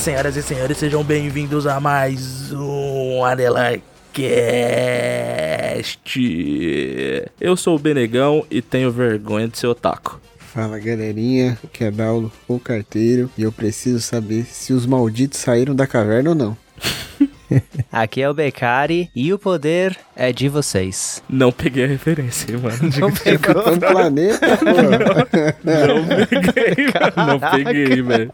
[0.00, 3.82] senhoras e senhores, sejam bem-vindos a mais um Anelarcast.
[7.38, 10.18] Eu sou o Benegão e tenho vergonha de ser otaku.
[10.38, 15.76] Fala galerinha, aqui é Daulo, o carteiro, e eu preciso saber se os malditos saíram
[15.76, 16.56] da caverna ou não.
[17.92, 21.22] Aqui é o Becari e o poder é de vocês.
[21.30, 22.76] Não peguei a referência, mano.
[23.00, 23.62] Não pegou?
[23.62, 24.66] É um planeta, pô.
[25.64, 26.04] Não
[26.44, 27.26] peguei, mano.
[27.26, 28.32] Não peguei, velho.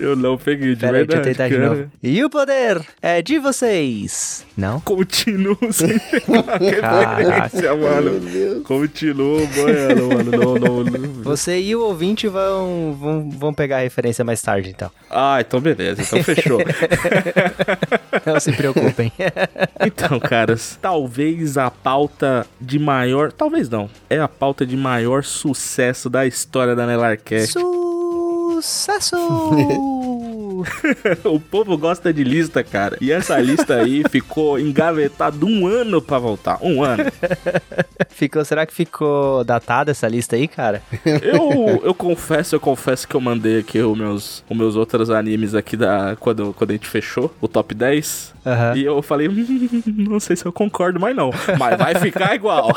[0.00, 1.68] Eu não peguei, de Pera aí, deixa eu verdade, tentar de cara.
[1.68, 1.90] novo.
[2.00, 4.46] E o poder é de vocês.
[4.56, 4.78] Não?
[4.80, 7.42] Continuo sem pegar a Caraca.
[7.42, 8.60] referência, mano.
[8.62, 10.30] Continuo boiando, mano.
[10.30, 11.22] Não, não, não.
[11.24, 14.88] Você e o ouvinte vão, vão, vão pegar a referência mais tarde, então.
[15.10, 16.02] Ah, então beleza.
[16.02, 16.60] Então fechou.
[18.24, 19.12] Não se preocupem.
[19.84, 23.32] Então, caras, talvez a pauta de maior.
[23.32, 23.88] Talvez não.
[24.10, 27.54] É a pauta de maior sucesso da história da Nelarcast.
[28.60, 29.16] Sucesso!
[31.24, 32.96] o povo gosta de lista, cara.
[33.00, 36.58] E essa lista aí ficou engavetada um ano pra voltar.
[36.62, 37.04] Um ano.
[38.10, 40.82] ficou, será que ficou datada essa lista aí, cara?
[41.04, 45.54] Eu, eu confesso, eu confesso que eu mandei aqui os meus, os meus outros animes
[45.54, 46.16] aqui da.
[46.18, 48.34] Quando, quando a gente fechou o top 10.
[48.46, 48.76] Aham.
[48.76, 51.30] E eu falei, "Hum, não sei se eu concordo mais não.
[51.58, 52.74] Mas vai ficar igual.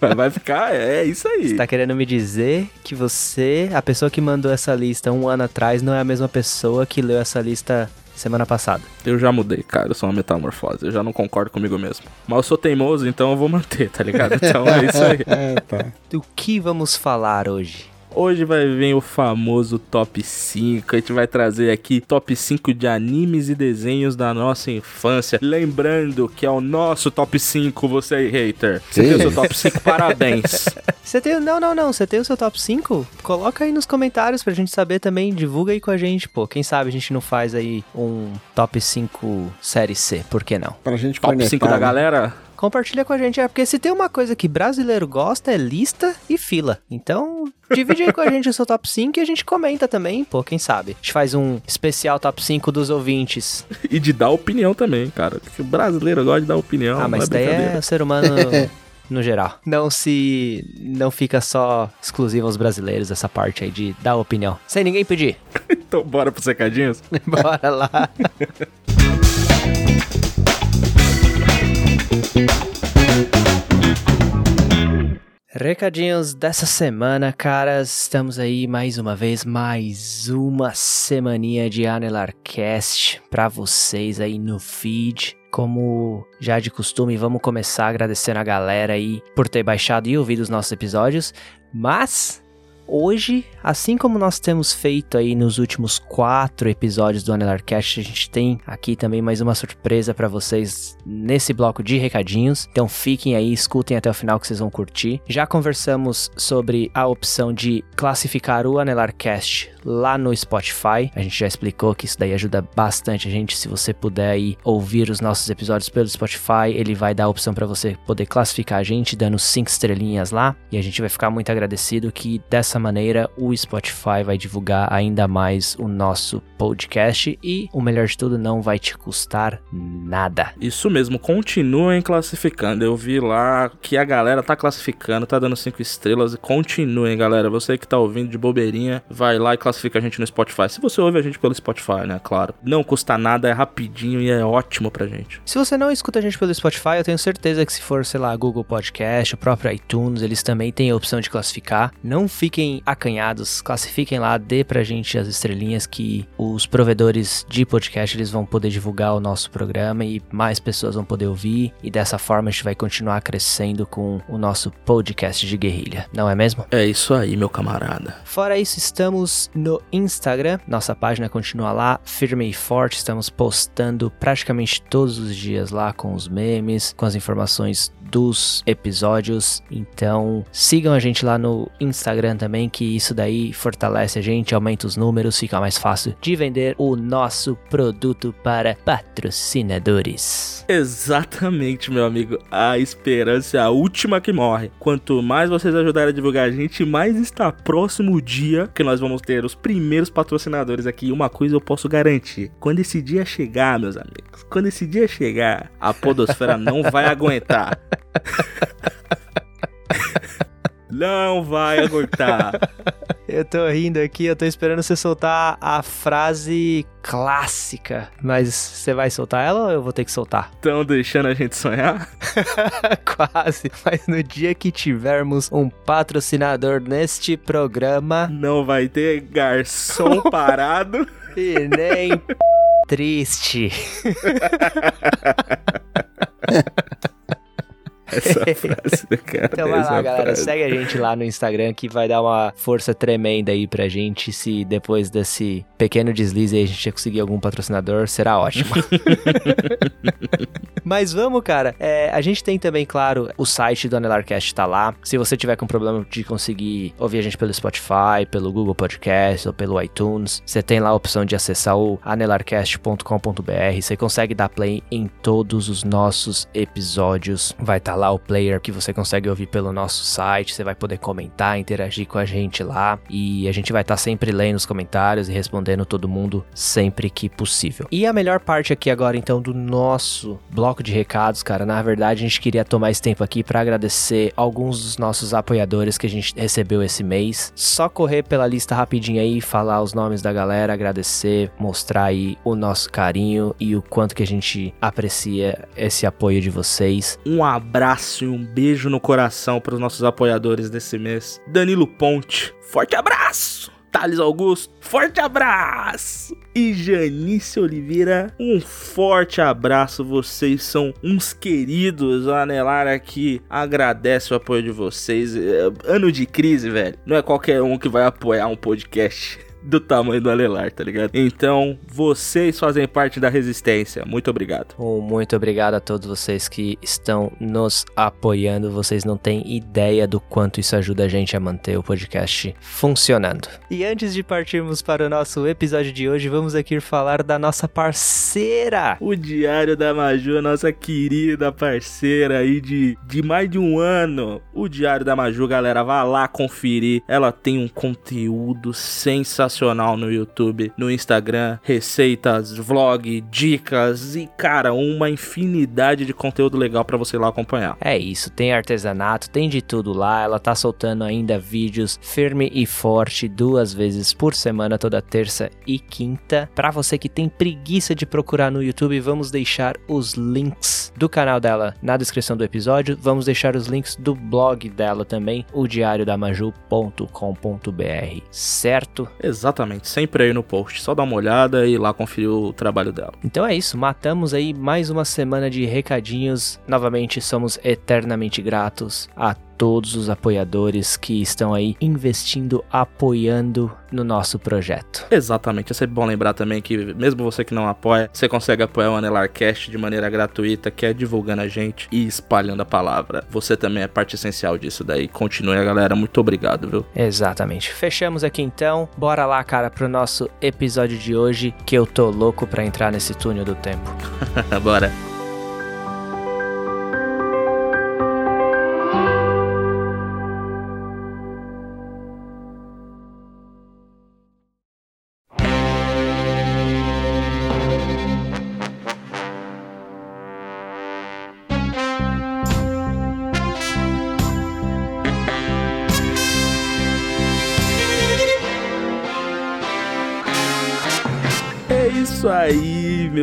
[0.00, 1.54] Mas vai ficar, é isso aí.
[1.54, 5.80] Tá querendo me dizer que você, a pessoa que mandou essa lista um ano atrás,
[5.82, 8.82] não é a mesma pessoa que leu essa lista semana passada?
[9.04, 9.88] Eu já mudei, cara.
[9.88, 10.86] Eu sou uma metamorfose.
[10.86, 12.06] Eu já não concordo comigo mesmo.
[12.26, 14.34] Mas eu sou teimoso, então eu vou manter, tá ligado?
[14.34, 15.16] Então é isso aí.
[15.26, 15.86] É, tá.
[16.10, 17.90] Do que vamos falar hoje?
[18.18, 20.96] Hoje vai vir o famoso top 5.
[20.96, 25.38] A gente vai trazer aqui top 5 de animes e desenhos da nossa infância.
[25.42, 28.80] Lembrando que é o nosso top 5, você aí, hater.
[28.90, 29.08] Você Sim.
[29.08, 30.64] tem o seu top 5, parabéns.
[31.06, 31.38] Você tem.
[31.38, 31.92] Não, não, não.
[31.92, 33.06] Você tem o seu top 5?
[33.22, 35.32] Coloca aí nos comentários pra gente saber também.
[35.32, 36.48] Divulga aí com a gente, pô.
[36.48, 40.24] Quem sabe a gente não faz aí um top 5 série C.
[40.28, 40.74] Por que não?
[40.82, 41.78] Pra gente Top cornetar, 5 da né?
[41.78, 42.45] galera.
[42.56, 43.40] Compartilha com a gente.
[43.40, 46.78] É porque se tem uma coisa que brasileiro gosta é lista e fila.
[46.90, 50.24] Então, divide aí com a gente o seu top 5 e a gente comenta também,
[50.24, 50.42] pô.
[50.42, 50.92] Quem sabe?
[50.92, 53.64] A gente faz um especial top 5 dos ouvintes.
[53.88, 55.38] E de dar opinião também, cara.
[55.38, 57.00] Porque o brasileiro gosta de dar opinião.
[57.00, 58.28] ah, mas não é daí é ser humano.
[59.08, 59.60] No geral.
[59.64, 60.64] Não se.
[60.80, 64.58] Não fica só exclusivo aos brasileiros essa parte aí de dar opinião.
[64.66, 65.36] Sem ninguém pedir.
[65.70, 67.00] Então bora pros recadinhos?
[67.24, 68.10] Bora lá.
[75.58, 78.02] Recadinhos dessa semana, caras.
[78.02, 85.36] Estamos aí mais uma vez, mais uma semaninha de Anelarcast pra vocês aí no feed.
[85.50, 90.40] Como já de costume, vamos começar agradecendo a galera aí por ter baixado e ouvido
[90.40, 91.32] os nossos episódios.
[91.72, 92.42] Mas
[92.88, 98.30] Hoje, assim como nós temos feito aí nos últimos quatro episódios do Anelarcast, a gente
[98.30, 102.68] tem aqui também mais uma surpresa pra vocês nesse bloco de recadinhos.
[102.70, 105.20] Então fiquem aí, escutem até o final que vocês vão curtir.
[105.28, 111.10] Já conversamos sobre a opção de classificar o Anelarcast lá no Spotify.
[111.14, 113.56] A gente já explicou que isso daí ajuda bastante a gente.
[113.56, 117.54] Se você puder aí ouvir os nossos episódios pelo Spotify, ele vai dar a opção
[117.54, 120.54] pra você poder classificar a gente, dando cinco estrelinhas lá.
[120.70, 125.26] E a gente vai ficar muito agradecido que dessa maneira o Spotify vai divulgar ainda
[125.28, 130.52] mais o nosso podcast e o melhor de tudo não vai te custar nada.
[130.60, 132.84] Isso mesmo, continuem classificando.
[132.84, 136.34] Eu vi lá que a galera tá classificando, tá dando 5 estrelas.
[136.34, 137.50] E continuem, galera.
[137.50, 140.68] Você que tá ouvindo de bobeirinha, vai lá e classifica a gente no Spotify.
[140.68, 142.20] Se você ouve a gente pelo Spotify, né?
[142.22, 142.54] Claro.
[142.62, 145.40] Não custa nada, é rapidinho e é ótimo pra gente.
[145.44, 148.20] Se você não escuta a gente pelo Spotify, eu tenho certeza que se for, sei
[148.20, 151.92] lá, Google Podcast, o próprio iTunes, eles também têm a opção de classificar.
[152.02, 158.16] Não fiquem acanhados, classifiquem lá, dê pra gente as estrelinhas que os provedores de podcast
[158.16, 162.18] eles vão poder divulgar o nosso programa e mais pessoas vão poder ouvir e dessa
[162.18, 166.64] forma a gente vai continuar crescendo com o nosso podcast de guerrilha, não é mesmo?
[166.70, 168.16] É isso aí, meu camarada.
[168.24, 170.58] Fora isso, estamos no Instagram.
[170.66, 172.96] Nossa página continua lá, firme e forte.
[172.96, 179.62] Estamos postando praticamente todos os dias lá com os memes, com as informações dos episódios.
[179.70, 184.86] Então, sigam a gente lá no Instagram também, que isso daí fortalece a gente, aumenta
[184.86, 190.64] os números, fica mais fácil de vender o nosso produto para patrocinadores.
[190.68, 192.38] Exatamente, meu amigo.
[192.50, 194.70] A esperança é a última que morre.
[194.78, 199.00] Quanto mais vocês ajudarem a divulgar a gente, mais está próximo o dia que nós
[199.00, 201.12] vamos ter os primeiros patrocinadores aqui.
[201.12, 205.70] Uma coisa eu posso garantir: quando esse dia chegar, meus amigos, quando esse dia chegar,
[205.80, 207.78] a Podosfera não vai aguentar.
[210.90, 212.52] Não vai aguentar.
[213.28, 218.08] Eu tô rindo aqui, eu tô esperando você soltar a frase clássica.
[218.22, 220.52] Mas você vai soltar ela ou eu vou ter que soltar?
[220.54, 222.08] Estão deixando a gente sonhar?
[223.04, 223.70] Quase.
[223.84, 228.28] Mas no dia que tivermos um patrocinador neste programa.
[228.28, 231.06] Não vai ter garçom parado.
[231.36, 232.12] E nem
[232.86, 233.70] triste.
[238.10, 239.50] Essa frase do cara.
[239.52, 240.22] Então vai lá, galera.
[240.22, 240.44] frase.
[240.44, 244.32] Segue a gente lá no Instagram que vai dar uma força tremenda aí pra gente.
[244.32, 248.70] Se depois desse pequeno deslize aí a gente conseguir algum patrocinador, será ótimo.
[250.84, 251.74] Mas vamos, cara.
[251.80, 254.94] É, a gente tem também, claro, o site do Anelarcast tá lá.
[255.02, 259.48] Se você tiver com problema de conseguir ouvir a gente pelo Spotify, pelo Google Podcast
[259.48, 263.80] ou pelo iTunes, você tem lá a opção de acessar o anelarcast.com.br.
[263.80, 267.52] Você consegue dar play em todos os nossos episódios.
[267.58, 270.54] Vai estar lá o player que você consegue ouvir pelo nosso site.
[270.54, 272.98] Você vai poder comentar, interagir com a gente lá.
[273.08, 277.28] E a gente vai estar sempre lendo os comentários e respondendo todo mundo sempre que
[277.28, 277.86] possível.
[277.90, 281.64] E a melhor parte aqui agora, então, do nosso bloco de recados, cara.
[281.64, 285.96] Na verdade, a gente queria tomar esse tempo aqui para agradecer alguns dos nossos apoiadores
[285.96, 287.52] que a gente recebeu esse mês.
[287.54, 292.54] Só correr pela lista rapidinho aí, falar os nomes da galera, agradecer, mostrar aí o
[292.54, 297.18] nosso carinho e o quanto que a gente aprecia esse apoio de vocês.
[297.26, 297.85] Um abraço
[298.24, 301.40] e um beijo no coração para os nossos apoiadores desse mês.
[301.46, 303.70] Danilo Ponte, forte abraço!
[303.92, 306.36] Thales Augusto, forte abraço!
[306.52, 310.04] E Janice Oliveira, um forte abraço.
[310.04, 312.26] Vocês são uns queridos.
[312.26, 315.36] A Anelar aqui agradece o apoio de vocês.
[315.36, 316.98] É, ano de crise, velho.
[317.06, 321.10] Não é qualquer um que vai apoiar um podcast do tamanho do Anelar, tá ligado?
[321.12, 324.04] Então, vocês fazem parte da resistência.
[324.06, 324.74] Muito obrigado.
[324.78, 328.70] Um muito obrigado a todos vocês que estão nos apoiando.
[328.70, 333.48] Vocês não têm ideia do quanto isso ajuda a gente a manter o podcast funcionando.
[333.70, 337.66] E antes de partirmos para o nosso episódio de hoje, vamos aqui falar da nossa
[337.68, 338.96] parceira.
[339.00, 344.40] O Diário da Maju, nossa querida parceira aí de, de mais de um ano.
[344.54, 347.02] O Diário da Maju, galera, vá lá conferir.
[347.08, 355.08] Ela tem um conteúdo sensacional no YouTube, no Instagram, receitas, vlog, dicas e, cara, uma
[355.08, 357.76] infinidade de conteúdo legal para você lá acompanhar.
[357.80, 360.22] É isso, tem artesanato, tem de tudo lá.
[360.22, 365.78] Ela tá soltando ainda vídeos firme e forte duas vezes por semana, toda terça e
[365.78, 366.48] quinta.
[366.54, 371.40] Para você que tem preguiça de procurar no YouTube, vamos deixar os links do canal
[371.40, 372.96] dela na descrição do episódio.
[373.00, 379.08] Vamos deixar os links do blog dela também, o diariodamaju.com.br, certo?
[379.46, 380.82] Exatamente, sempre aí no post.
[380.82, 383.12] Só dá uma olhada e lá conferir o trabalho dela.
[383.24, 386.58] Então é isso, matamos aí mais uma semana de recadinhos.
[386.66, 394.38] Novamente somos eternamente gratos a todos os apoiadores que estão aí investindo, apoiando no nosso
[394.38, 395.06] projeto.
[395.10, 398.90] Exatamente, é sempre bom lembrar também que mesmo você que não apoia, você consegue apoiar
[398.90, 403.24] o Anelarcast de maneira gratuita, que é divulgando a gente e espalhando a palavra.
[403.30, 405.08] Você também é parte essencial disso daí.
[405.08, 405.94] Continue, galera.
[405.94, 406.86] Muito obrigado, viu?
[406.94, 407.72] Exatamente.
[407.72, 408.88] Fechamos aqui então.
[408.96, 413.14] Bora lá, cara, pro nosso episódio de hoje, que eu tô louco pra entrar nesse
[413.14, 413.90] túnel do tempo.
[414.62, 415.15] Bora.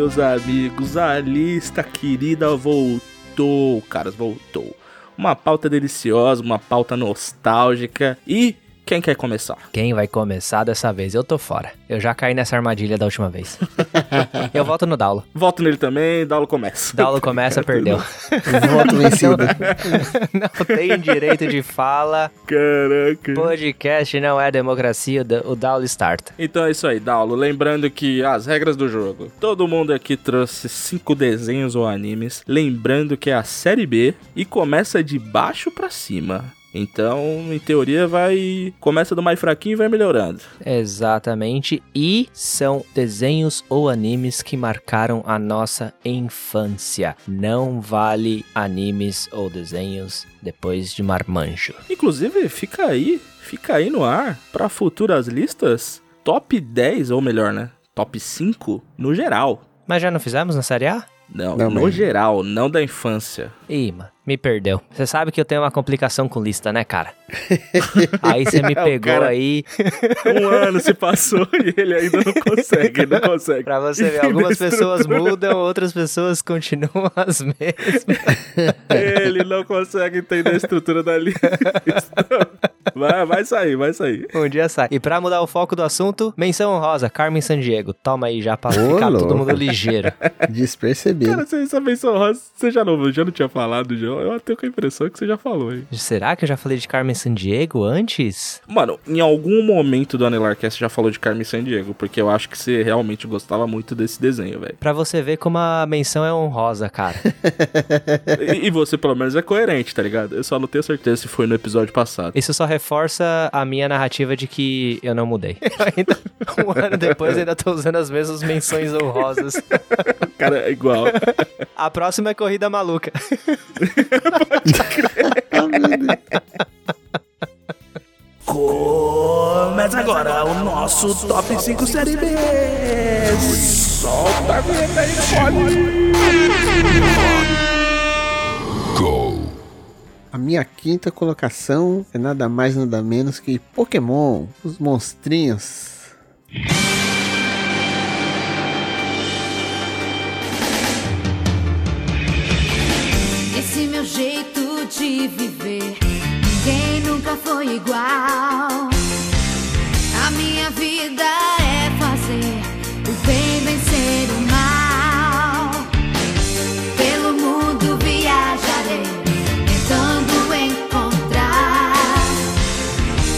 [0.03, 0.98] Meus amigos.
[0.98, 4.75] A lista querida voltou, caras, voltou.
[5.17, 8.55] Uma pauta deliciosa, uma pauta nostálgica e
[8.86, 9.58] Quem quer começar?
[9.72, 11.16] Quem vai começar dessa vez?
[11.16, 11.72] Eu tô fora.
[11.88, 13.58] Eu já caí nessa armadilha da última vez.
[14.54, 15.24] eu volto no Daulo.
[15.34, 16.96] Voto nele também, Daulo começa.
[16.96, 17.98] Daulo começa, perdeu.
[17.98, 19.38] Voto vencido.
[20.34, 22.30] não tem direito de fala.
[22.46, 23.34] Caraca.
[23.34, 26.34] Podcast não é democracia, o Da- o Daulo starta.
[26.38, 27.36] Então é isso aí, Daulo.
[27.36, 29.32] Lembrando que as regras do jogo.
[29.40, 32.44] Todo mundo aqui trouxe cinco desenhos ou animes.
[32.46, 36.44] Lembrando que é a série B e começa de baixo pra cima.
[36.74, 37.20] Então,
[37.53, 38.74] em teoria, vai.
[38.80, 40.42] Começa do mais fraquinho e vai melhorando.
[40.65, 41.82] Exatamente.
[41.94, 47.15] E são desenhos ou animes que marcaram a nossa infância.
[47.27, 51.74] Não vale animes ou desenhos depois de marmanjo.
[51.89, 57.70] Inclusive, fica aí, fica aí no ar para futuras listas top 10, ou melhor, né?
[57.94, 59.62] Top 5 no geral.
[59.86, 61.06] Mas já não fizemos na série A?
[61.34, 63.51] Não, Não, no mas- geral, não da infância.
[63.68, 64.82] Ih, mano, me perdeu.
[64.92, 67.12] Você sabe que eu tenho uma complicação com lista, né, cara?
[68.22, 69.63] aí você me O pegou cara- aí
[70.42, 73.63] Um ano se passou e ele ainda não consegue, não consegue.
[73.63, 74.25] pra você ver.
[74.25, 78.06] Algumas pessoas mudam, outras pessoas continuam as mesmas.
[78.89, 81.50] Ele não consegue entender a estrutura da lista.
[82.96, 84.27] Vai, vai sair, vai sair.
[84.36, 84.88] Um dia sai.
[84.92, 87.94] E pra mudar o foco do assunto, menção honrosa, Carmen Sandiego.
[87.94, 89.36] Toma aí já pra Ô, ficar todo louco.
[89.38, 90.12] mundo ligeiro.
[90.50, 91.32] Despercebido.
[91.32, 94.12] Cara, você essa menção rosa, você já não, já não tinha falado, já.
[94.20, 95.84] Eu tenho com a impressão que você já falou aí.
[95.91, 98.62] Será que eu já falei de Carmen Sandiego antes?
[98.67, 102.50] Mano, em algum momento do Anelarcast você já falou de Carmen Sandiego, porque eu acho
[102.50, 104.75] que você realmente gostava muito desse desenho, velho.
[104.79, 107.15] Pra você ver como a menção é honrosa, cara.
[108.39, 110.36] E, e você, pelo menos, é coerente, tá ligado?
[110.36, 112.34] Eu só não tenho certeza se foi no episódio passado.
[112.36, 115.58] Isso só reforça a minha narrativa de que eu não mudei.
[115.96, 116.17] Ainda,
[116.65, 119.62] um ano depois ainda tô usando as mesmas menções honrosas.
[120.38, 121.05] Cara, é igual.
[121.75, 123.12] A próxima é Corrida Maluca.
[128.46, 132.27] Começa agora o nosso Top 5 Série B.
[133.39, 135.01] Solta a vinheta
[135.34, 136.13] pode.
[140.34, 145.91] A minha quinta colocação é nada mais nada menos que Pokémon, os monstrinhos.
[157.63, 158.89] Igual.
[160.25, 161.24] A minha vida
[161.60, 162.62] é fazer
[163.08, 165.72] o bem vencer o mal.
[166.98, 169.03] Pelo mundo viajarei,
[169.65, 171.93] tentando encontrar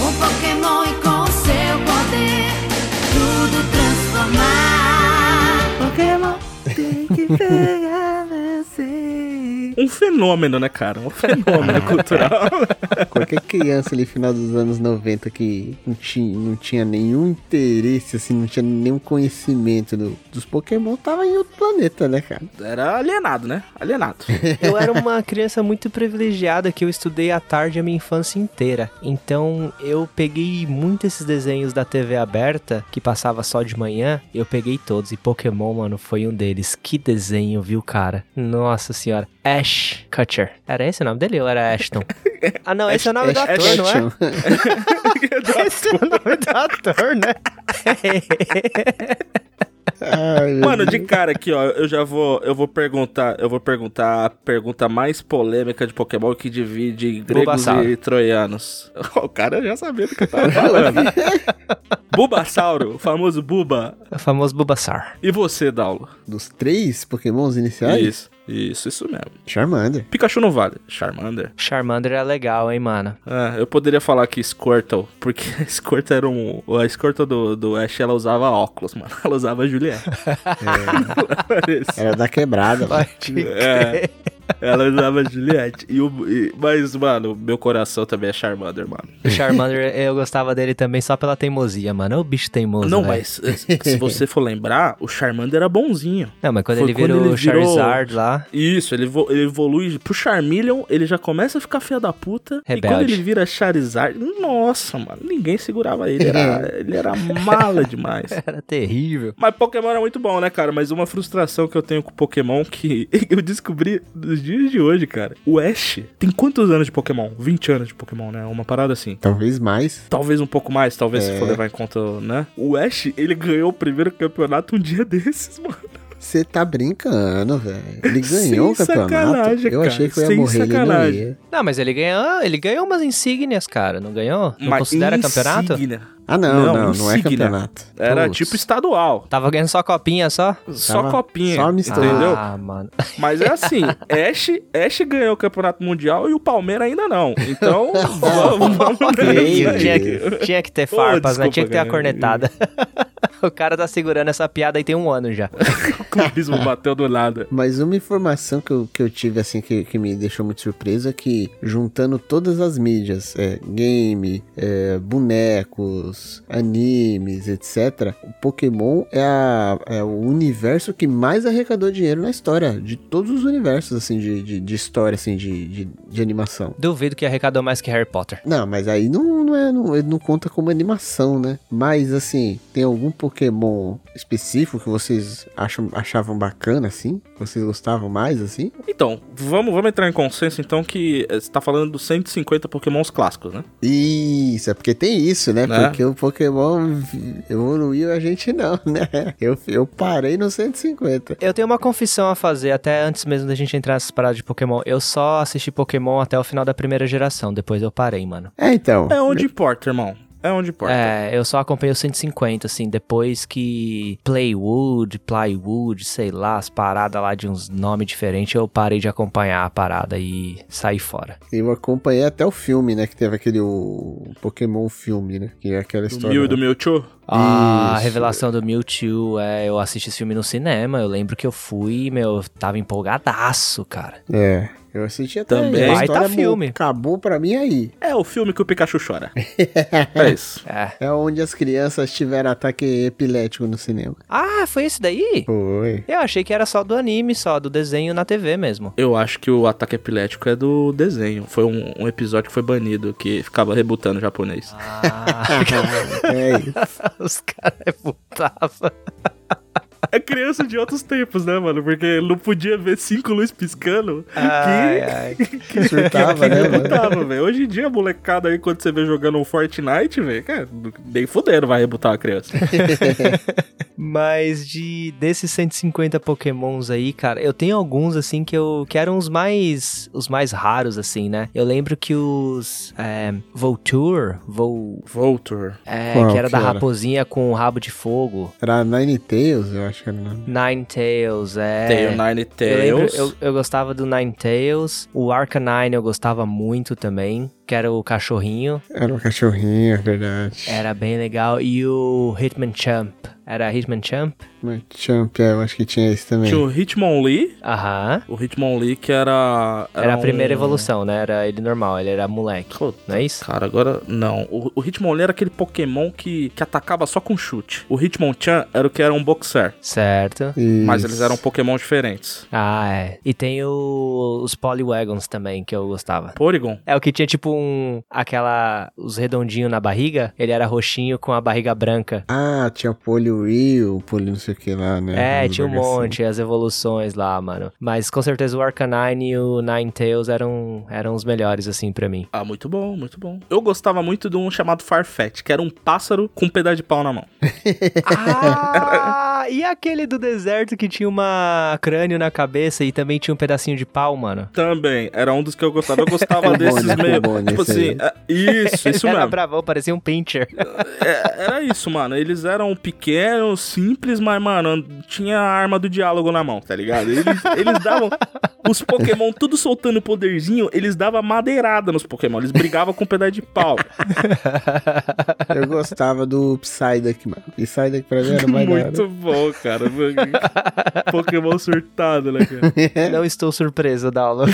[0.02, 2.52] um Pokémon e com seu poder
[3.14, 5.56] tudo transformar.
[5.80, 6.36] Pokémon
[6.76, 7.85] tem que você.
[9.78, 11.00] Um fenômeno, né, cara?
[11.00, 12.50] Um fenômeno cultural.
[13.10, 18.34] Qualquer criança ali final dos anos 90 que não tinha, não tinha nenhum interesse, assim,
[18.34, 22.42] não tinha nenhum conhecimento do- dos Pokémon, tava em outro planeta, né, cara?
[22.62, 23.64] Era alienado, né?
[23.80, 24.18] Alienado.
[24.62, 28.90] Eu era uma criança muito privilegiada que eu estudei à tarde a minha infância inteira.
[29.02, 34.22] Então eu peguei muito esses desenhos da TV aberta que passava só de manhã.
[34.34, 36.78] Eu peguei todos e Pokémon, mano, foi um deles.
[36.82, 38.24] Que desenho, viu, cara?
[38.36, 39.28] Nossa senhora.
[39.44, 39.65] Ash
[40.14, 40.52] Kutcher.
[40.68, 42.02] Era esse o nome dele ou era Ashton?
[42.64, 43.92] Ah, não, esse é o nome do ator, não é?
[45.66, 47.34] Esse é o nome do ator, né?
[50.62, 54.30] Mano, de cara aqui, ó, eu já vou, eu vou perguntar, eu vou perguntar a
[54.30, 57.90] pergunta mais polêmica de Pokémon que divide gregos Bulbasauro.
[57.90, 58.92] e troianos.
[59.16, 61.02] O cara já sabia do que eu tava falando.
[62.16, 63.98] Bulbasauro, o famoso Buba.
[64.12, 65.04] o famoso Bulbasaur.
[65.24, 66.08] E você, Daulo?
[66.28, 68.06] Dos três Pokémons iniciais?
[68.06, 69.32] Isso, isso, isso mesmo.
[69.46, 70.06] Charmander.
[70.10, 70.76] Pikachu não vale.
[70.88, 71.52] Charmander.
[71.58, 73.18] Charmander é legal, hein, mano?
[73.26, 76.62] Ah, eu poderia falar que Squirtle, porque a Squirtle era um.
[76.80, 79.12] A Squirtle do, do Ash, ela usava óculos, mano.
[79.24, 80.04] Ela usava Juliette.
[81.98, 82.00] É.
[82.02, 82.88] Era da quebrada.
[82.88, 83.06] mano.
[83.58, 84.10] É.
[84.62, 85.86] Ela usava Juliette.
[85.90, 89.04] E o, e- mas, mano, meu coração também é Charmander, mano.
[89.24, 92.16] O Charmander, eu gostava dele também só pela teimosia, mano.
[92.16, 93.14] É o bicho teimoso, Não, velho.
[93.18, 96.32] mas eh, se você for lembrar, o Charmander era bonzinho.
[96.42, 99.44] Não, mas quando Foi ele quando virou ele o virou- Charizard lá, Isso, ele, ele
[99.44, 102.62] evolui pro Charmeleon, ele já começa a ficar filha da puta.
[102.68, 102.88] E Rebelde.
[102.96, 106.26] quando ele vira Charizard, nossa, mano, ninguém segurava ele.
[106.28, 108.32] Era, ele era mala demais.
[108.46, 109.34] era terrível.
[109.38, 110.72] Mas Pokémon era muito bom, né, cara?
[110.72, 114.02] Mas uma frustração que eu tenho com Pokémon que eu descobri
[114.36, 115.36] nos dias de hoje, cara.
[115.46, 117.30] O Ash tem quantos anos de Pokémon?
[117.40, 118.46] 20 anos de Pokémon, né?
[118.46, 119.16] Uma parada assim.
[119.20, 120.04] Talvez mais.
[120.10, 121.40] Talvez um pouco mais, talvez se É.
[121.40, 122.46] for levar em conta, né?
[122.58, 125.76] O Ash, ele ganhou o primeiro campeonato um dia desses, mano.
[126.18, 127.78] Você tá brincando, velho.
[128.04, 129.14] Ele ganhou o Sem campeonato.
[129.14, 129.92] sacanagem, Eu cara.
[129.92, 131.22] achei que eu ia Sem morrer, ele não sacanagem.
[131.22, 131.38] ia.
[131.52, 134.56] Não, mas ele ganhou, ele ganhou umas insígnias, cara, não ganhou?
[134.60, 135.74] Não Mas considera campeonato?
[136.28, 137.84] Ah, não, Não, não, não, é campeonato.
[138.00, 138.38] Era Putz.
[138.38, 139.26] tipo estadual.
[139.30, 140.56] Tava ganhando só copinha só?
[140.72, 141.56] Só Tava copinha.
[141.56, 142.04] só amistoso.
[142.04, 142.34] entendeu?
[142.36, 142.90] Ah, mano.
[143.20, 147.36] Mas é assim, Ash, Ash ganhou o campeonato mundial e o Palmeiras ainda não.
[147.48, 151.46] Então, vamos, vamos tinha, tinha que ter Pô, farpas, né?
[151.46, 152.52] desculpa, Tinha que ter a cornetada.
[153.44, 155.50] o cara tá segurando essa piada aí tem um ano já.
[156.00, 157.46] O clubismo bateu do nada.
[157.52, 161.10] Mas uma informação que eu, que eu tive, assim, que, que me deixou muito surpreso
[161.10, 169.22] é que, juntando todas as mídias, é, game, é, bonecos, animes, etc., o Pokémon é,
[169.22, 174.20] a- é o universo que mais arrecadou dinheiro na história, de todos os universos, assim,
[174.20, 176.74] de, de, de história, assim, de, de, de animação.
[176.78, 178.42] Duvido que arrecadou mais que Harry Potter.
[178.46, 181.60] Não, mas aí não, não, é, não, ele não conta como animação, né?
[181.70, 187.20] Mas, assim, tem algum Pokémon específico que vocês acham, achavam bacana, assim?
[187.40, 188.72] Vocês gostavam mais, assim?
[188.88, 193.10] Então, vamos, vamos entrar em consenso então que eh, você tá falando dos 150 pokémons
[193.10, 193.64] clássicos, né?
[193.82, 195.66] Isso, é porque tem isso, né?
[195.66, 195.88] Né?
[195.88, 197.02] Porque o Pokémon
[197.50, 199.34] evoluiu a gente não, né?
[199.42, 201.38] Eu, eu parei no 150.
[201.42, 204.44] Eu tenho uma confissão a fazer, até antes mesmo da gente entrar nessas paradas de
[204.44, 204.82] Pokémon.
[204.86, 208.52] Eu só assisti Pokémon até o final da primeira geração, depois eu parei, mano.
[208.56, 209.08] É, então.
[209.12, 210.16] É onde importa, irmão.
[210.46, 210.94] É onde importa.
[210.94, 217.20] É, eu só acompanhei o 150, assim, depois que Playwood, Plywood, sei lá, as paradas
[217.20, 221.38] lá de uns nomes diferentes, eu parei de acompanhar a parada e saí fora.
[221.52, 223.08] Eu acompanhei até o filme, né?
[223.08, 225.52] Que teve aquele o Pokémon filme, né?
[225.60, 226.36] Que é aquela Do história.
[226.36, 227.04] Mew e do Mewtwo.
[227.28, 228.04] A Isso.
[228.04, 232.12] revelação do Mewtwo, é, eu assisti esse filme no cinema, eu lembro que eu fui,
[232.12, 234.18] meu, tava empolgadaço, cara.
[234.32, 234.70] É.
[234.96, 235.84] Eu assisti até Também.
[235.84, 235.90] aí.
[235.90, 236.68] A Baita história mo- filme.
[236.68, 237.92] Acabou pra mim aí.
[238.00, 239.30] É o filme que o Pikachu chora.
[239.36, 240.64] é isso.
[240.66, 240.94] É.
[241.02, 244.16] É onde as crianças tiveram ataque epilético no cinema.
[244.30, 245.44] Ah, foi esse daí?
[245.46, 246.04] Foi.
[246.08, 248.94] Eu achei que era só do anime, só do desenho na TV mesmo.
[248.96, 251.44] Eu acho que o ataque epilético é do desenho.
[251.46, 254.74] Foi um, um episódio que foi banido, que ficava rebutando japonês.
[254.80, 255.44] Ah,
[256.34, 257.02] é isso.
[257.20, 258.92] os caras reputavam.
[260.12, 261.84] É criança de outros tempos, né, mano?
[261.84, 264.26] Porque não podia ver cinco luzes piscando.
[264.36, 265.36] Ai, ai.
[265.76, 266.72] Que surtava, que né, mano?
[266.78, 267.44] rebutava, velho.
[267.44, 270.68] Hoje em dia, a molecada aí, quando você vê jogando um Fortnite, velho, cara,
[271.06, 272.54] nem fuderam vai rebutar uma criança.
[273.98, 279.18] Mas de desses 150 pokémons aí, cara, eu tenho alguns assim que eu que eram
[279.18, 281.48] os mais os mais raros assim, né?
[281.56, 285.76] Eu lembro que os é, Voltour, Vol, Voltor.
[285.86, 286.68] é, Qual que era que da era?
[286.74, 288.54] raposinha com o rabo de fogo.
[288.62, 290.44] Era Nine Tails, eu acho que era o nome.
[290.48, 291.88] Ninetales, é.
[291.88, 293.18] Tem o Nine Eu, lembro, Tails.
[293.18, 298.82] eu, eu gostava do Ninetales, o Arcanine eu gostava muito também, que era o cachorrinho,
[298.94, 300.66] Era um cachorrinho, é verdade.
[300.68, 303.14] era bem legal, e o Hitmonchamp,
[303.46, 304.34] era Hitmonchamp?
[304.62, 306.50] Mas Champ, é, eu acho que tinha esse também.
[306.50, 307.56] Tinha o Hitmonlee.
[307.64, 308.24] Aham.
[308.28, 309.88] O Hitmonlee que era...
[309.94, 311.22] Era, a um- primeira evolução, né?
[311.22, 312.76] Era ele normal, ele era moleque.
[312.76, 313.46] Puta, Não é isso?
[313.46, 314.48] Cara, agora não.
[314.50, 317.86] O, o Hitmonlee era aquele Pokémon que, que atacava só com chute.
[317.88, 319.76] O Hitmonchan era o que era um boxer.
[319.80, 320.52] Certo.
[320.58, 321.12] Mas Isso.
[321.12, 322.48] eles eram Pokémon diferentes.
[322.52, 323.20] Ah, é.
[323.24, 326.30] E tem o- os Poliwagons também, que eu gostava.
[326.30, 326.80] Porygon.
[326.88, 328.02] É o que tinha tipo um.
[328.10, 328.92] aquela.
[328.98, 330.34] os redondinhos na barriga.
[330.38, 332.24] Ele era roxinho com a barriga branca.
[332.28, 335.44] Ah, tinha Polio Rio, Polio não sei o que lá, né?
[335.46, 335.80] É, tinha um assim.
[335.80, 337.72] monte, as evoluções lá, mano.
[337.80, 342.28] Mas com certeza o Arcanine e o Ninetales eram, eram os melhores, assim, pra mim.
[342.32, 343.40] Ah, muito bom, muito bom.
[343.50, 346.84] Eu gostava muito de um chamado Farfetch, que era um pássaro com um pedaço de
[346.84, 347.26] pau na mão.
[348.08, 353.38] Ah, e aquele do deserto que tinha uma crânio na cabeça e também tinha um
[353.38, 354.50] pedacinho de pau, mano?
[354.54, 356.02] Também, era um dos que eu gostava.
[356.02, 357.22] Eu gostava desses meio.
[357.46, 357.98] Tipo assim, aí.
[358.00, 359.32] é, isso, isso Ele era mesmo.
[359.32, 360.48] bravão, parecia um pincher.
[361.02, 362.16] É, era isso, mano.
[362.16, 367.10] Eles eram pequenos, simples, mas, mano, tinha a arma do diálogo na mão, tá ligado?
[367.10, 367.26] Eles,
[367.58, 368.10] eles davam.
[368.68, 372.40] Os Pokémon tudo soltando poderzinho, eles davam madeirada nos Pokémon.
[372.40, 373.76] Eles brigavam com um pedaço de pau.
[375.56, 377.44] Eu gostava do Psyduck, mano.
[377.56, 378.68] Psyduck pra mim era mais.
[378.68, 379.86] Muito bom, cara.
[381.12, 383.10] Pokémon surtado, né, cara?
[383.12, 384.46] Não estou surpreso, Daulo.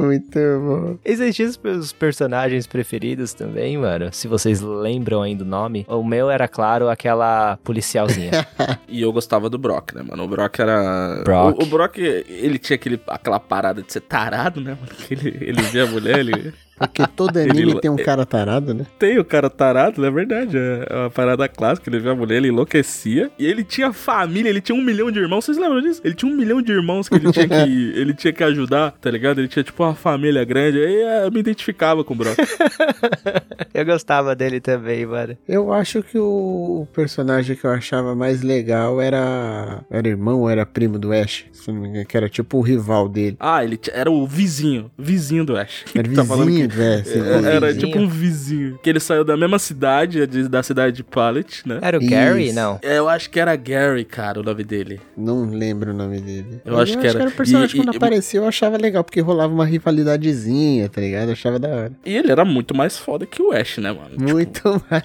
[0.00, 0.98] Muito bom.
[1.04, 4.08] Existiam os meus personagens preferidos também, mano.
[4.12, 5.84] Se vocês lembram ainda o nome.
[5.88, 8.30] O meu era, claro, aquela policialzinha.
[8.88, 10.24] E eu gostava do Brock, né, mano?
[10.24, 11.22] O Brock era.
[11.24, 11.60] Brock.
[11.60, 14.92] O, o Brock, ele tinha aquele, aquela parada de ser tarado, né, mano?
[15.06, 16.52] Que Ele, ele via a mulher, ele.
[16.80, 18.86] Porque todo anime tem um cara tarado, né?
[18.98, 20.56] Tem o cara tarado, é verdade.
[20.56, 21.88] É uma parada clássica.
[21.90, 23.30] Ele viu a mulher, ele enlouquecia.
[23.38, 25.44] E ele tinha família, ele tinha um milhão de irmãos.
[25.44, 26.00] Vocês lembram disso?
[26.04, 27.54] Ele tinha um milhão de irmãos que ele tinha que,
[27.94, 29.38] ele tinha que ajudar, tá ligado?
[29.40, 30.78] Ele tinha, tipo, uma família grande.
[30.78, 32.36] Aí é, eu me identificava com o Brock.
[33.72, 35.36] Eu gostava dele também, mano.
[35.48, 39.82] Eu acho que o personagem que eu achava mais legal era.
[39.90, 41.44] Era irmão ou era primo do Ash?
[41.52, 43.36] Se não me engano, que era tipo o rival dele.
[43.38, 44.90] Ah, ele t- era o vizinho.
[44.98, 45.84] Vizinho do Ash.
[45.94, 47.00] Era Tá falando vizinho, que- velho.
[47.02, 47.86] assim, É, Era vizinho?
[47.86, 48.78] tipo um vizinho.
[48.82, 51.78] Que ele saiu da mesma cidade, de- da cidade de Pallet, né?
[51.82, 52.10] Era o Isso.
[52.10, 52.52] Gary?
[52.52, 52.78] Não.
[52.82, 55.00] É, Eu acho que era Gary, cara, o nome dele.
[55.16, 56.60] Não lembro o nome dele.
[56.64, 57.26] Eu Mas acho que era.
[57.28, 61.28] o personagem E- quando e- apareceu eu achava legal, porque rolava uma rivalidadezinha, tá ligado?
[61.28, 61.92] Eu achava da hora.
[62.04, 64.10] E ele era muito mais foda que o Ash, né, mano?
[64.10, 65.04] Tipo, Muito mais.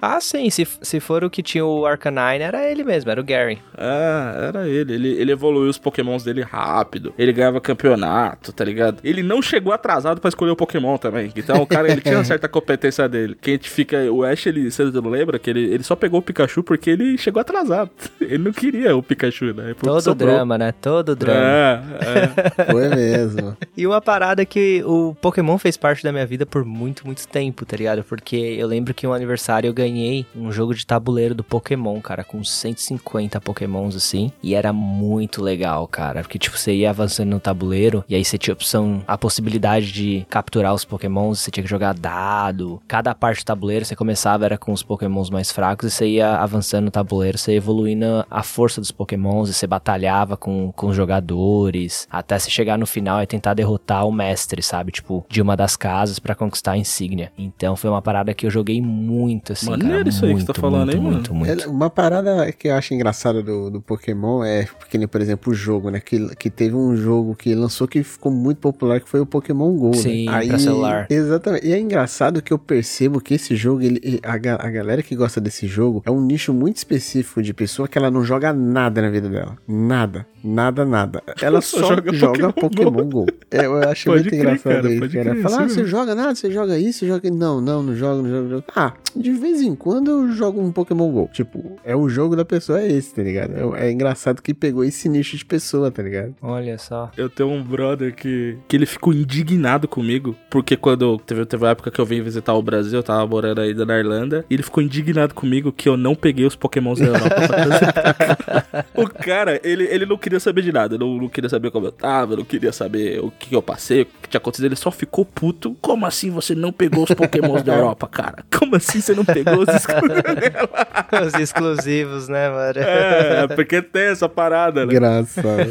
[0.00, 0.48] Ah, sim.
[0.50, 3.58] Se, se for o que tinha o Arcanine, era ele mesmo, era o Gary.
[3.76, 4.94] É, era ele.
[4.94, 5.08] ele.
[5.22, 7.12] Ele evoluiu os pokémons dele rápido.
[7.18, 8.98] Ele ganhava campeonato, tá ligado?
[9.04, 11.32] Ele não chegou atrasado pra escolher o pokémon também.
[11.36, 13.36] Então o cara, ele tinha uma certa competência dele.
[13.40, 14.10] Quem te fica...
[14.12, 15.38] O Ash, ele, você não lembra?
[15.38, 17.90] Que ele, ele só pegou o Pikachu porque ele chegou atrasado.
[18.20, 19.74] Ele não queria o Pikachu, né?
[19.74, 20.30] Porque Todo sobrou.
[20.30, 20.72] drama, né?
[20.72, 21.40] Todo drama.
[21.40, 22.64] É, é.
[22.70, 23.56] Foi mesmo.
[23.76, 27.66] E uma parada que o Pokémon fez parte da minha vida por muito, muito tempo,
[27.66, 28.04] tá ligado?
[28.04, 32.22] Porque eu lembro que um aniversário eu ganhei um jogo de tabuleiro do Pokémon, cara,
[32.24, 34.32] com 150 Pokémons assim.
[34.42, 36.22] E era muito legal, cara.
[36.22, 40.26] Porque, tipo, você ia avançando no tabuleiro e aí você tinha opção, a possibilidade de
[40.30, 42.80] capturar os Pokémons, você tinha que jogar dado.
[42.86, 46.36] Cada parte do tabuleiro você começava era com os Pokémons mais fracos e você ia
[46.36, 50.88] avançando no tabuleiro, você ia evoluindo a força dos Pokémons e você batalhava com, com
[50.88, 54.92] os jogadores, até você chegar no final e tentar derrotar o mestre, sabe?
[54.92, 57.32] Tipo, de uma das casas pra conquistar a insígnia.
[57.36, 60.08] Então foi uma parada que eu joguei muito, assim, Maneiro cara.
[60.08, 61.14] isso aí que você muito, tá falando, muito, hein, mano?
[61.16, 61.64] muito, muito.
[61.64, 65.52] É, Uma parada que eu acho engraçada do, do Pokémon é porque, nem, por exemplo,
[65.52, 66.00] o jogo, né?
[66.00, 69.72] Que, que teve um jogo que lançou que ficou muito popular, que foi o Pokémon
[69.76, 69.94] GO.
[69.94, 70.46] Sim, né?
[70.46, 71.06] pra celular.
[71.10, 71.66] Exatamente.
[71.66, 75.40] E é engraçado que eu percebo que esse jogo, ele, a, a galera que gosta
[75.40, 79.10] desse jogo é um nicho muito específico de pessoa que ela não joga nada na
[79.10, 79.56] vida dela.
[79.66, 80.26] Nada.
[80.44, 81.22] Nada, nada.
[81.40, 83.26] Ela Só só, joga joga, Pokémon Pokémon, Go.
[83.50, 85.30] É, eu acho Pode muito crer, engraçado cara, isso, pode cara.
[85.30, 87.30] crer, Falar, ah, você joga nada, você joga isso, você joga.
[87.30, 88.64] Não, não, não jogo, não jogo, não jogo.
[88.74, 91.30] Ah, de vez em quando eu jogo um Pokémon GO.
[91.32, 93.76] Tipo, é o jogo da pessoa, é esse, tá ligado?
[93.76, 96.34] É, é engraçado que pegou esse nicho de pessoa, tá ligado?
[96.42, 97.10] Olha só.
[97.16, 101.70] Eu tenho um brother que, que ele ficou indignado comigo, porque quando teve, teve uma
[101.70, 104.62] época que eu vim visitar o Brasil, eu tava morando ainda na Irlanda, e ele
[104.62, 108.84] ficou indignado comigo que eu não peguei os pokémons da Europa pra trazer pra cá.
[108.94, 111.92] O cara, ele, ele não queria saber de nada, não, não queria saber como eu
[111.92, 115.24] tava, não queria saber o que eu passei, o que tinha acontecido, ele só ficou
[115.24, 115.76] puto.
[115.80, 118.44] Como assim você não pegou os pokémons da Europa, cara?
[118.56, 119.68] Como assim você não pegou os
[121.26, 122.78] Os exclusivos, né, mano?
[122.78, 124.92] É, porque tem essa parada, né?
[124.92, 125.66] Engraçado.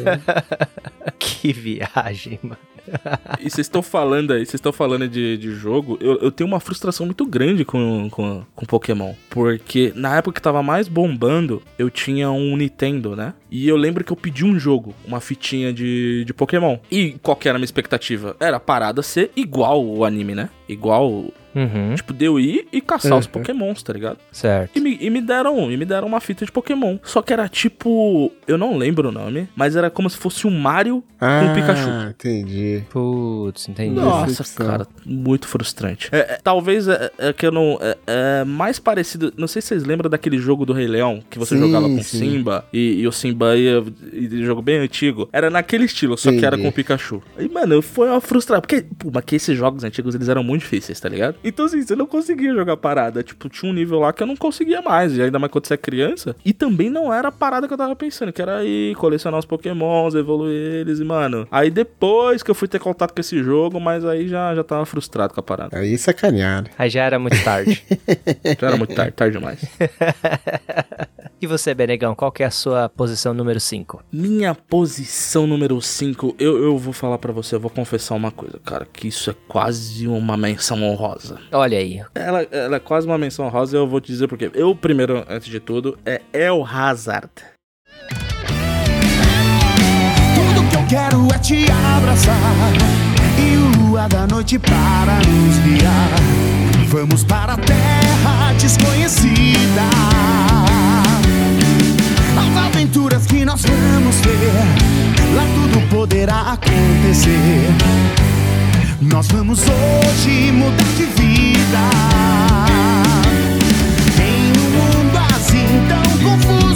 [1.18, 2.58] Que viagem, mano.
[3.40, 6.60] E vocês estão falando aí, vocês estão falando de, de jogo, eu, eu tenho uma
[6.60, 9.14] frustração muito grande com, com, com Pokémon.
[9.30, 13.36] Porque na época que tava mais bombando, eu tinha um Nintendo, né?
[13.52, 16.80] E eu lembro que eu pedi um jogo, uma fitinha de, de Pokémon.
[16.90, 18.36] E qual que era a minha expectativa?
[18.40, 20.50] Era parada ser igual o anime, né?
[20.68, 23.32] Igual, Uhum, tipo, de eu ir e caçar os Uhum.
[23.32, 24.18] Pokémons, tá ligado?
[24.32, 24.76] certo.
[24.78, 26.98] E me, e me deram, e me deram uma fita de Pokémon.
[27.04, 30.52] Só que era tipo, eu não lembro o nome, mas era como se fosse um
[30.52, 31.90] Mario ah, com Pikachu.
[32.10, 32.84] entendi.
[32.90, 33.96] Putz, entendi.
[33.96, 36.10] Nossa, cara, muito frustrante.
[36.12, 37.78] É, é, talvez é, é que eu não.
[37.82, 39.34] É, é mais parecido.
[39.38, 42.02] Não sei se vocês lembram daquele jogo do Rei Leão, que você Sim, jogava com
[42.02, 42.20] sim.
[42.20, 43.84] Simba e, e o Simba ia.
[44.14, 45.30] E, jogo bem antigo.
[45.32, 46.62] Era naquele estilo, só que era Entendi.
[46.64, 47.22] com o Pikachu.
[47.38, 48.62] E, mano, foi uma frustração.
[48.62, 51.36] Porque, pô, mas que esses jogos antigos eles eram muito difíceis, tá ligado?
[51.44, 53.24] Então, assim, você não conseguia jogar parada.
[53.24, 55.16] Tipo, tinha um nível lá que eu não conseguia mais.
[55.16, 56.36] E ainda mais quando você é criança.
[56.46, 59.46] E também não era a parada que eu tava pensando, que era ir colecionar os
[59.46, 61.00] pokémons, evoluir eles.
[61.00, 64.54] E, mano, aí depois que eu fui ter contato com esse jogo, mas aí já,
[64.56, 65.78] já tava frustrado com a parada.
[65.78, 66.68] Aí sacanearam.
[66.78, 67.82] Aí já era muito tarde.
[68.60, 69.60] Já era muito tarde, tarde demais.
[71.42, 74.04] e você, Benegão, qual que é a sua posição número 5?
[74.12, 78.60] Minha posição número 5, eu, eu vou falar pra você, eu vou confessar uma coisa,
[78.64, 81.40] cara, que isso é quase uma menção honrosa.
[81.52, 82.04] Olha aí.
[82.14, 84.52] Ela, ela é quase uma menção honrosa e eu vou te dizer porque.
[84.54, 87.32] Eu, primeiro, antes de tudo, é El Hazard.
[90.36, 92.36] Tudo que eu quero é te abraçar
[93.40, 96.10] e o luar da noite para nos guiar.
[96.88, 100.51] Vamos para a terra desconhecida.
[102.92, 107.70] As aventuras que nós vamos ter, lá tudo poderá acontecer.
[109.00, 111.80] Nós vamos hoje mudar de vida.
[114.20, 116.71] Em um mundo assim tão confuso.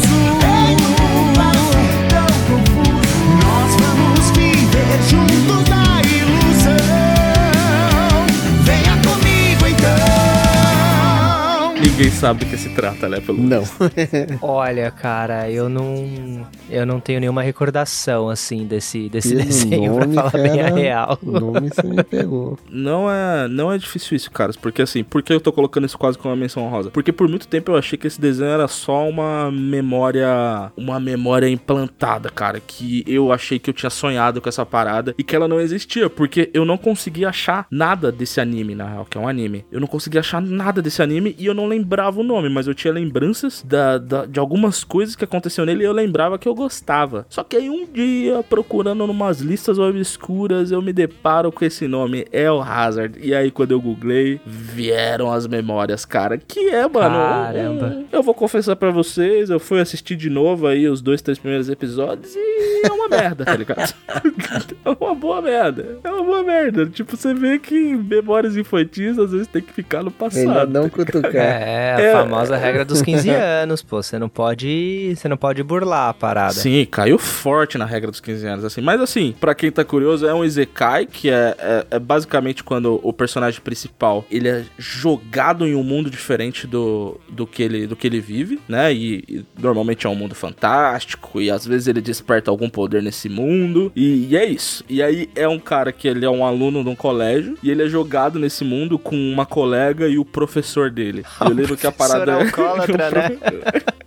[11.97, 13.21] Ninguém sabe do que se trata, né?
[13.21, 13.63] Pelo Não.
[14.41, 16.45] Olha, cara, eu não.
[16.69, 21.17] Eu não tenho nenhuma recordação, assim, desse, desse desenho, nome, pra falar bem a real.
[21.23, 22.59] O nome você me pegou.
[22.69, 24.57] Não é, não é difícil isso, caras.
[24.57, 26.91] Porque assim, por que eu tô colocando isso quase como uma menção rosa?
[26.91, 30.27] Porque por muito tempo eu achei que esse desenho era só uma memória.
[30.75, 32.59] Uma memória implantada, cara.
[32.59, 36.09] Que eu achei que eu tinha sonhado com essa parada e que ela não existia.
[36.09, 39.63] Porque eu não conseguia achar nada desse anime, na real, que é um anime.
[39.71, 41.84] Eu não conseguia achar nada desse anime e eu não lembrava
[42.19, 45.85] o nome, mas eu tinha lembranças da, da- de algumas coisas que aconteciam nele e
[45.85, 47.25] eu lembrava que eu gostava.
[47.29, 52.25] Só que aí um dia, procurando numas listas obscuras, eu me deparo com esse nome,
[52.31, 53.19] El Hazard.
[53.21, 56.37] E aí, quando eu googlei, vieram as memórias, cara.
[56.37, 57.15] Que é, mano.
[57.15, 57.85] Caramba.
[57.87, 61.37] um- eu vou confessar pra vocês, eu fui assistir de novo aí os dois, três
[61.37, 63.93] primeiros episódios e é uma merda, tá ligado?
[64.85, 65.99] é uma boa merda.
[66.03, 66.85] É uma boa merda.
[66.85, 70.45] Tipo, você vê que memórias infantis às vezes tem que ficar no passado.
[70.47, 71.35] Melhor não tá cutucar.
[71.35, 72.11] É, a É.
[72.13, 74.01] famosa regra dos 15 anos, pô.
[74.01, 75.13] Você não pode.
[75.15, 76.53] Você não pode burlar a parada.
[76.53, 78.81] Sim, caiu forte na regra dos 15 anos, assim.
[78.81, 82.99] Mas assim, pra quem tá curioso, é um Izekai, que é, é, é basicamente quando
[83.03, 87.95] o personagem principal, ele é jogado em um mundo diferente do, do, que, ele, do
[87.95, 88.93] que ele vive, né?
[88.93, 93.29] E, e normalmente é um mundo fantástico, e às vezes ele desperta algum poder nesse
[93.29, 94.83] mundo, e, e é isso.
[94.89, 97.83] E aí é um cara que ele é um aluno de um colégio, e ele
[97.83, 101.23] é jogado nesse mundo com uma colega e o professor dele.
[101.45, 102.33] E lembro que a parada...
[102.35, 103.37] alcoólatra, né?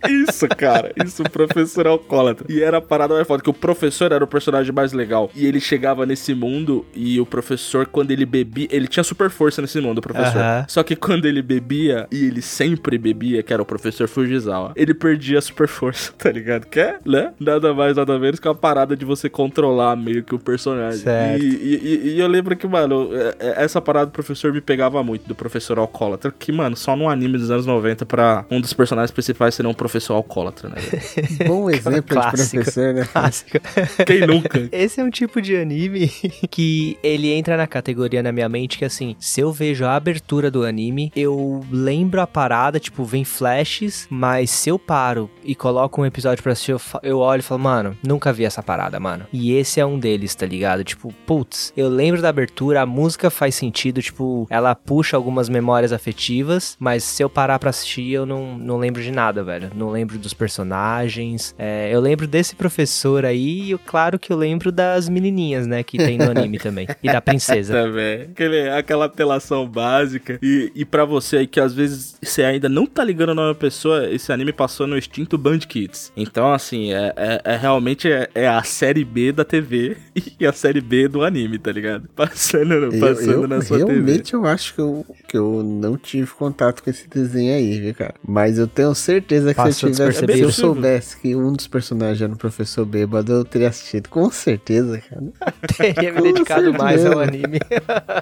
[0.09, 0.91] Isso, cara.
[1.05, 2.45] Isso, o professor alcoólatra.
[2.49, 5.29] E era a parada mais foda, que o professor era o personagem mais legal.
[5.35, 9.61] E ele chegava nesse mundo e o professor, quando ele bebia, ele tinha super força
[9.61, 10.37] nesse mundo, o professor.
[10.39, 10.65] Aham.
[10.67, 14.93] Só que quando ele bebia, e ele sempre bebia, que era o professor Fujisawa, ele
[14.93, 16.65] perdia a super força, tá ligado?
[16.67, 17.33] Que é, né?
[17.39, 20.99] Nada mais, nada menos que uma parada de você controlar meio que o personagem.
[21.01, 21.43] Certo.
[21.43, 25.03] E, e- e- eu lembro que, mano, é- é- essa parada do professor me pegava
[25.03, 28.73] muito, do professor alcoólatra, que, mano, só num anime dos anos 90 pra um dos
[28.73, 30.75] personagens principais ser um professor alcoólatra, né?
[31.47, 32.63] Bom exemplo de Clássico.
[32.63, 33.07] professor, né?
[33.11, 33.51] Clássico.
[34.05, 34.69] Quem nunca?
[34.71, 36.07] Esse é um tipo de anime
[36.49, 40.49] que ele entra na categoria na minha mente que assim, se eu vejo a abertura
[40.51, 46.01] do anime, eu lembro a parada, tipo, vem flashes, mas se eu paro e coloco
[46.01, 49.25] um episódio pra assistir, eu, eu olho e falo, mano, nunca vi essa parada, mano.
[49.31, 50.83] E esse é um deles, tá ligado?
[50.83, 55.91] Tipo, putz, eu lembro da abertura, a música faz sentido, tipo, ela puxa algumas memórias
[55.91, 59.71] afetivas, mas se eu parar pra assistir, eu não, não lembro de nada, velho.
[59.73, 61.55] Não lembro dos personagens.
[61.57, 65.97] É, eu lembro desse professor aí, e claro que eu lembro das menininhas, né, que
[65.97, 66.85] tem no anime também.
[67.01, 67.73] E da princesa.
[67.73, 68.23] Também.
[68.23, 70.37] Aquele, aquela apelação básica.
[70.41, 73.53] E, e pra você aí que às vezes você ainda não tá ligando o nome
[73.53, 76.11] da pessoa, esse anime passou no extinto Band Kids.
[76.17, 79.95] Então, assim, é, é- é realmente é, é a série B da TV
[80.37, 82.09] e a série B do anime, tá ligado?
[82.13, 83.93] Passando, Eu, passando eu na sua TV.
[83.93, 87.93] realmente eu acho que eu, que eu não tive contato com esse desenho aí, viu,
[87.93, 88.15] cara?
[88.25, 91.67] Mas eu tenho certeza que Passou se eu, tivesse, se eu soubesse que um dos
[91.67, 94.09] personagens era um professor bêbado, eu teria assistido.
[94.09, 95.23] Com certeza, cara.
[95.93, 97.59] Teria me dedicado mais ao anime.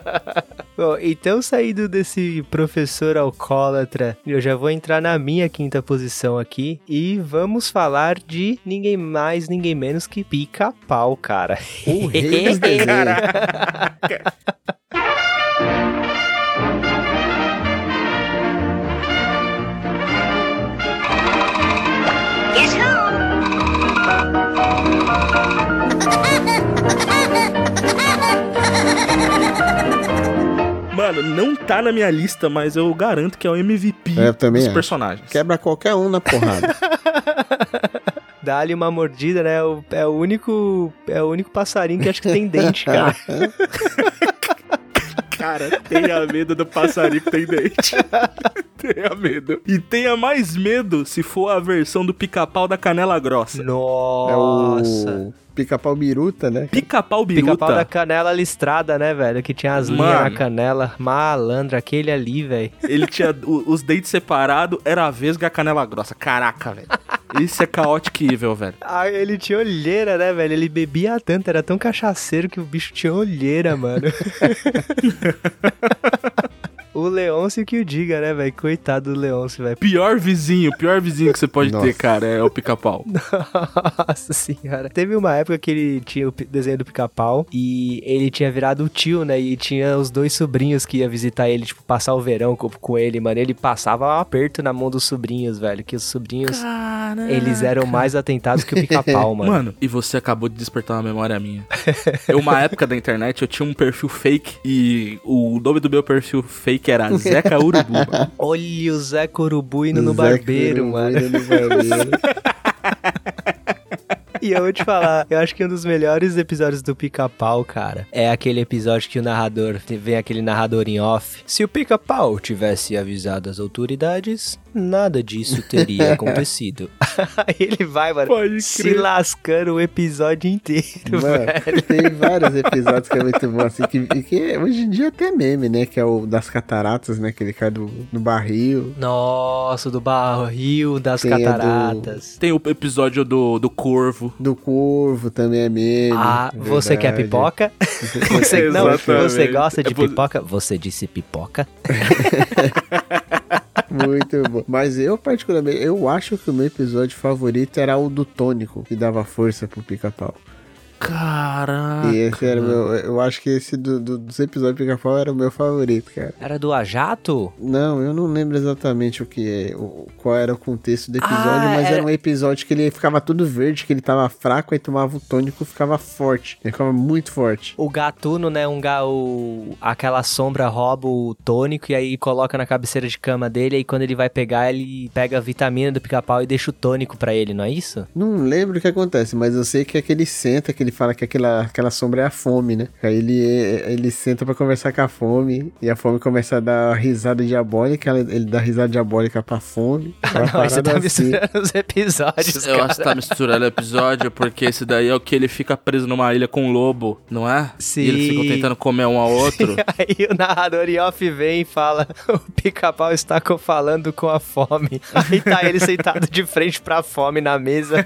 [0.77, 6.79] Bom, então saindo desse professor alcoólatra, eu já vou entrar na minha quinta posição aqui
[6.87, 11.57] e vamos falar de ninguém mais, ninguém menos que pica-pau, cara.
[11.85, 12.87] O rei dos desenhos.
[30.97, 34.33] Mano, não tá na minha lista, mas eu garanto que é o MVP É, eu
[34.33, 34.73] também dos acho.
[34.73, 35.29] personagens.
[35.29, 36.75] Quebra qualquer um na porrada.
[38.41, 39.61] Dá-lhe uma mordida, né?
[39.63, 43.15] O- É o único, é o único passarinho que acho que tem dente, cara.
[45.37, 47.91] Cara, tenha medo do passarinho que tem dente.
[48.77, 49.61] tenha medo.
[49.67, 53.61] E tenha mais medo se for a versão do pica-pau da canela grossa.
[53.61, 55.11] É Nossa.
[55.11, 56.67] o pica-pau biruta, né?
[56.71, 57.51] Pica-pau biruta.
[57.51, 59.43] Pica-pau da canela listrada, né, velho?
[59.43, 60.93] Que tinha as linhas na canela.
[60.97, 62.71] Malandro, aquele ali, velho.
[62.83, 66.15] Ele tinha o- os dentes separados, era a vesga e a canela grossa.
[66.15, 66.87] Caraca, velho.
[67.41, 68.75] Isso é caótico evil, velho.
[68.79, 70.53] Ah, ele tinha olheira, né, velho?
[70.53, 74.03] Ele bebia tanto, era tão cachaceiro que o bicho tinha olheira, mano.
[76.97, 78.51] o Leôncio que o diga, né, velho?
[78.53, 79.77] Coitado do Leôncio, velho.
[79.77, 81.85] Pior vizinho, pior vizinho que você pode Nossa.
[81.85, 83.05] ter, cara, é o pica-pau.
[84.07, 84.89] Nossa senhora.
[84.89, 88.89] Teve uma época que ele tinha o desenho do pica-pau e ele tinha virado o
[88.89, 89.39] tio, né?
[89.39, 92.97] E tinha os dois sobrinhos que ia visitar ele, tipo, passar o verão com, com
[92.97, 93.39] ele, mano.
[93.39, 95.83] Ele passava um aperto na mão dos sobrinhos, velho.
[95.83, 97.31] Que os sobrinhos Caraca.
[97.31, 99.51] Eles eram mais atentados que o pica-pau, mano.
[99.51, 101.63] Mano, e você acabou de despertar uma memória minha.
[102.27, 106.01] eu, uma época da internet, eu tinha um perfil fake e o nome do meu
[106.01, 107.93] perfil fake era Zeca Urubu.
[108.37, 111.17] Olha o Zé Corubu indo no Zé barbeiro, Corubu mano.
[111.19, 112.11] indo no barbeiro.
[114.47, 118.07] E eu vou te falar, eu acho que um dos melhores episódios do Pica-Pau, cara,
[118.11, 121.43] é aquele episódio que o narrador, vem aquele narrador em off.
[121.45, 126.89] Se o Pica-Pau tivesse avisado as autoridades, nada disso teria acontecido.
[127.45, 129.01] Aí ele vai, mano, Pode se crer.
[129.01, 131.21] lascando o episódio inteiro, velho.
[131.21, 135.09] Mano, tem vários episódios que é muito bom, assim, que, e que hoje em dia
[135.09, 135.85] até meme, né?
[135.85, 137.31] Que é o das cataratas, né?
[137.31, 138.93] Que ele cai do, no barril.
[138.97, 142.37] Nossa, do barril das Tem a do- cataratas.
[142.37, 144.33] Tem o episódio do, do Corvo.
[144.39, 146.11] Do corvo também é meme.
[146.15, 147.71] Ah, você quer pipoca?
[148.29, 149.23] Você, não, Exatamente.
[149.31, 150.39] você gosta de É por- pipoca?
[150.41, 151.67] Você disse pipoca?
[153.89, 154.63] Muito bom.
[154.67, 158.95] Mas eu, particularmente, eu acho que o meu episódio favorito era o do tônico, que
[158.95, 160.35] dava força pro pica-pau.
[160.99, 162.07] Caraca.
[162.13, 162.93] E esse era o meu.
[162.95, 166.33] Eu acho que esse do, do- dos episódios pica-pau era o meu favorito, cara.
[166.39, 167.51] Era do Ajato?
[167.59, 171.41] Não, eu não lembro exatamente o que é, o, qual era o contexto do episódio,
[171.43, 171.95] Ah, mas era...
[171.97, 175.19] era- um episódio que ele ficava tudo verde, que ele tava fraco, aí tomava o
[175.19, 176.57] tônico ficava forte.
[176.63, 177.73] Ele ficava muito forte.
[177.77, 178.67] O gatuno, né?
[178.67, 183.49] Um ga, o, aquela sombra rouba o tônico e aí coloca na cabeceira de cama
[183.49, 183.77] dele.
[183.77, 187.17] E quando ele vai pegar, ele pega a vitamina do pica-pau e deixa o tônico
[187.17, 188.07] pra ele, não é isso?
[188.15, 190.91] Não lembro o que acontece, mas eu sei que é que ele senta, que ele
[190.91, 192.87] fala que aquela, aquela sombra é a fome, né?
[193.03, 196.93] Aí ele, ele senta pra conversar com a fome, e a fome começa a dar
[196.93, 200.15] risada diabólica, ele dá risada diabólica pra fome.
[200.33, 201.03] Uma não, você tá assim.
[201.03, 202.85] misturando os episódios, Eu cara.
[202.85, 206.07] acho que tá misturando o episódio, porque esse daí é o que ele fica preso
[206.07, 207.71] numa ilha com um lobo, não é?
[207.77, 208.01] Sim.
[208.01, 209.75] E eles ficam tentando comer um ao outro.
[209.99, 215.01] Aí o narrador em off vem e fala: O pica-pau está falando com a fome.
[215.13, 218.05] Aí tá ele sentado de frente pra fome na mesa.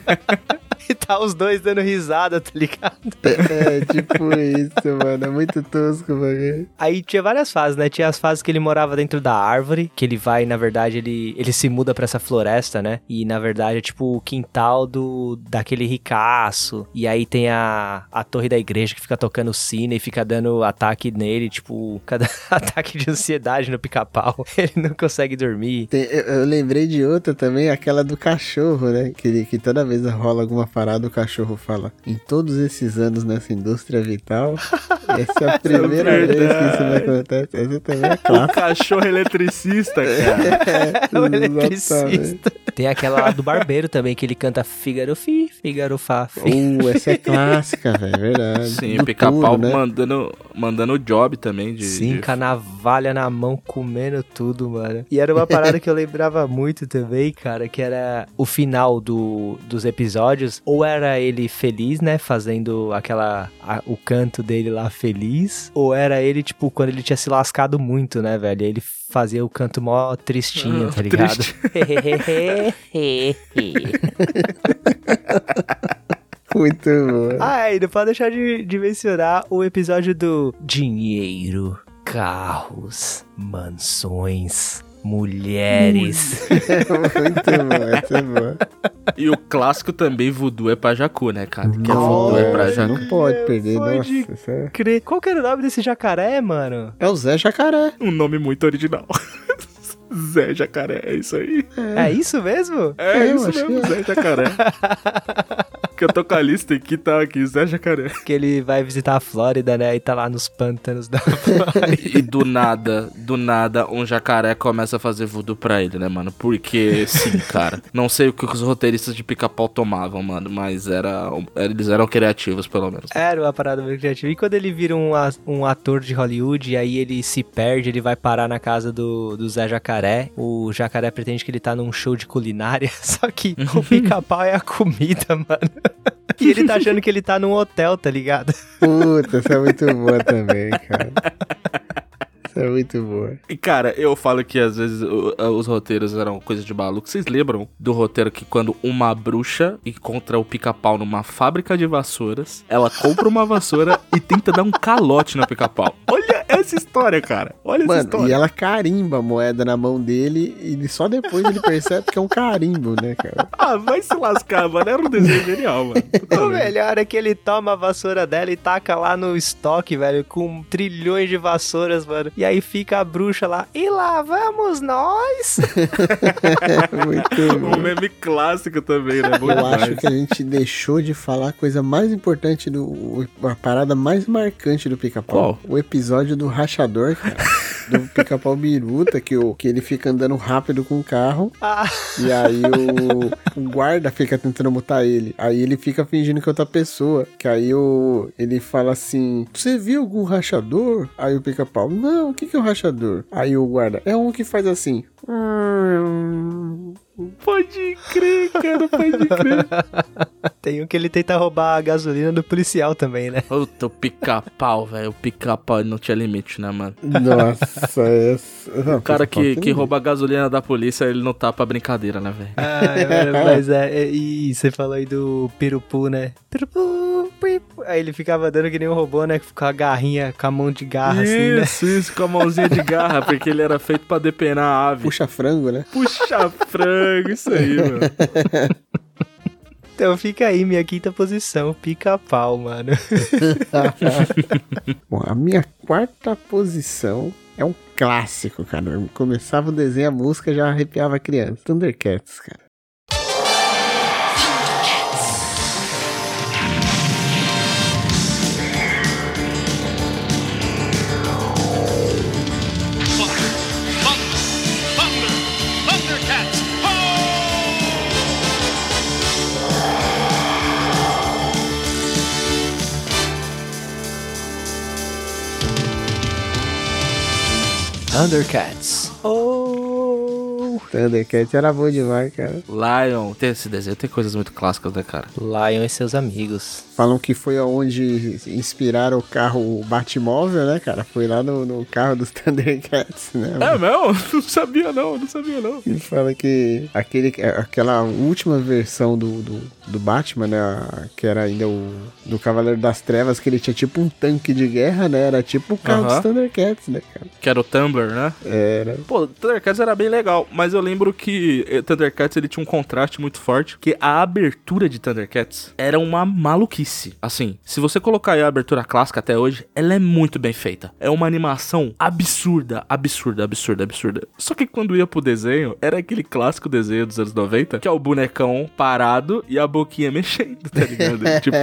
[0.90, 2.98] e tá os dois dando risada, tá ligado?
[3.24, 5.26] É, tipo isso, mano.
[5.26, 6.68] É muito tosco, mano.
[6.78, 7.90] Aí tinha várias fases, né?
[7.90, 11.34] Tinha as fases que ele morava dentro da árvore, que ele vai, na verdade, ele,
[11.38, 13.00] ele se muda pra essa floresta, né?
[13.08, 16.88] E na verdade é tipo o quintal do daquele ricaço.
[16.94, 20.64] E aí tem a, a torre da igreja que fica tocando sino e fica dando
[20.64, 24.46] ataque nele, tipo, cada ataque de ansiedade no pica-pau.
[24.58, 25.88] Ele não consegue dormir.
[25.88, 29.12] Tem- eu, eu lembrei de outra também, aquela do cachorro, né?
[29.16, 33.54] Que, que toda vez rola alguma parada, o cachorro fala: Em todos esses anos nessa
[33.54, 34.56] indústria vital,
[35.08, 37.50] essa é a primeira vez que isso me acontece.
[37.54, 38.54] Essa também é o clássica.
[38.62, 40.02] cachorro eletricista,
[40.64, 41.02] cara.
[41.14, 42.52] É o eletricista.
[42.74, 46.30] Tem aquela lá do barbeiro também, que ele canta Fígaro Fi, Fígaro Fá.
[46.38, 48.70] Uh, essa é clássica, velho, é verdade.
[48.70, 49.72] Sim, o pica-pau né?
[49.72, 51.84] mandando, mandando o job também de.
[51.84, 55.06] Sim, de- com a navalha na mão, comendo tudo, mano.
[55.12, 59.60] E era uma parada que eu lembrava muito também, cara, que era o final do,
[59.68, 60.61] dos episódios.
[60.64, 63.50] Ou era ele feliz, né, fazendo aquela...
[63.62, 65.72] a- o canto dele lá feliz.
[65.74, 68.64] Ou era ele, tipo, quando ele tinha se lascado muito, né, velho.
[68.64, 71.36] Ele fazia o canto mó tristinho, tá ligado?
[71.36, 71.56] triste.
[76.54, 77.38] Muito bom.
[77.40, 86.48] ah, e não pode deixar de, de mencionar o episódio do Dinheiro, Carros, Mansões, Mulheres.
[86.50, 88.58] Muito bom, é boa.
[89.18, 91.70] E o clássico também, voodoo é pra Jacu, né, cara?
[91.70, 92.94] Que é voodoo é pra Jacu.
[92.94, 94.34] não pode perder, Pode nossa.
[94.34, 94.70] isso é...
[94.72, 95.02] Crer.
[95.02, 96.94] Qual que era o nome desse jacaré, mano?
[97.00, 97.94] é o Zé Jacaré.
[98.00, 99.06] Um nome muito original.
[100.34, 101.66] Zé Jacaré, é isso aí.
[101.96, 102.94] É, isso mesmo?
[102.98, 103.90] É, É, isso mesmo, que é.
[103.90, 104.44] Zé Jacaré.
[106.02, 108.10] que eu tô com a lista aqui, tá aqui, Zé Jacaré.
[108.26, 109.96] Que ele vai visitar a Flórida, né?
[109.96, 111.96] E tá lá nos pântanos da Flórida.
[112.04, 116.32] E do nada, do nada, um jacaré começa a fazer voodoo pra ele, né, mano?
[116.32, 117.80] Porque, sim, cara.
[117.94, 122.66] Não sei o que os roteiristas de pica-pau tomavam, mano, mas era, eles eram criativos,
[122.66, 123.12] pelo menos.
[123.14, 124.32] Era uma parada muito criativa.
[124.32, 125.12] E quando ele vira um,
[125.46, 129.38] um ator de Hollywood, e aí ele se perde, ele vai parar na casa do,
[129.38, 130.32] do Zé Jacaré.
[130.36, 134.56] O jacaré pretende que ele tá num show de culinária, só que o pica-pau é
[134.56, 135.91] a comida, mano.
[136.42, 138.54] E ele tá achando que ele tá num hotel, tá ligado?
[138.80, 141.12] Puta, essa é muito boa também, cara.
[142.52, 143.38] Essa é muito boa.
[143.50, 147.10] E, cara, eu falo que às vezes os roteiros eram coisa de maluco.
[147.10, 152.64] Vocês lembram do roteiro que quando uma bruxa encontra o pica-pau numa fábrica de vassouras,
[152.68, 155.94] ela compra uma vassoura e tenta dar um calote no pica-pau?
[156.08, 157.56] Olha essa história, cara.
[157.64, 158.30] Olha essa Mano, história.
[158.30, 162.22] e ela carimba a moeda na mão dele e só depois ele percebe que é
[162.22, 163.48] um carimbo, né, cara?
[163.62, 164.90] Ah, vai se lascar, mano.
[164.90, 166.02] Era um desenho genial, mano.
[166.42, 170.24] O melhor é que ele toma a vassoura dela e taca lá no estoque, velho,
[170.24, 172.32] com trilhões de vassouras, mano.
[172.42, 175.60] E aí fica a bruxa lá, e lá vamos nós!
[177.06, 177.78] Muito Um bom.
[177.78, 179.38] meme clássico também, né?
[179.38, 179.84] Bom Eu demais.
[179.84, 183.28] acho que a gente deixou de falar a coisa mais importante do.
[183.44, 185.60] A parada mais marcante do pica-pau.
[185.68, 187.38] O episódio do rachador, cara.
[187.90, 191.52] Do pica-pau biruta, que, o, que ele fica andando rápido com o carro.
[191.62, 191.90] Ah,
[192.20, 192.62] E aí
[193.56, 195.34] o, o guarda fica tentando mutar ele.
[195.38, 197.28] Aí ele fica fingindo que é outra pessoa.
[197.38, 201.10] Que aí o, ele fala assim: Você viu algum rachador?
[201.18, 203.24] Aí o pica-pau: Não, o que, que é o rachador?
[203.32, 205.04] Aí o guarda: É um que faz assim.
[205.28, 206.94] "Hum."
[207.44, 209.66] Pode crer, cara, pode crer.
[210.62, 213.42] tem um que ele tenta roubar a gasolina do policial também, né?
[213.42, 215.10] Puta, o pica-pau, velho.
[215.10, 216.96] O pica-pau não tinha limite, né, mano?
[217.04, 218.98] Nossa, essa.
[218.98, 222.34] O cara que, que rouba a gasolina da polícia, ele não tá pra brincadeira, né,
[222.38, 222.52] velho?
[222.58, 226.32] Ah, é, mas é, é- E você falou aí do Pirupu, né?
[226.50, 227.84] Pirupu, pipu.
[227.86, 229.40] Aí ele ficava dando que nem um robô, né?
[229.56, 231.64] Com a garrinha, com a mão de garra, assim, né?
[231.64, 235.04] Isso, isso, com a mãozinha de garra, porque ele era feito pra depenar a ave.
[235.04, 235.86] Puxa frango, né?
[235.92, 238.00] Puxa frango, isso aí, mano.
[239.94, 242.92] Então fica aí minha quinta posição, pica-pau, mano.
[245.08, 248.90] Bom, a minha quarta posição é um clássico, cara.
[248.90, 251.62] Eu começava o desenho, a música já arrepiava a criança.
[251.64, 252.71] Thundercats, cara.
[278.12, 279.10] Thundercats.
[279.24, 280.78] Oh!
[280.92, 282.62] Thundercats era bom demais, cara.
[282.68, 285.28] Lion, tem esse desenho, tem coisas muito clássicas, né, cara?
[285.40, 286.84] Lion e seus amigos.
[287.02, 291.04] Falam que foi onde inspiraram o carro o Batmóvel, né, cara?
[291.04, 293.58] Foi lá no, no carro dos Thundercats, né?
[293.60, 294.22] É mesmo?
[294.32, 295.82] Não sabia não, não sabia não.
[295.86, 301.10] Ele fala que aquele, aquela última versão do, do, do Batman, né?
[301.16, 301.92] Que era ainda o
[302.24, 305.22] do Cavaleiro das Trevas, que ele tinha tipo um tanque de guerra, né?
[305.22, 307.26] Era tipo o carro dos Thundercats, né, cara?
[307.42, 308.34] Que era o Tumblr, né?
[308.46, 308.98] Era.
[309.08, 313.20] Pô, Thundercats era bem legal, mas eu lembro que eh, Thundercats ele tinha um contraste
[313.20, 316.91] muito forte, que a abertura de Thundercats era uma maluquice.
[317.22, 320.92] Assim, se você colocar aí a abertura clássica até hoje, ela é muito bem feita.
[321.00, 324.28] É uma animação absurda, absurda, absurda, absurda.
[324.38, 327.92] Só que quando ia pro desenho, era aquele clássico desenho dos anos 90, que é
[327.92, 331.22] o bonecão parado e a boquinha mexendo, tá ligado?
[331.42, 331.58] tipo,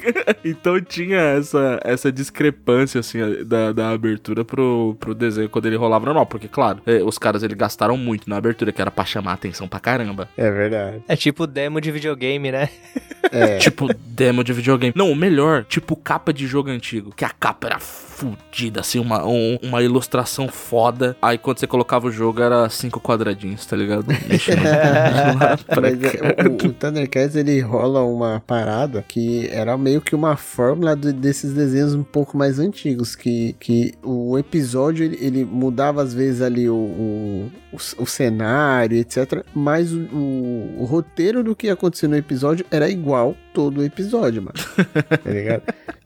[0.44, 6.06] então tinha essa, essa discrepância, assim, da, da abertura pro, pro desenho quando ele rolava
[6.06, 9.32] normal, porque, claro, eh, os caras ele gastaram muito na abertura, que era pra chamar
[9.32, 10.28] a atenção pra caramba.
[10.36, 11.02] É verdade.
[11.08, 12.68] É tipo demo de videogame, né?
[13.32, 13.58] É.
[13.58, 14.59] Tipo, demo de videogame.
[14.96, 17.12] Não, o melhor, tipo capa de jogo antigo.
[17.16, 21.16] Que a capa era fudida, assim, uma, um- uma ilustração foda.
[21.22, 24.04] Aí quando você colocava o jogo era cinco quadradinhos, tá ligado?
[24.28, 25.64] Mexendo é,
[26.48, 31.52] o, o Thundercats ele rola uma parada que era meio que uma fórmula do- desses
[31.54, 36.68] desenhos um pouco mais antigos, que, que o episódio ele, ele mudava às vezes ali
[36.68, 39.42] o, o, o, o cenário, etc.
[39.54, 43.84] Mas o, o, o roteiro do que ia acontecer no episódio era igual todo o
[43.84, 44.49] episódio, mano.
[45.22, 45.62] tá ligado?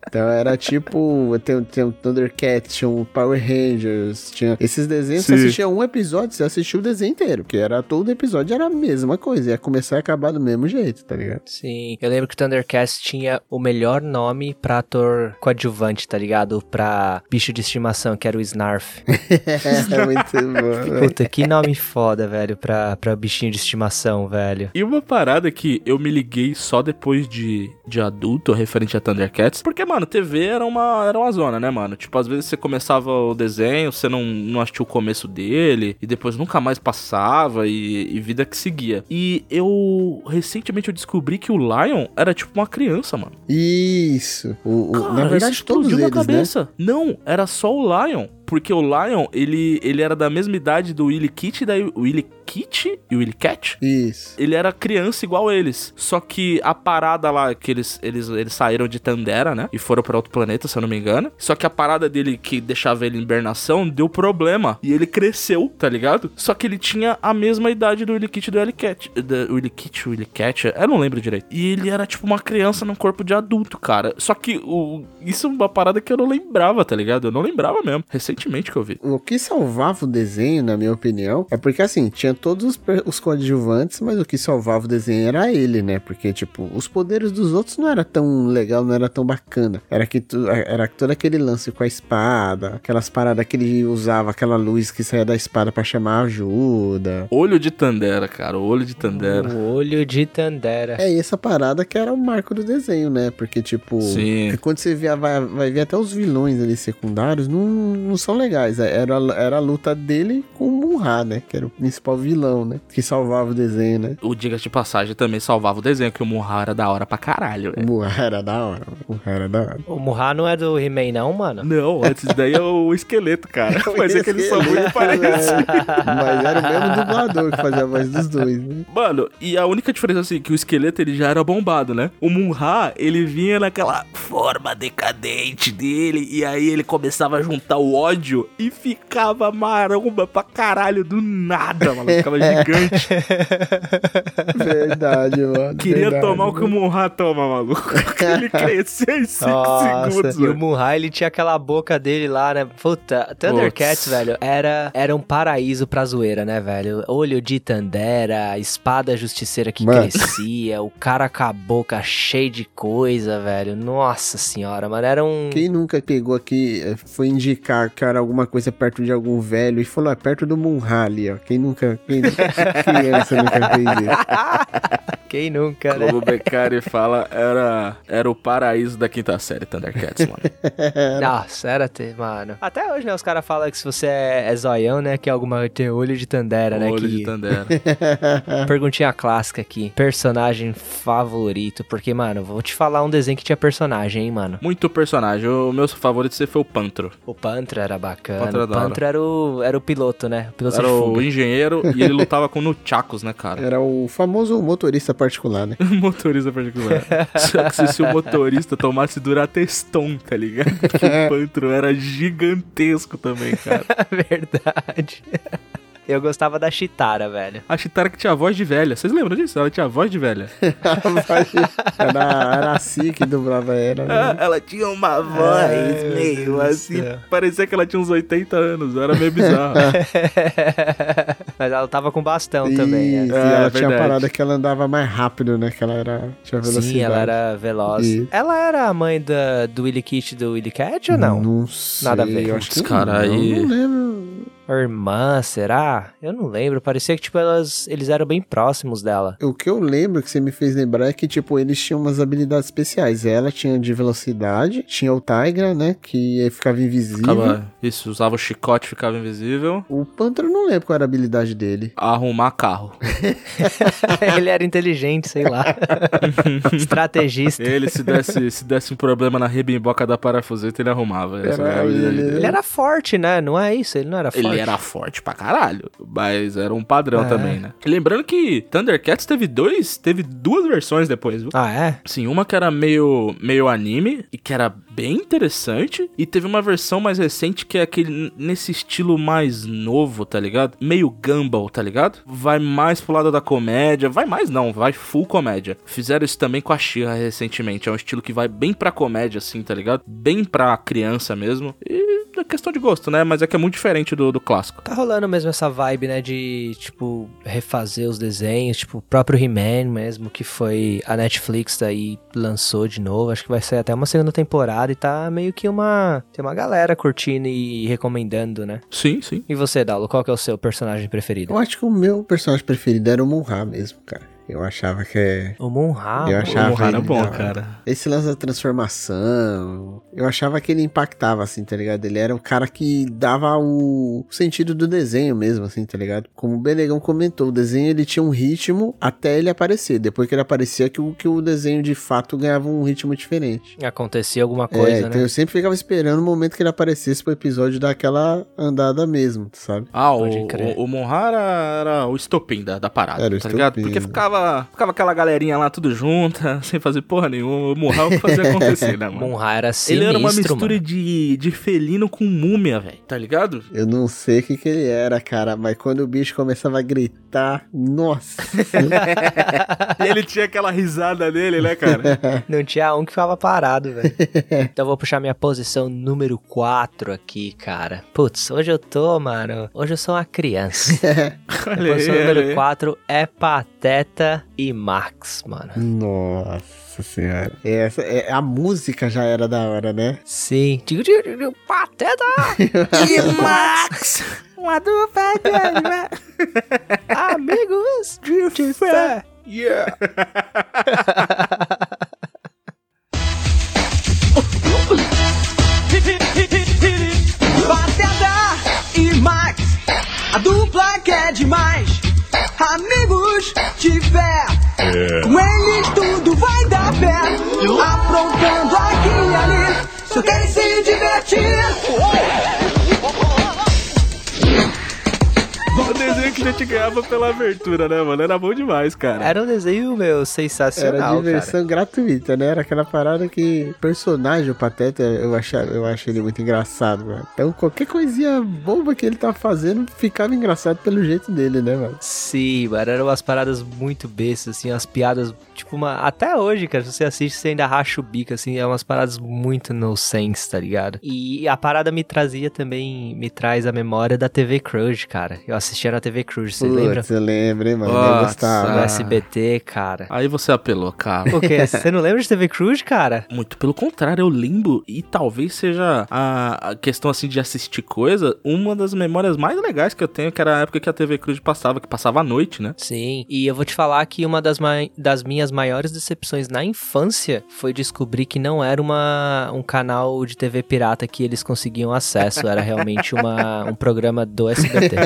[0.07, 5.37] Então era tipo, tem, tem o Thundercats, tinha o Power Rangers, tinha esses desenhos, você
[5.37, 5.45] Sim.
[5.45, 9.19] assistia um episódio, você assistiu o desenho inteiro, porque era todo episódio era a mesma
[9.19, 11.43] coisa, ia começar e acabar do mesmo jeito, tá ligado?
[11.47, 11.97] Sim.
[12.01, 16.63] Eu lembro que o Thundercats tinha o melhor nome pra ator coadjuvante, tá ligado?
[16.71, 19.03] Pra bicho de estimação, que era o Snarf.
[19.09, 21.01] é muito bom.
[21.09, 24.71] Puta, que nome foda, velho, pra, pra bichinho de estimação, velho.
[24.75, 29.63] E uma parada que eu me liguei só depois de, de adulto, referente a Thundercats,
[29.63, 31.97] porque, mano, TV era uma, era uma zona, né, mano?
[31.97, 36.07] Tipo, às vezes você começava o desenho, você não, não assistiu o começo dele, e
[36.07, 39.05] depois nunca mais passava, e, e vida que seguia.
[39.11, 43.33] E eu, recentemente, eu descobri que o Lion era tipo uma criança, mano.
[43.49, 44.57] Isso.
[44.65, 46.27] O, o- Cara, na verdade, todos explodiu eles, na né?
[46.27, 46.69] cabeça.
[46.79, 48.27] Não, era só o Lion.
[48.47, 52.27] Porque o Lion, ele, ele era da mesma idade do Willy Kit e da Willy
[52.45, 53.79] Kit e Willy Cat.
[53.81, 54.35] Isso.
[54.39, 55.93] Ele era criança igual eles.
[55.97, 59.69] Só que a parada lá, que eles, eles, eles saíram de Tandera, né?
[59.73, 61.33] E foram pra outro planeta, se eu não me engano.
[61.39, 64.79] Só que a parada dele que deixava ele em hibernação deu problema.
[64.83, 66.31] E ele cresceu, tá ligado?
[66.37, 69.11] Só que ele tinha a mesma idade do Willy Kit e do Willy Cat.
[69.15, 70.73] Do Willy Kit, Willy Cat.
[70.77, 71.47] Eu não lembro direito.
[71.51, 74.15] E ele era tipo uma criança num corpo de adulto, cara.
[74.19, 77.29] Só que o, isso é uma parada que eu não lembrava, tá ligado?
[77.29, 78.05] Eu não lembrava mesmo.
[78.09, 78.99] Recentemente recentemente que eu vi.
[79.03, 83.21] O que salvava o desenho, na minha opinião, é porque assim, tinha todos os, os
[83.21, 85.99] coadjuvantes, mas o que salvava o desenho era ele, né?
[85.99, 89.81] Porque, tipo, os poderes dos outros não era tão legal, não era tão bacana.
[89.91, 94.31] Era que tu, era todo aquele lance com a espada, aquelas paradas que ele usava,
[94.31, 97.27] aquela luz que saía da espada pra chamar ajuda.
[97.31, 98.59] Olho de Tandera, cara.
[98.59, 99.49] Olho de Tandera.
[99.49, 100.97] O olho de Tandera.
[100.99, 103.31] É essa parada que era o marco do desenho, né?
[103.31, 104.49] Porque, tipo, Sim.
[104.51, 108.37] que quando você vê, vai, vai ver até os vilões ali secundários, não, não são
[108.37, 108.79] legais.
[108.79, 111.43] Era, era a luta dele com o Munra, né?
[111.49, 112.81] Que era o principal vilão, né?
[112.93, 114.17] Que salvava o desenho, né?
[114.23, 117.19] O Diga de Passagem também salvava o desenho, que o Munra era da hora pra
[117.19, 117.87] caralho, O velho.
[117.87, 118.83] Munra era da hora.
[119.07, 119.79] O Munra era da hora.
[119.87, 121.63] O Murra não é do He-Man, não, mano?
[121.65, 123.81] Não, antes daí é o esqueleto, cara.
[123.97, 125.47] Mas é que eles são muito parecidos.
[125.47, 125.65] né?
[126.07, 128.85] Mas era o mesmo dublador que fazia a voz dos dois, né?
[128.95, 132.11] Mano, e a única diferença assim, que o esqueleto ele já era bombado, né?
[132.21, 137.95] O Munra, ele vinha naquela forma decadente dele, e aí ele começava a juntar o
[137.95, 138.14] ódio
[138.59, 142.11] e ficava maromba pra caralho do nada, mano.
[142.11, 143.09] Ficava gigante.
[144.57, 145.77] Verdade, mano.
[145.77, 147.93] Queria verdade, tomar o que o Munra toma, maluco.
[148.23, 149.47] ele crescia em 5
[149.83, 150.55] segundos, e o.
[150.55, 152.67] Munra, ele tinha aquela boca dele lá, né?
[152.81, 157.03] Puta, Thundercats, velho, era, era um paraíso pra zoeira, né, velho?
[157.09, 160.01] Olho de Tandera, espada justiceira que Mano.
[160.01, 163.77] crescia, o cara com a boca cheia de coisa, velho.
[163.77, 165.51] Nossa senhora, mano, era um...
[165.51, 169.81] Quem nunca pegou aqui, eh, foi indicar que era alguma coisa perto de algum velho
[169.81, 171.37] e falou, é perto do Munra ali, ó.
[171.37, 172.23] Quem nunca, quem
[172.85, 175.15] criança nunca fez isso?
[175.29, 176.07] Quem nunca, né?
[176.07, 180.43] Como o Beccari fala, era, era o paraíso da quinta série, Thundercats, mano.
[181.21, 182.57] Nossa, era ter, mano.
[182.61, 185.33] Até hoje, né, os caras falam que se você é, é zoião, né, que é
[185.33, 187.17] alguma tem olho de Tandera, né, Olho que...
[187.17, 187.67] de Tandera.
[188.67, 189.93] Perguntinha clássica aqui.
[189.97, 191.83] Personagem favorito.
[191.85, 194.59] Porque, mano, vou te falar um desenho que tinha personagem, hein, mano.
[194.63, 195.49] Muito personagem.
[195.49, 197.11] O meu favorito sempre foi o Pantro.
[197.27, 198.41] O Pantro era bacana.
[198.41, 198.89] Pantro era o da hora.
[198.89, 200.49] Pantro era o, era o piloto, né?
[200.51, 203.61] O piloto Era de o engenheiro e ele lutava com Nunchakus, né, cara?
[203.61, 205.77] Era o famoso motorista particular, né?
[206.01, 207.05] motorista particular.
[207.37, 210.75] Só que se, se o motorista tomasse Durateston, tá ligado?
[210.79, 213.85] Porque o Pantro era gigantesco também, cara.
[214.11, 215.23] Verdade.
[216.07, 217.63] Eu gostava da Chitara, velho.
[217.69, 218.95] A Chitara que tinha voz de velha.
[218.95, 219.59] Vocês lembram disso?
[219.59, 220.51] Ela tinha voz de velha.
[221.99, 222.21] Era,
[222.57, 224.15] era assim que dublava era, né?
[224.15, 227.01] Ah, ela tinha uma voz Ai, meu meio assim.
[227.01, 227.19] céu.
[227.31, 228.97] Parecia que ela tinha uns 80 anos.
[228.97, 229.75] Era meio bizarro.
[231.59, 233.25] Mas ela tava com bastão também.
[233.25, 233.39] Isso, né?
[233.39, 233.97] e É, ela tinha a verdade.
[234.09, 235.71] parada que ela andava mais rápido, né?
[235.71, 236.87] Que ela era, tinha velocidade.
[236.93, 238.07] Sim, ela era veloz.
[238.07, 238.29] Isso.
[238.31, 241.41] Ela era a mãe da, do Willy Kit do Willy Cat ou não?
[241.41, 242.09] Não sei.
[242.09, 242.49] Nada a ver.
[242.49, 244.45] Eu acho que cara, não, aí- não lembro.
[244.67, 246.13] A irmã, será?
[246.23, 246.81] Eu não lembro.
[246.81, 249.37] Parecia que, tipo, elas, eles eram bem próximos dela.
[249.43, 252.19] O que eu lembro que você me fez lembrar é que, tipo, eles tinham umas
[252.19, 253.27] habilidades especiais.
[253.27, 255.97] Ela tinha de velocidade, tinha o Tigra, né?
[256.01, 257.19] Que ficava invisível.
[257.19, 259.85] Ficava, isso, usava o chicote, ficava invisível.
[259.89, 261.93] O Panther eu não lembro qual era a habilidade dele.
[261.97, 262.93] Arrumar carro.
[264.37, 265.77] ele era inteligente, sei lá.
[266.73, 267.63] Estrategista.
[267.63, 271.41] Ele, se desse, se desse um problema na rebimboca da parafuseta, ele arrumava.
[271.41, 272.37] Era a habilidade ele.
[272.37, 273.43] Ele era forte, né?
[273.43, 273.99] Não é isso?
[273.99, 274.54] Ele não era forte.
[274.55, 277.29] Ele era forte pra caralho, mas era um padrão É.
[277.29, 277.73] também, né?
[277.85, 281.51] Lembrando que Thundercats teve dois, teve duas versões depois, viu?
[281.55, 282.01] Ah, é?
[282.05, 286.11] Sim, uma que era meio, meio anime e que era bem interessante.
[286.17, 290.77] E teve uma versão mais recente que é aquele nesse estilo mais novo, tá ligado?
[290.81, 292.19] Meio Gumball, tá ligado?
[292.27, 294.09] Vai mais pro lado da comédia.
[294.09, 295.77] Vai mais não, vai full comédia.
[295.85, 297.89] Fizeram isso também com a Shira recentemente.
[297.89, 300.03] É um estilo que vai bem pra comédia, assim, tá ligado?
[300.07, 301.75] Bem pra criança mesmo.
[301.89, 303.25] E é questão de gosto, né?
[303.25, 304.83] Mas é que é muito diferente do, do clássico.
[304.83, 309.91] Tá rolando mesmo essa vibe, né, de, tipo, refazer os desenhos, tipo, o próprio He-Man
[309.91, 314.07] mesmo, que foi a Netflix daí lançou de novo, acho que vai sair até uma
[314.07, 318.81] segunda temporada e tá meio que uma, tem uma galera curtindo e recomendando, né?
[318.91, 319.45] Sim, sim.
[319.49, 321.53] E você, Dalo, qual que é o seu personagem preferido?
[321.53, 324.34] Eu acho que o meu personagem preferido era o Munra mesmo, cara.
[324.49, 325.57] Eu achava que é.
[325.59, 326.27] O Munra.
[326.29, 327.67] eu achava Munra era ele bom, cara.
[327.87, 330.03] Esse lance da transformação.
[330.13, 332.05] Eu achava que ele impactava, assim, tá ligado?
[332.05, 336.29] Ele era o cara que dava o sentido do desenho mesmo, assim, tá ligado?
[336.35, 339.99] Como o Benegão comentou, o desenho ele tinha um ritmo até ele aparecer.
[339.99, 343.77] Depois que ele aparecia, que o, que o desenho de fato ganhava um ritmo diferente.
[343.83, 345.25] Acontecia alguma é, coisa, então né?
[345.25, 349.49] eu sempre ficava esperando o momento que ele aparecesse pro episódio dar aquela andada mesmo,
[349.53, 349.89] sabe?
[349.93, 350.77] Ah, o, crer.
[350.77, 353.73] o, o Monra era, era o estopim da, da parada, Era o tá ligado?
[353.73, 354.07] estopim, Porque né?
[354.07, 357.73] ficava ficava, ficava aquela galerinha lá tudo junta, sem fazer porra nenhuma.
[357.73, 359.29] O Munra que fazia acontecer, né, mano?
[359.29, 360.81] Munra era sinistro, Ele era uma mistura mano.
[360.81, 362.99] de, de felino com múmia, velho.
[363.07, 363.63] Tá ligado?
[363.73, 366.83] Eu não sei o que, que ele era, cara, mas quando o bicho começava a
[366.83, 368.43] gritar, nossa.
[370.05, 372.03] E ele tinha aquela risada dele, né, cara?
[372.49, 374.15] Não tinha um que ficava parado, velho.
[374.51, 378.05] então eu vou puxar minha posição número 4 aqui, cara.
[378.13, 379.69] Putz, hoje eu tô, mano.
[379.75, 380.93] Hoje eu sou uma criança.
[381.67, 382.55] Aí, posição número aí.
[382.55, 384.24] 4 é Pateta
[384.57, 385.73] e Max, mano.
[385.77, 387.53] Nossa senhora.
[387.65, 390.19] Essa, é, a música já era da hora, né?
[390.25, 390.83] Sim.
[391.67, 392.25] Pateta
[392.59, 394.23] E Max!
[394.57, 395.51] Uma dupla de
[397.15, 399.25] Amigos de fé.
[399.47, 399.95] Yeah!
[407.67, 409.61] Pateta e Max,
[410.35, 411.94] a dupla que é demais.
[412.71, 414.47] Amigos de fé,
[415.23, 417.15] com eles tudo vai dar pé.
[417.83, 422.04] Aprontando aqui e ali, só querem se divertir.
[426.45, 428.23] Gente ganhava pela abertura, né, mano?
[428.23, 429.25] Era bom demais, cara.
[429.25, 432.47] Era um desenho, meu, Era sensacional, diversão gratuita, né?
[432.47, 437.27] Era aquela parada que personagem, o Pateta, eu, achava, eu acho ele muito engraçado, mano.
[437.33, 441.97] Então qualquer coisinha boba que ele tava fazendo ficava engraçado pelo jeito dele, né, mano?
[442.01, 445.95] Sim, mano, eram umas paradas muito bestas, assim, umas piadas, tipo, uma...
[445.95, 449.19] até hoje, cara, se você assiste, você ainda racha o bico, assim, é umas paradas
[449.19, 450.99] muito no sense, tá ligado?
[451.03, 455.41] E a parada me trazia também, me traz a memória da TV Crush, cara.
[455.49, 456.95] Eu assistia na TV Crush, você lembra?
[456.97, 457.93] Putz, eu lembro, hein, mano?
[457.93, 458.25] eu Nossa.
[458.25, 458.73] gostava.
[458.73, 458.85] No Ah.
[458.85, 460.07] SBT, cara.
[460.11, 461.37] Aí você apelou, cara.
[461.37, 461.67] O quê?
[461.67, 463.25] Você não lembra de TV Crush, cara?
[463.31, 468.37] Muito pelo contrário, eu lembro e talvez seja a, a questão assim de assistir coisa,
[468.45, 471.19] uma das memórias mais legais que eu tenho, que era a época que a TV
[471.19, 472.75] Cruz passava, que passava à noite, né?
[472.77, 476.65] Sim, e eu vou te falar que uma das, mai- das minhas maiores decepções na
[476.65, 481.93] infância foi descobrir que não era uma, um canal de TV pirata que eles conseguiam
[481.93, 484.97] acesso, era realmente uma, um programa do SBT.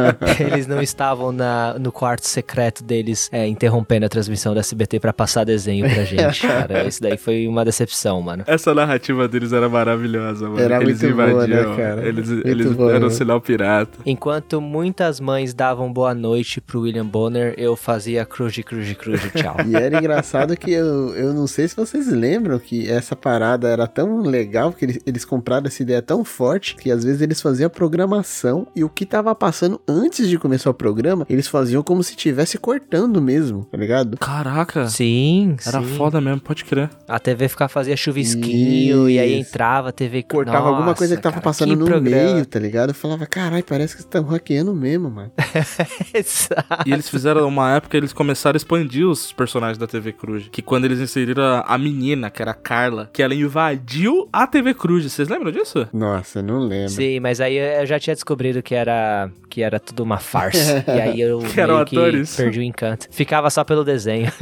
[0.52, 5.12] eles não estavam na, no quarto secreto deles é, interrompendo a transmissão do SBT pra
[5.12, 6.86] passar desenho pra gente, cara.
[6.86, 8.44] Isso daí foi uma decepção, mano.
[8.46, 10.60] Essa narrativa deles era maravilhosa, mano.
[10.60, 12.06] Era eles muito boa, né, invadiam, cara?
[12.06, 13.06] Eles, Muito eles boa, eram né?
[13.06, 13.98] o sinal pirata.
[14.04, 19.56] Enquanto muitas mães davam boa noite pro William Bonner, eu fazia cruz, cruz, cruz, tchau.
[19.66, 23.86] E era engraçado que eu, eu não sei se vocês lembram que essa parada era
[23.86, 27.66] tão legal, que eles, eles compraram essa ideia tão forte, que às vezes eles faziam
[27.66, 32.02] a programação e o que tava passando antes de começar o programa, eles faziam como
[32.02, 34.16] se estivesse cortando mesmo, tá ligado?
[34.18, 34.88] Caraca.
[34.88, 35.96] Sim, Era sim.
[35.96, 36.90] foda mesmo, pode crer.
[37.08, 39.50] A TV ficava fazia chuvisquinho e aí Isso.
[39.50, 42.32] entrava a TV Cortava alguma Nossa, coisa que tava cara, passando que no programa.
[42.32, 42.90] meio, tá ligado?
[42.90, 45.30] Eu falava, caralho, parece que vocês estão hackeando mesmo, mano.
[46.12, 46.88] Exato.
[46.88, 50.48] E eles fizeram uma época, eles começaram a expandir os personagens da TV Cruz.
[50.50, 54.46] Que quando eles inseriram a, a menina, que era a Carla, que ela invadiu a
[54.46, 55.04] TV Cruz.
[55.10, 55.86] Vocês lembram disso?
[55.92, 56.90] Nossa, não lembro.
[56.90, 60.53] Sim, mas aí eu já tinha descobrido que era que era tudo uma farsa.
[60.86, 62.36] E aí eu Que meio que atores.
[62.36, 63.06] perdi o encanto.
[63.10, 64.30] Ficava só pelo desenho.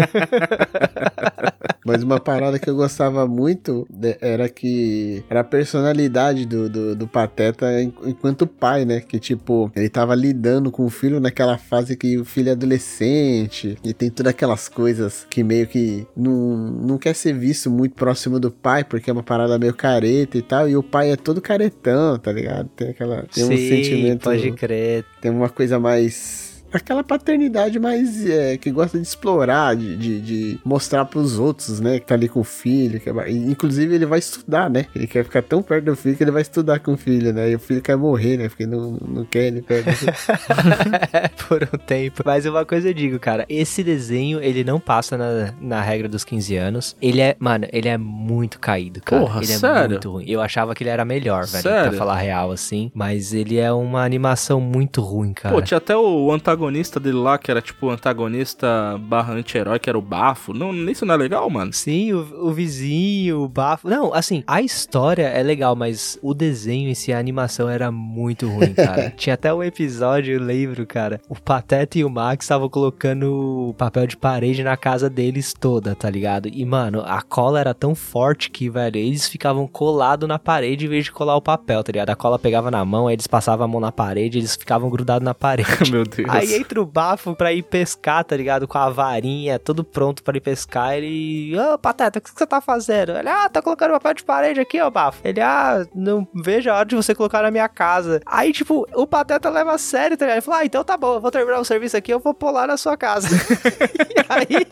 [1.84, 6.94] Mas uma parada que eu gostava muito de- era que era a personalidade do, do,
[6.94, 9.00] do Pateta en- enquanto pai, né?
[9.00, 13.76] Que tipo, ele tava lidando com o filho naquela fase que o filho é adolescente
[13.84, 18.38] e tem todas aquelas coisas que meio que não, não quer ser visto muito próximo
[18.38, 20.68] do pai, porque é uma parada meio careta e tal.
[20.68, 22.68] E o pai é todo caretão, tá ligado?
[22.76, 23.24] Tem aquela.
[23.32, 24.22] Tem um Sim, sentimento.
[24.22, 25.04] pode crer.
[25.20, 30.20] Tem uma coisa mais mais Aquela paternidade mais é, que gosta de explorar, de, de,
[30.20, 31.98] de mostrar pros outros, né?
[31.98, 32.98] Que tá ali com o filho.
[32.98, 34.86] Que é inclusive, ele vai estudar, né?
[34.94, 37.50] Ele quer ficar tão perto do filho que ele vai estudar com o filho, né?
[37.50, 38.48] E o filho quer morrer, né?
[38.48, 40.12] Porque não, não quer ele perto do filho.
[41.48, 42.22] Por um tempo.
[42.24, 43.44] Mas uma coisa eu digo, cara.
[43.48, 46.96] Esse desenho, ele não passa na, na regra dos 15 anos.
[47.02, 49.22] Ele é, mano, ele é muito caído, cara.
[49.22, 49.90] Porra, ele é sério?
[49.90, 50.24] muito ruim.
[50.26, 51.62] Eu achava que ele era melhor, velho.
[51.62, 51.90] Sério?
[51.90, 52.90] Pra falar real, assim.
[52.94, 55.54] Mas ele é uma animação muito ruim, cara.
[55.54, 56.61] Pô, tinha até o antagonista
[57.00, 60.52] dele lá, que era tipo antagonista barra anti-herói, que era o Bafo.
[60.52, 61.72] Não, isso não é legal, mano?
[61.72, 63.88] Sim, o, o vizinho, o bafo.
[63.88, 68.48] Não, assim, a história é legal, mas o desenho em si, a animação era muito
[68.48, 69.10] ruim, cara.
[69.16, 71.20] Tinha até um episódio, eu lembro, cara.
[71.28, 76.08] O Pateta e o Max estavam colocando papel de parede na casa deles toda, tá
[76.08, 76.48] ligado?
[76.48, 80.88] E, mano, a cola era tão forte que, velho, eles ficavam colados na parede em
[80.88, 82.10] vez de colar o papel, tá ligado?
[82.10, 85.24] A cola pegava na mão, aí eles passavam a mão na parede, eles ficavam grudados
[85.24, 85.90] na parede.
[85.90, 86.28] Meu Deus.
[86.28, 88.66] Aí Aí entra o bafo pra ir pescar, tá ligado?
[88.68, 90.94] Com a varinha, tudo pronto pra ir pescar.
[90.94, 91.59] Ele.
[91.59, 93.12] Ô, Pateta, o que você tá fazendo?
[93.16, 95.20] Ele, ah, tá colocando papel de parede aqui, ó, bafo.
[95.24, 98.20] Ele, ah, não vejo a hora de você colocar na minha casa.
[98.26, 100.36] Aí, tipo, o Pateta leva a sério, tá ligado?
[100.36, 102.66] Ele falou, ah, então tá bom, eu vou terminar o serviço aqui, eu vou pular
[102.66, 103.28] na sua casa.
[104.11, 104.66] e aí.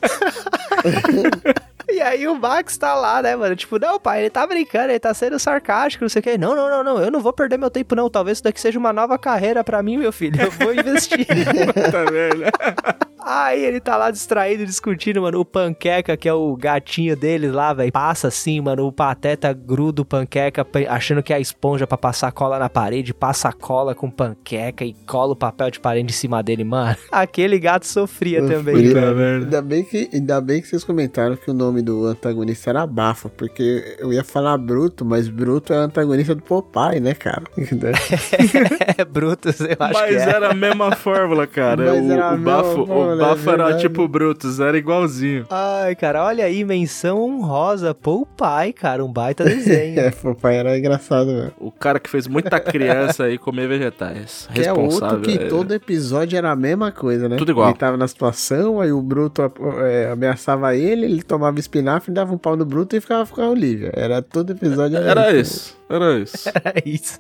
[1.93, 3.57] E aí o Max tá lá, né, mano?
[3.57, 6.39] Tipo, não, pai, ele tá brincando, ele tá sendo sarcástico, não sei o quê.
[6.39, 8.09] Não, não, não, não, eu não vou perder meu tempo, não.
[8.09, 10.41] Talvez isso daqui seja uma nova carreira pra mim, meu filho.
[10.41, 11.27] Eu vou investir.
[11.91, 12.45] Tá vendo?
[13.31, 15.41] Aí ele tá lá distraído, discutindo, mano.
[15.41, 18.87] O Panqueca, que é o gatinho deles lá, velho, passa assim, mano.
[18.87, 23.15] O Pateta gruda o Panqueca, achando que é a esponja pra passar cola na parede,
[23.15, 26.97] passa a cola com Panqueca e cola o papel de parede em cima dele, mano.
[27.11, 29.15] Aquele gato sofria também, Sofria.
[29.15, 29.45] velho.
[29.45, 33.29] Ainda bem, que, ainda bem que vocês comentaram que o nome do antagonista era Bafa,
[33.29, 37.43] porque eu ia falar Bruto, mas Bruto é o antagonista do Popeye, né, cara?
[38.99, 40.35] É Brutus, eu acho Mas que é.
[40.35, 41.95] era a mesma fórmula, cara.
[41.95, 43.81] Mas o, era o bafo, o é era verdade.
[43.81, 45.47] tipo Brutus, era igualzinho.
[45.51, 47.95] Ai, cara, olha aí, menção honrosa.
[47.95, 49.99] Pô, o pai, cara, um baita desenho.
[50.01, 51.53] é, Popeye era engraçado, velho.
[51.59, 54.49] O cara que fez muita criança aí comer vegetais.
[54.53, 55.17] Que é Responsável.
[55.19, 55.49] outro que é.
[55.49, 57.37] todo episódio era a mesma coisa, né?
[57.37, 57.69] Tudo igual.
[57.69, 59.43] Ele tava na situação, aí o Bruto
[59.83, 63.49] é, ameaçava ele, ele tomava espinafre, dava um pau no Bruto e ficava com a
[63.49, 63.91] Olivia.
[63.95, 64.99] Era todo episódio.
[64.99, 65.81] Era isso.
[65.91, 66.49] Era isso.
[66.63, 67.19] É isso.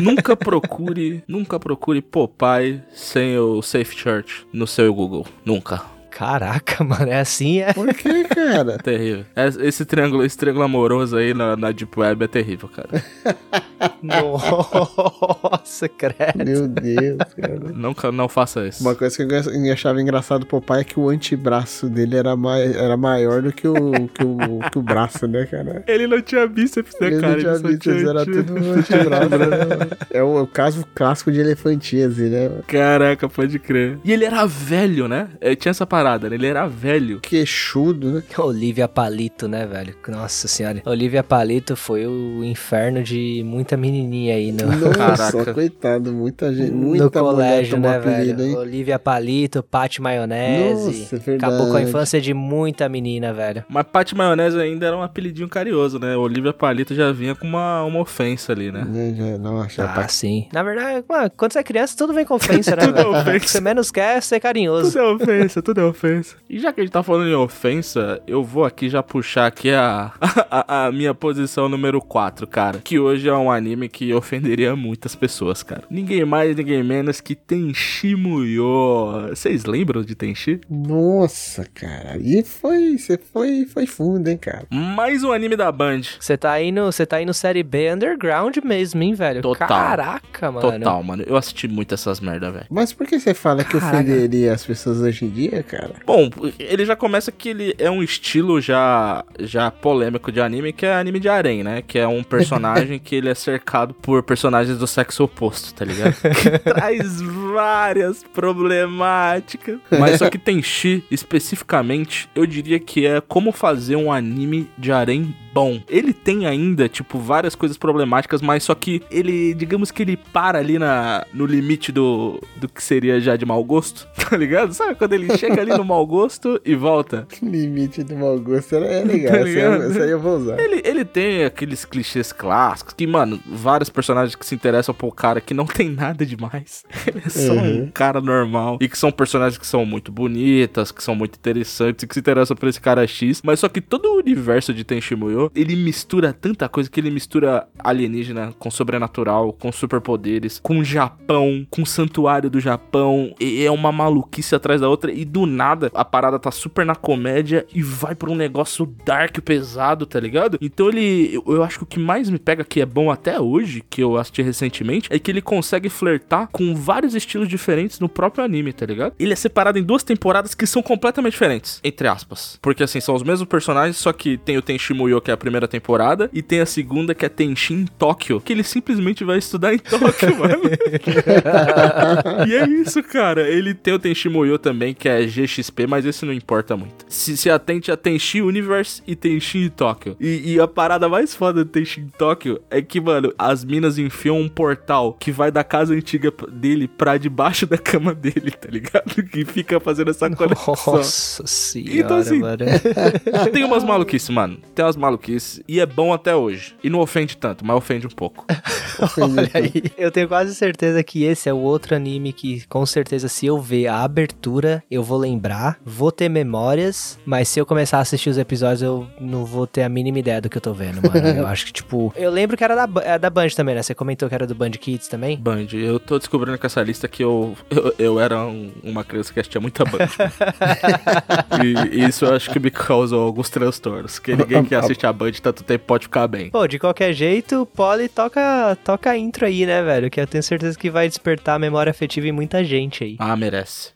[0.00, 5.24] nunca procure, nunca procure Popeye sem o Safe Church no seu Google.
[5.44, 6.01] Nunca.
[6.22, 7.72] Caraca, mano, é assim, é.
[7.72, 8.78] Por que, cara?
[8.82, 9.24] Terrível.
[9.34, 13.02] Es- Esse triângulo, esse triângulo amoroso aí na, na Deep Web é terrível, cara.
[14.02, 16.44] Nossa, credo.
[16.44, 17.58] Meu Deus, cara.
[17.74, 18.82] Nunca, não faça isso.
[18.82, 22.72] Uma coisa que eu achava engraçado do Popeye é que o antebraço dele era, mai
[22.74, 25.82] era maior do que o, que, o, que o braço, né, cara?
[25.86, 27.32] Ele não tinha bíceps, né, Ele cara?
[27.32, 29.28] não tinha só bíceps, era tudo no antebraço.
[29.30, 29.88] né?
[30.10, 32.50] É o, é o caso clássico de elefantíase, né?
[32.66, 33.98] Caraca, pode crer.
[34.04, 35.28] E ele era velho, né?
[35.40, 36.34] É, tinha essa parada, né?
[36.36, 37.20] Ele era velho.
[37.20, 38.22] Queixudo, né?
[38.38, 39.94] Olivia Palito, né, velho?
[40.08, 40.82] Nossa senhora.
[40.84, 45.54] Olivia Palito foi o inferno de muita menininha aí no, Nossa, Caraca.
[45.54, 48.50] coitado, muita gente, no muita colégio, mulher né, apelido, velho?
[48.50, 48.56] hein?
[48.56, 51.00] Olivia Palito, Pati Maionese.
[51.00, 51.54] Nossa, é verdade.
[51.54, 53.64] Acabou com a infância de muita menina, velho.
[53.68, 56.16] Mas Pat Maionese ainda era um apelidinho carinhoso, né?
[56.16, 58.84] Olivia Palito já vinha com uma, uma ofensa ali, né?
[58.84, 60.48] Né, já- Nossa, Ah, tá- sim.
[60.52, 63.48] Na verdade, mano, quando você é criança, tudo vem com ofensa, né, Tudo é ofensa.
[63.48, 64.90] Você menos quer é ser carinhoso.
[64.92, 66.36] Tudo é ofensa, tudo é ofensa.
[66.50, 69.70] E já que a gente tá falando em ofensa, eu vou aqui já puxar aqui
[69.70, 70.12] a,
[70.50, 72.80] a, a minha posição número 4, cara.
[72.82, 75.84] Que hoje é um anime que ofenderia muitas pessoas, cara.
[75.90, 79.28] Ninguém mais, ninguém menos que Tenchi Muyo.
[79.28, 80.60] Vocês lembram de Tenchi?
[80.68, 82.18] Nossa, cara.
[82.20, 84.66] E foi, você foi, foi fundo, hein, cara.
[84.70, 86.02] Mais um anime da Band.
[86.18, 89.42] Você tá indo, você tá indo série B underground mesmo, hein, velho?
[89.42, 89.68] Total.
[89.68, 90.72] Caraca, mano.
[90.72, 91.22] Total, mano.
[91.26, 92.66] Eu assisti muito essas merda, velho.
[92.70, 93.98] Mas por que você fala que Caraca.
[93.98, 95.81] ofenderia as pessoas hoje em dia, cara?
[96.06, 100.86] Bom, ele já começa que ele é um estilo já já polêmico de anime, que
[100.86, 101.82] é anime de harém, né?
[101.82, 106.14] Que é um personagem que ele é cercado por personagens do sexo oposto, tá ligado?
[106.20, 109.78] que traz várias problemáticas.
[109.90, 115.34] Mas só que Tenchi, especificamente, eu diria que é como fazer um anime de harém
[115.52, 115.80] bom.
[115.88, 120.58] Ele tem ainda, tipo, várias coisas problemáticas, mas só que ele, digamos que ele para
[120.58, 124.72] ali na, no limite do, do que seria já de mau gosto, tá ligado?
[124.72, 127.26] Sabe quando ele chega ali no mau gosto e volta?
[127.42, 129.32] Limite do mau gosto é legal.
[129.32, 129.82] Tá essa, aí- ligado?
[129.84, 130.58] essa aí eu vou usar.
[130.60, 135.40] Ele, ele tem aqueles clichês clássicos que, mano, vários personagens que se interessam por cara
[135.40, 136.84] que não tem nada demais.
[137.06, 137.82] Ele é só Uhum.
[137.84, 138.78] um cara normal.
[138.80, 142.20] E que são personagens que são muito bonitas, que são muito interessantes e que se
[142.20, 143.40] interessam por esse cara X.
[143.44, 147.10] Mas só que todo o universo de Tenchi Muyo, ele mistura tanta coisa que ele
[147.10, 153.34] mistura alienígena com sobrenatural, com superpoderes, com Japão, com santuário do Japão.
[153.40, 155.12] E é uma maluquice atrás da outra.
[155.12, 155.61] E do nada,
[155.94, 160.58] a parada tá super na comédia e vai pra um negócio dark pesado, tá ligado?
[160.60, 161.34] Então ele.
[161.34, 164.02] Eu, eu acho que o que mais me pega que é bom até hoje, que
[164.02, 168.72] eu assisti recentemente, é que ele consegue flertar com vários estilos diferentes no próprio anime,
[168.72, 169.14] tá ligado?
[169.18, 172.58] Ele é separado em duas temporadas que são completamente diferentes, entre aspas.
[172.60, 175.36] Porque assim, são os mesmos personagens, só que tem o Tenchi Muyo, que é a
[175.36, 179.38] primeira temporada, e tem a segunda, que é Tenchi em Tóquio, que ele simplesmente vai
[179.38, 180.62] estudar em Tóquio, mano.
[182.48, 183.48] e é isso, cara.
[183.48, 187.04] Ele tem o Tenchi Muyo também, que é G XP, mas esse não importa muito.
[187.08, 190.16] Se, se atente a Tenchi Universe e Tenchi Tóquio.
[190.20, 194.40] E, e a parada mais foda do Tenchi Tóquio é que, mano, as minas enfiam
[194.40, 199.22] um portal que vai da casa antiga dele pra debaixo da cama dele, tá ligado?
[199.22, 200.74] Que fica fazendo essa conexão.
[200.86, 202.64] Nossa senhora, Então, assim, mano.
[203.52, 204.58] Tem umas maluquices, mano.
[204.74, 205.62] Tem umas maluquices.
[205.68, 206.74] E é bom até hoje.
[206.82, 208.46] E não ofende tanto, mas ofende um pouco.
[209.20, 209.84] Olha aí.
[209.96, 213.60] Eu tenho quase certeza que esse é o outro anime que, com certeza, se eu
[213.60, 215.41] ver a abertura, eu vou lembrar,
[215.84, 219.82] vou ter memórias, mas se eu começar a assistir os episódios, eu não vou ter
[219.82, 221.26] a mínima ideia do que eu tô vendo, mano.
[221.42, 222.12] Eu acho que, tipo.
[222.16, 223.82] Eu lembro que era da, Ba- é da Band também, né?
[223.82, 225.36] Você comentou que era do Band Kids também?
[225.38, 229.32] Band, eu tô descobrindo com essa lista que eu, eu, eu era um- uma criança
[229.32, 229.98] que assistia muita Band.
[231.92, 234.18] e isso eu acho que me causou alguns transtornos.
[234.18, 236.50] Que ninguém que assiste a Band tanto tempo pode ficar bem.
[236.50, 240.10] Pô, de qualquer jeito, o Polly toca, toca a intro aí, né, velho?
[240.10, 243.16] Que eu tenho certeza que vai despertar a memória afetiva em muita gente aí.
[243.18, 243.90] Ah, merece.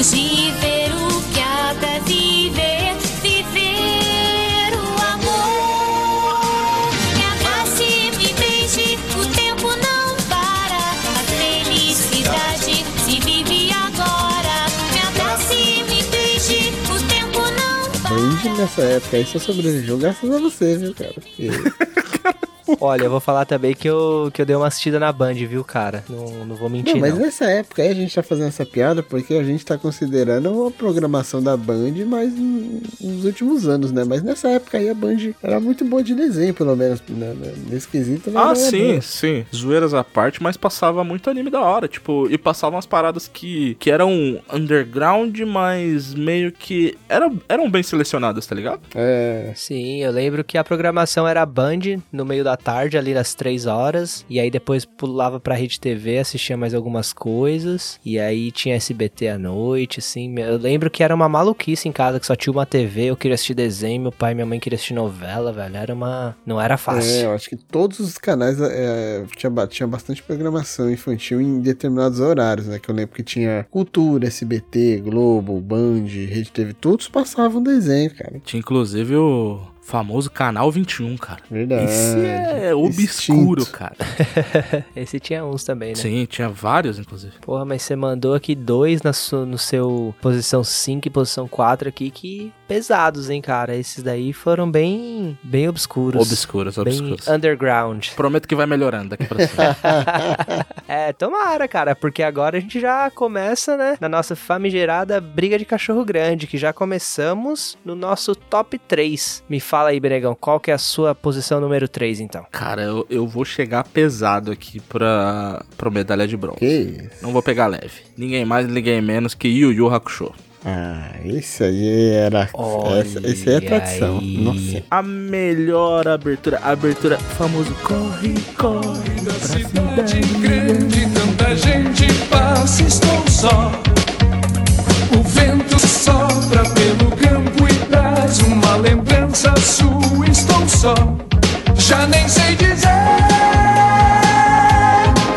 [0.00, 6.40] Vamos viver o que há pra viver, viver o amor.
[7.14, 10.78] Me abrace, me beije, o tempo não para.
[10.78, 14.70] A felicidade se vive agora.
[14.90, 18.14] Me abrace, me beije, o tempo não para.
[18.14, 21.12] Band nessa época aí só sobreviveu graças a você, viu, cara?
[21.12, 21.50] Porque
[22.80, 25.64] Olha, eu vou falar também que eu, que eu dei uma assistida na Band, viu,
[25.64, 26.04] cara?
[26.08, 27.08] Não, não vou mentir, Não, não.
[27.08, 30.66] mas nessa época aí a gente tá fazendo essa piada porque a gente tá considerando
[30.66, 34.04] a programação da Band mais n- nos últimos anos, né?
[34.04, 37.34] Mas nessa época aí a Band era muito boa de desenho, pelo menos, né?
[37.34, 37.52] né?
[37.68, 38.30] nesse quesito.
[38.30, 39.00] ela Ah, era sim, boa.
[39.02, 39.44] sim.
[39.54, 41.88] Zoeiras à parte, mas passava muito anime da hora.
[41.88, 47.82] Tipo, e passavam umas paradas que, que eram underground, mas meio que eram, eram bem
[47.82, 48.80] selecionadas, tá ligado?
[48.94, 53.34] É, Sim, eu lembro que a programação era Band no meio da tarde, ali às
[53.34, 54.24] três horas.
[54.28, 57.98] E aí depois pulava pra Rede TV, assistia mais algumas coisas.
[58.04, 60.38] E aí tinha SBT à noite, assim.
[60.38, 63.34] Eu lembro que era uma maluquice em casa, que só tinha uma TV, eu queria
[63.34, 65.76] assistir desenho, meu pai e minha mãe queriam assistir novela, velho.
[65.76, 66.36] Era uma.
[66.46, 67.20] Não era é, fácil.
[67.22, 72.20] eu acho que todos os canais é, tinha, ba- tinha bastante programação infantil em determinados
[72.20, 72.78] horários, né?
[72.78, 78.40] Que eu lembro que tinha Cultura, SBT, Globo, Band, Rede TV, todos passavam desenho, cara.
[78.44, 79.60] Tinha inclusive o
[79.90, 81.40] famoso Canal 21, cara.
[81.50, 81.84] Verdade.
[81.84, 83.76] Esse é obscuro, Extinto.
[83.78, 83.96] cara.
[84.94, 85.94] Esse tinha uns também, né?
[85.96, 87.32] Sim, tinha vários, inclusive.
[87.40, 91.88] Porra, mas você mandou aqui dois na su- no seu posição 5 e posição 4
[91.88, 93.74] aqui que pesados, hein, cara.
[93.74, 96.24] Esses daí foram bem bem obscuros.
[96.24, 97.26] Obscuros, bem obscuros.
[97.28, 98.08] underground.
[98.14, 99.76] Prometo que vai melhorando daqui pra cima.
[100.86, 105.64] é, tomara, cara, porque agora a gente já começa, né, na nossa famigerada briga de
[105.64, 109.42] cachorro grande, que já começamos no nosso top 3.
[109.48, 112.44] Me fala aí, Bregão, qual que é a sua posição número 3, então?
[112.50, 116.58] cara, eu, eu vou chegar pesado aqui pra, pra medalha de bronze.
[116.58, 117.22] Que isso?
[117.22, 118.02] Não vou pegar leve.
[118.16, 120.32] Ninguém mais, ninguém menos que Yu Yu Hakusho.
[120.64, 122.50] Ah, esse aí era.
[123.00, 124.18] essa, esse aí é tradição.
[124.18, 124.36] aí.
[124.38, 124.82] Nossa.
[124.90, 133.26] A melhor abertura, a abertura famoso Corre, corre Da cidade grande, tanta gente passa, estou
[133.30, 133.72] só.
[135.18, 137.49] O vento sopra pelo campo
[139.60, 140.94] sua, estou só.
[141.76, 142.88] Já nem sei dizer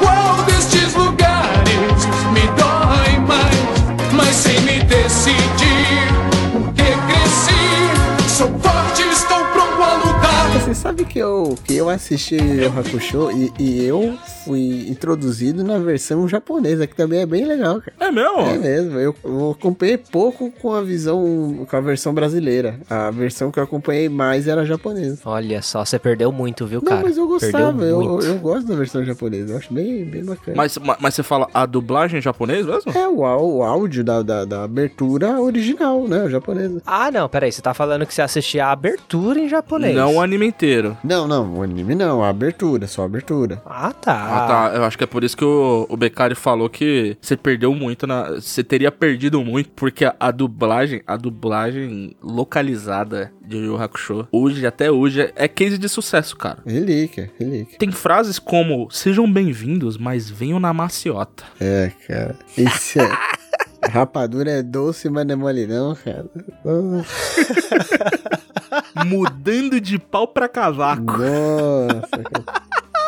[0.02, 6.08] qual destes lugares me dói mais, mas sem me decidir.
[6.52, 10.50] Porque cresci, sou forte, estou pronto a lutar.
[10.60, 16.28] Você sabe que eu, que eu assisti o Hakusho e eu fui introduzido na versão
[16.28, 17.94] japonesa, que também é bem legal, cara.
[18.00, 18.40] É mesmo?
[18.40, 22.80] É mesmo, eu, eu acompanhei pouco com a visão, com a versão brasileira.
[22.90, 25.20] A versão que eu acompanhei mais era a japonesa.
[25.26, 27.04] Olha só, você perdeu muito, viu, Não, cara?
[27.04, 30.56] mas eu gostava, eu, eu gosto da versão japonesa, eu acho bem, bem bacana.
[30.58, 32.92] Mas, ma- mas você fala a dublagem em japonês mesmo?
[32.96, 36.24] É o, o áudio da, da, da abertura original, né?
[36.24, 36.82] O japonesa.
[36.86, 39.96] Ah, não, peraí, você tá falando que você assistia a abertura em japonês.
[39.96, 40.64] Não o anime inteiro.
[40.64, 40.98] inteiro?
[41.04, 43.62] Não, não, o anime não, a abertura, só a abertura.
[43.66, 44.14] Ah, tá.
[44.34, 44.72] Ah, tá.
[44.76, 48.08] Eu acho que é por isso que o, o Beccari falou que você perdeu muito
[48.08, 48.32] na.
[48.32, 54.66] Você teria perdido muito, porque a, a dublagem, a dublagem localizada de Yu Hakusho, hoje,
[54.66, 56.60] até hoje, é case de sucesso, cara.
[56.66, 57.78] Relíquia, relíquia.
[57.78, 61.44] Tem frases como: Sejam bem-vindos, mas venham na maciota.
[61.60, 62.36] É, cara.
[62.58, 63.10] Isso é.
[63.90, 66.26] Rapadura é doce, mas não é mole não, cara.
[69.06, 71.04] Mudando de pau pra cavaco.
[71.04, 72.64] Nossa, cara.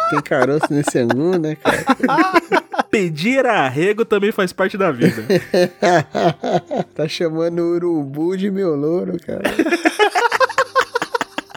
[0.10, 1.86] Tem caroço nesse angu, né, cara?
[2.92, 5.24] Pedir arrego também faz parte da vida.
[6.96, 9.44] tá chamando o urubu de meu louro, cara.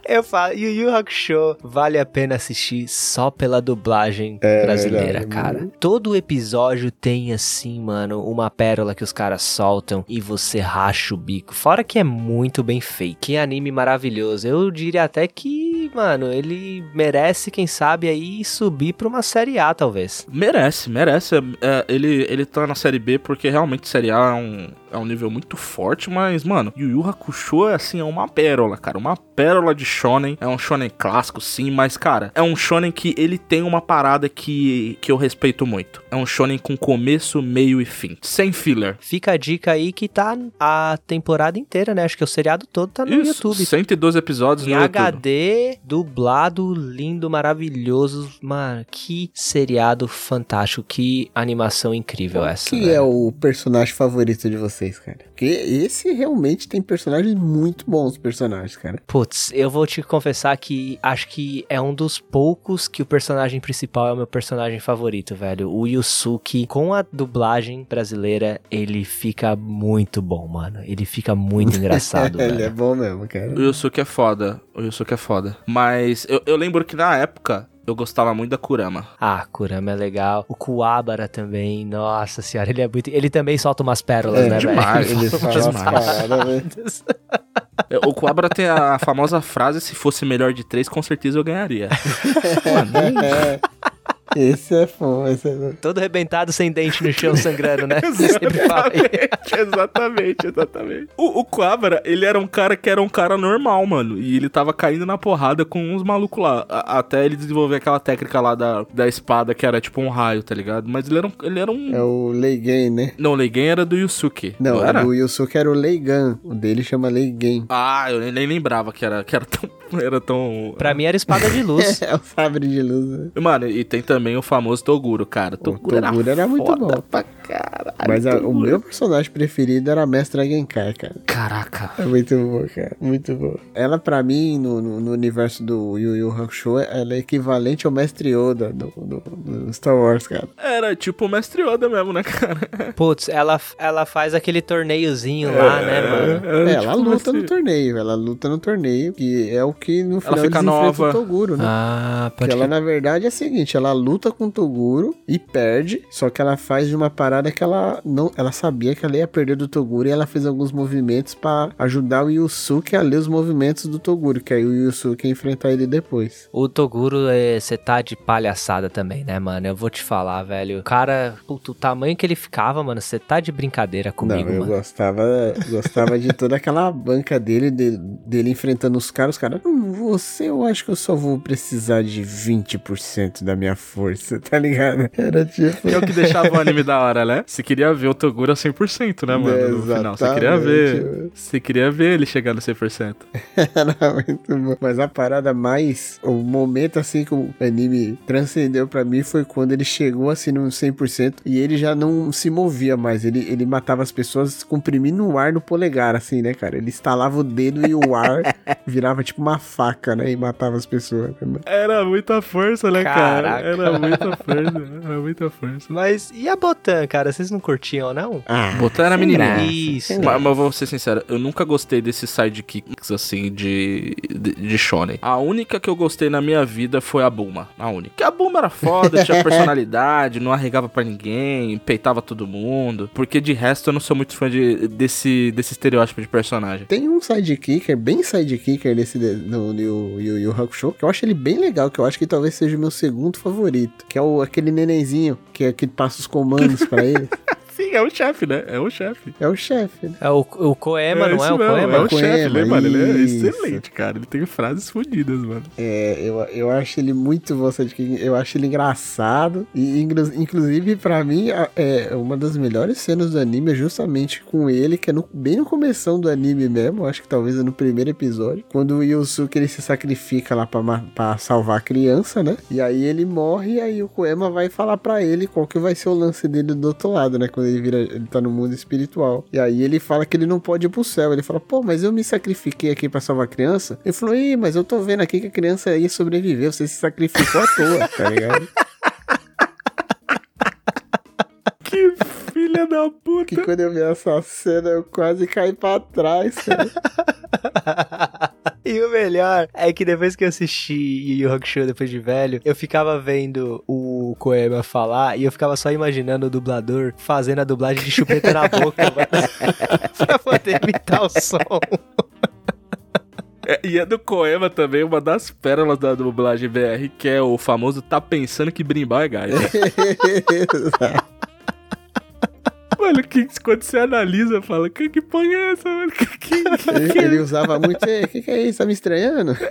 [0.09, 5.27] Eu falo, Yu Yu Hakusho vale a pena assistir só pela dublagem É, brasileira, verdade.
[5.27, 5.69] cara.
[5.79, 11.19] Todo episódio tem, assim, mano, uma pérola que os caras soltam e você racha o
[11.19, 11.55] bico.
[11.55, 13.19] Fora que é muito bem feito.
[13.21, 14.49] Que anime maravilhoso.
[14.49, 19.75] Eu diria até que, mano, ele merece, quem sabe, aí subir pra uma série A,
[19.75, 20.27] talvez.
[20.33, 21.37] Merece, merece.
[21.37, 24.99] É, é, ele, ele tá na série B porque realmente série A é um, é
[24.99, 28.99] um nível muito forte, mas, mano, Yu Yu Hakusho é assim, é uma pérola, cara.
[28.99, 30.37] Uma pérola de shonen.
[30.41, 34.29] É um shonen clássico, sim, mas, cara, é um shonen que ele tem uma parada
[34.29, 36.03] que, que eu respeito muito.
[36.11, 38.17] É um shonen com começo, meio e fim.
[38.23, 38.97] Sem filler.
[39.01, 42.05] Fica a dica aí que tá a temporada inteira, né?
[42.05, 43.65] Acho que o seriado todo tá no Isso, YouTube.
[43.67, 44.99] 112 episódios Em no YouTube.
[44.99, 48.31] HD, dublado, lindo, maravilhoso.
[48.43, 52.71] Mano, que seriado fantástico, que animação incrível essa.
[52.71, 52.93] Que velho.
[52.93, 55.19] é o personagem favorito de vocês, cara?
[55.25, 59.03] Porque esse realmente tem personagens muito bons, personagens, cara.
[59.07, 63.61] Putz, eu vou te confessar que acho que é um dos poucos que o personagem
[63.61, 65.71] principal é o meu personagem favorito, velho.
[65.71, 70.81] O Yusuke, com a dublagem brasileira, ele fica muito bom, mano.
[70.85, 72.75] Ele fica muito engraçado, Ele é velho.
[72.75, 73.53] bom mesmo, cara.
[73.55, 74.61] O Yusuke é foda.
[74.75, 75.57] O Yusuke é foda.
[75.67, 79.07] Mas eu, eu lembro que na época eu gostava muito da Kurama.
[79.21, 80.45] Ah, Kurama é legal.
[80.49, 83.09] O Kuwabara também, nossa senhora, ele é muito...
[83.09, 85.07] Ele também solta umas pérolas, É, né, demais.
[85.09, 85.21] velho?
[85.21, 87.05] Ele fala umas paradas?
[87.91, 91.45] É, O Coabra tem a famosa frase: se fosse melhor de três, com certeza eu
[91.45, 91.89] ganharia.
[92.67, 93.61] Mano, É.
[94.37, 95.73] Esse é bom, esse é bom.
[95.81, 97.97] Todo arrebentado, sem dente no chão, sangrando, né?
[98.03, 99.61] Aí.
[99.61, 101.09] exatamente, exatamente.
[101.17, 104.19] O, o Coabra, ele era um cara que era um cara normal, mano.
[104.19, 106.65] E ele tava caindo na porrada com uns malucos lá.
[106.69, 110.43] a- até ele desenvolver aquela técnica lá da, da espada, que era tipo um raio,
[110.43, 110.89] tá ligado?
[110.89, 111.33] Mas ele era um.
[111.43, 111.95] Ele era um...
[111.95, 113.13] É o Leigen, né?
[113.19, 114.55] Não, o Leigen era do Yusuke.
[114.61, 115.07] Não, era?
[115.07, 116.39] o Yusuke era o Leigan.
[116.43, 117.65] O dele chama Leigen.
[117.69, 119.69] Ah, eu nem, nem lembrava que era, que era tão.
[120.03, 120.75] Era tão.
[120.77, 122.01] Pra mim era espada de luz.
[122.09, 123.07] É o sabre de luz.
[123.07, 123.31] né?
[123.41, 125.55] Mano, e tem também o famoso Toguro, cara.
[125.55, 127.03] O Toguro, Toguro era muito foda bom.
[127.11, 127.97] pra caralho.
[128.07, 131.17] Mas a- o meu personagem preferido era a Mestra Genkai, cara.
[131.27, 131.91] Caraca.
[131.99, 132.97] É muito bom, cara.
[133.01, 133.57] Muito bom.
[133.75, 137.93] Ela, pra mim, no, no, no universo do Yu Yu Hakusho, ela é equivalente ao
[137.93, 140.49] Mestre Yoda do, do, do Star Wars, cara.
[140.57, 142.93] Era tipo o Mestre Yoda mesmo, né, cara?
[142.95, 146.47] Putz, ela, ela faz aquele torneiozinho lá, né, mano?
[146.47, 149.73] Era É, ela tipo luta Mestre- no torneio, ela luta no torneio, que é o
[149.73, 151.09] que no final fica eles nova.
[151.11, 151.65] o Toguro, né?
[151.67, 152.69] Ah, Que pode ela, crer.
[152.71, 156.57] na verdade, é a seguinte, ela luta com o Toguro e perde, só que ela
[156.57, 160.09] faz de uma parada que ela não, ela sabia que ela ia perder do Toguro
[160.09, 164.41] e ela fez alguns movimentos pra ajudar o Yusuke a ler os movimentos do Toguro,
[164.41, 166.49] que aí o Yusuke ia enfrentar ele depois.
[166.53, 167.19] O Toguro,
[167.61, 169.67] você tá de palhaçada também, né, mano?
[169.67, 170.81] Eu vou te falar, velho.
[170.81, 174.55] O cara, puto, o tamanho que ele ficava, mano, você tá de brincadeira comigo, não,
[174.57, 174.73] eu mano.
[174.77, 175.25] gostava,
[175.71, 179.37] gostava de toda aquela banca dele, de- dele enfrentando os caras.
[179.37, 183.77] Os caras, "Hum, você, eu acho que eu só vou precisar de 20% da minha
[183.77, 185.09] força, tá ligado?
[185.17, 185.89] Era tipo.
[185.89, 187.45] Que é o que deixava o anime da hora, né?
[187.47, 189.69] Você queria ver o Toguro a 100%, né, mano?
[189.79, 190.17] No final.
[190.17, 191.31] Você queria ver.
[191.35, 193.15] Você queria ver ele chegar no 100%.
[193.75, 194.77] Era muito bom.
[194.81, 196.19] Mas a parada mais.
[196.23, 200.63] O momento assim que o anime transcendeu pra mim foi quando ele chegou assim no
[200.69, 203.25] 100% e ele já não se movia mais.
[203.25, 206.77] Ele, ele matava as pessoas comprimindo o ar no polegar, assim, né, cara?
[206.79, 208.43] Ele instalava o dedo e o ar
[208.87, 210.31] virava tipo uma faca, né?
[210.31, 211.33] E matava as pessoas.
[211.41, 211.61] né?
[211.67, 213.23] Era muita força, né, Caraca.
[213.23, 213.61] cara?
[213.61, 214.99] Era muita força.
[215.05, 215.87] Era muita força.
[215.91, 217.18] Mas e a Botan, cara?
[217.27, 218.43] Vocês não curtiam, não?
[218.47, 219.55] Ah, sem menininha.
[219.55, 220.13] graça, Isso.
[220.23, 224.79] Mas, mas eu vou ser sincero, eu nunca gostei desses sidekicks assim de, de, de
[224.79, 225.19] shonen.
[225.21, 227.69] A única que eu gostei na minha vida foi a Bulma.
[227.79, 228.11] A única.
[228.11, 233.11] Porque a Bulma era foda, tinha personalidade, não arregava pra ninguém, peitava todo mundo.
[233.15, 236.87] Porque de resto eu não sou muito fã de, desse, desse estereótipo de personagem.
[236.87, 241.35] Tem um sidekicker, bem sidekicker nesse no, no Yu Yu Hakusho, que eu acho ele
[241.35, 244.41] bem legal, que eu acho que talvez seja o meu segundo favorito, que é o,
[244.41, 247.29] aquele nenenzinho que, é que passa os comandos pra ele.
[247.79, 248.65] Sim, é o chefe, né?
[248.67, 249.33] É o chefe.
[249.39, 250.09] É o chefe.
[250.09, 250.15] né?
[250.21, 251.95] É o, o Koema, não é o mesmo, Koema?
[251.97, 252.87] É o chefe, né, mano?
[252.89, 254.19] Ele é excelente, cara.
[254.19, 255.63] Ele tem frases fodidas, mano.
[255.79, 257.55] É, eu, eu acho ele muito
[257.95, 259.65] que Eu acho ele engraçado.
[259.73, 264.69] E inclu- inclusive, pra mim, é uma das melhores cenas do anime é justamente com
[264.69, 267.07] ele, que é no- bem no começo do anime mesmo.
[267.07, 268.65] Acho que talvez é no primeiro episódio.
[268.73, 270.67] Quando o Yusuke ele se sacrifica lá
[271.15, 272.57] pra salvar a criança, né?
[272.71, 275.95] E aí ele morre, e aí o Koema vai falar pra ele qual que vai
[275.95, 277.47] ser o lance dele do outro lado, né?
[277.47, 279.45] Quando ele vira, ele tá no mundo espiritual.
[279.53, 281.33] E aí ele fala que ele não pode ir pro céu.
[281.33, 283.99] Ele fala, pô, mas eu me sacrifiquei aqui pra salvar a criança.
[284.05, 286.73] Ele falou, ih, mas eu tô vendo aqui que a criança ia sobreviver.
[286.73, 288.69] Você se sacrificou à toa, tá ligado?
[291.85, 292.13] Que
[292.53, 293.47] filha da puta.
[293.47, 296.91] Que quando eu vi essa cena, eu quase caí pra trás, cara.
[298.89, 302.59] E o melhor é que depois que eu assisti Yu Yu Hakusho depois de velho,
[302.65, 307.65] eu ficava vendo o Koema falar e eu ficava só imaginando o dublador fazendo a
[307.65, 309.11] dublagem de chupeta na boca,
[310.17, 311.59] pra poder imitar o som.
[313.67, 317.59] É, e é do Koema também, uma das pérolas da dublagem BR, que é o
[317.59, 319.53] famoso tá pensando que brimbal é gás.
[322.99, 326.11] Mano, que, quando você analisa, fala, que, que porra é essa, mano?
[326.11, 328.79] Que, que, que, ele, ele usava muito, o que, que é isso?
[328.79, 329.57] Tá me estranhando?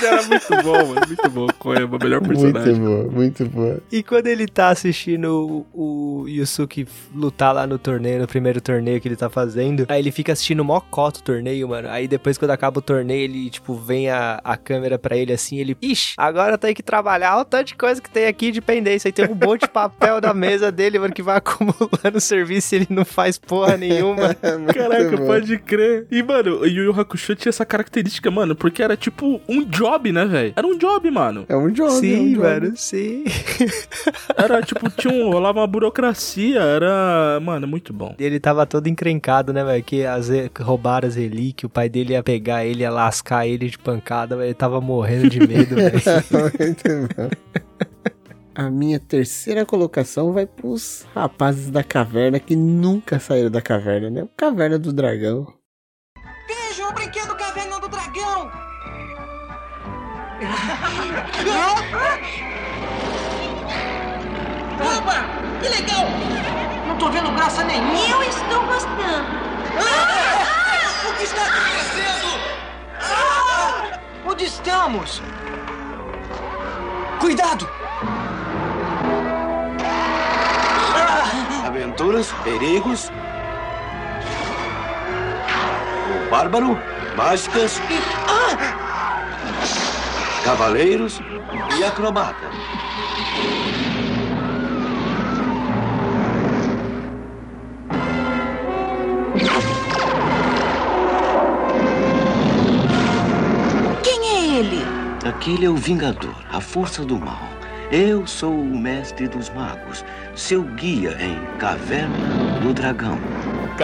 [0.00, 1.06] Já era muito bom, mano.
[1.06, 1.46] Muito bom.
[1.58, 2.80] Koema, melhor muito personagem.
[2.80, 3.80] boa, muito boa.
[3.90, 9.00] E quando ele tá assistindo o, o Yusuke lutar lá no torneio, no primeiro torneio
[9.00, 11.88] que ele tá fazendo, aí ele fica assistindo mó cota o torneio, mano.
[11.88, 15.58] Aí depois, quando acaba o torneio, ele, tipo, vem a, a câmera pra ele assim,
[15.58, 18.60] ele, ixi, agora tem que trabalhar, olha o tanto de coisa que tem aqui de
[18.60, 19.08] pendência.
[19.08, 22.78] Aí tem um monte de papel na mesa dele, mano, que vai acumulando serviço e
[22.78, 24.36] ele não faz porra nenhuma.
[24.58, 25.26] Muito Caraca, bom.
[25.26, 26.06] pode crer.
[26.10, 30.12] E, mano, o Yu Yu Hakusho tinha essa característica, mano, porque era tipo um job,
[30.12, 30.52] né, velho?
[30.54, 31.44] Era um job, mano.
[31.48, 32.46] É um job, é um Sim, job.
[32.46, 33.24] mano, sim.
[34.36, 38.14] Era tipo, tinha um, rolava uma burocracia, era, mano, muito bom.
[38.18, 39.82] Ele tava todo encrencado, né, velho?
[39.82, 40.28] Que as,
[40.60, 44.48] roubaram as relíquias, o pai dele ia pegar ele, ia lascar ele de pancada, velho.
[44.48, 45.92] Ele tava morrendo de medo, velho.
[46.58, 47.30] Muito bom.
[48.58, 54.26] A minha terceira colocação vai pros rapazes da caverna que nunca saíram da caverna, né?
[54.34, 55.46] Caverna do Dragão.
[56.48, 58.50] Vejam o brinquedo Caverna do Dragão!
[64.80, 65.60] Opa!
[65.60, 66.06] Que legal!
[66.88, 67.92] Não tô vendo graça nenhuma!
[67.92, 68.96] Eu estou gostando.
[69.78, 71.10] Ah!
[71.10, 72.40] O que está acontecendo?
[73.02, 74.00] Ah!
[74.24, 75.20] Onde estamos?
[77.20, 77.68] Cuidado!
[81.66, 83.10] Aventuras, perigos.
[86.26, 86.78] O bárbaro,
[87.16, 87.80] mágicas.
[90.44, 91.20] Cavaleiros
[91.76, 92.46] e acrobata.
[104.02, 104.84] Quem é ele?
[105.28, 107.55] Aquele é o Vingador, a força do mal.
[107.90, 113.16] Eu sou o mestre dos magos, seu guia em Caverna do Dragão.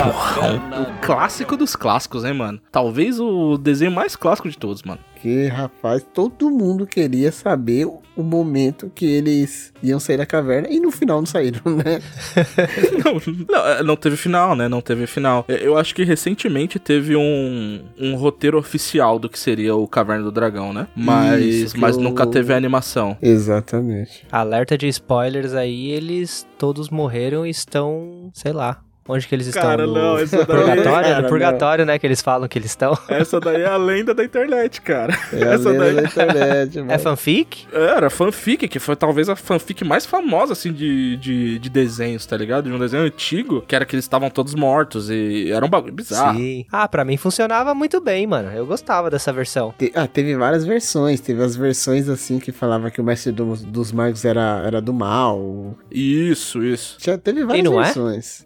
[0.00, 2.58] O clássico dos clássicos, hein, mano?
[2.70, 5.00] Talvez o desenho mais clássico de todos, mano.
[5.20, 10.80] Que, rapaz, todo mundo queria saber o momento que eles iam sair da caverna e
[10.80, 12.00] no final não saíram, né?
[13.04, 14.68] Não, não, é, não teve final, né?
[14.68, 15.44] Não teve final.
[15.48, 20.32] Eu acho que recentemente teve um, um roteiro oficial do que seria o Caverna do
[20.32, 20.88] Dragão, né?
[20.96, 23.16] Mas, Isso, mas eu- nunca teve a animação.
[23.22, 24.26] Exatamente.
[24.32, 28.80] Alerta de spoilers aí, eles todos morreram e estão, sei lá.
[29.08, 29.62] Onde que eles estão?
[29.62, 30.84] Cara, no não, essa daí- purgatório?
[31.08, 31.98] Cara, no purgatório, né?
[31.98, 32.96] Que eles falam que eles estão.
[33.08, 35.12] Essa daí é a lenda da internet, cara.
[35.32, 36.98] É a Essa lenda daí da internet, É mano.
[36.98, 37.66] fanfic?
[37.72, 42.36] era fanfic, que foi talvez a fanfic mais famosa, assim, de, de, de desenhos, tá
[42.36, 42.68] ligado?
[42.68, 45.92] De um desenho antigo, que era que eles estavam todos mortos e era um bagulho
[45.92, 46.38] bizarro.
[46.38, 46.64] Sim.
[46.70, 48.50] Ah, pra mim funcionava muito bem, mano.
[48.52, 49.74] Eu gostava dessa versão.
[49.78, 51.20] Te- ah, teve várias versões.
[51.20, 54.92] Teve as versões assim que falava que o mestre do- dos magos era, era do
[54.92, 55.74] mal.
[55.90, 56.96] Isso, isso.
[57.00, 57.84] Já teve várias não é?
[57.84, 58.42] versões.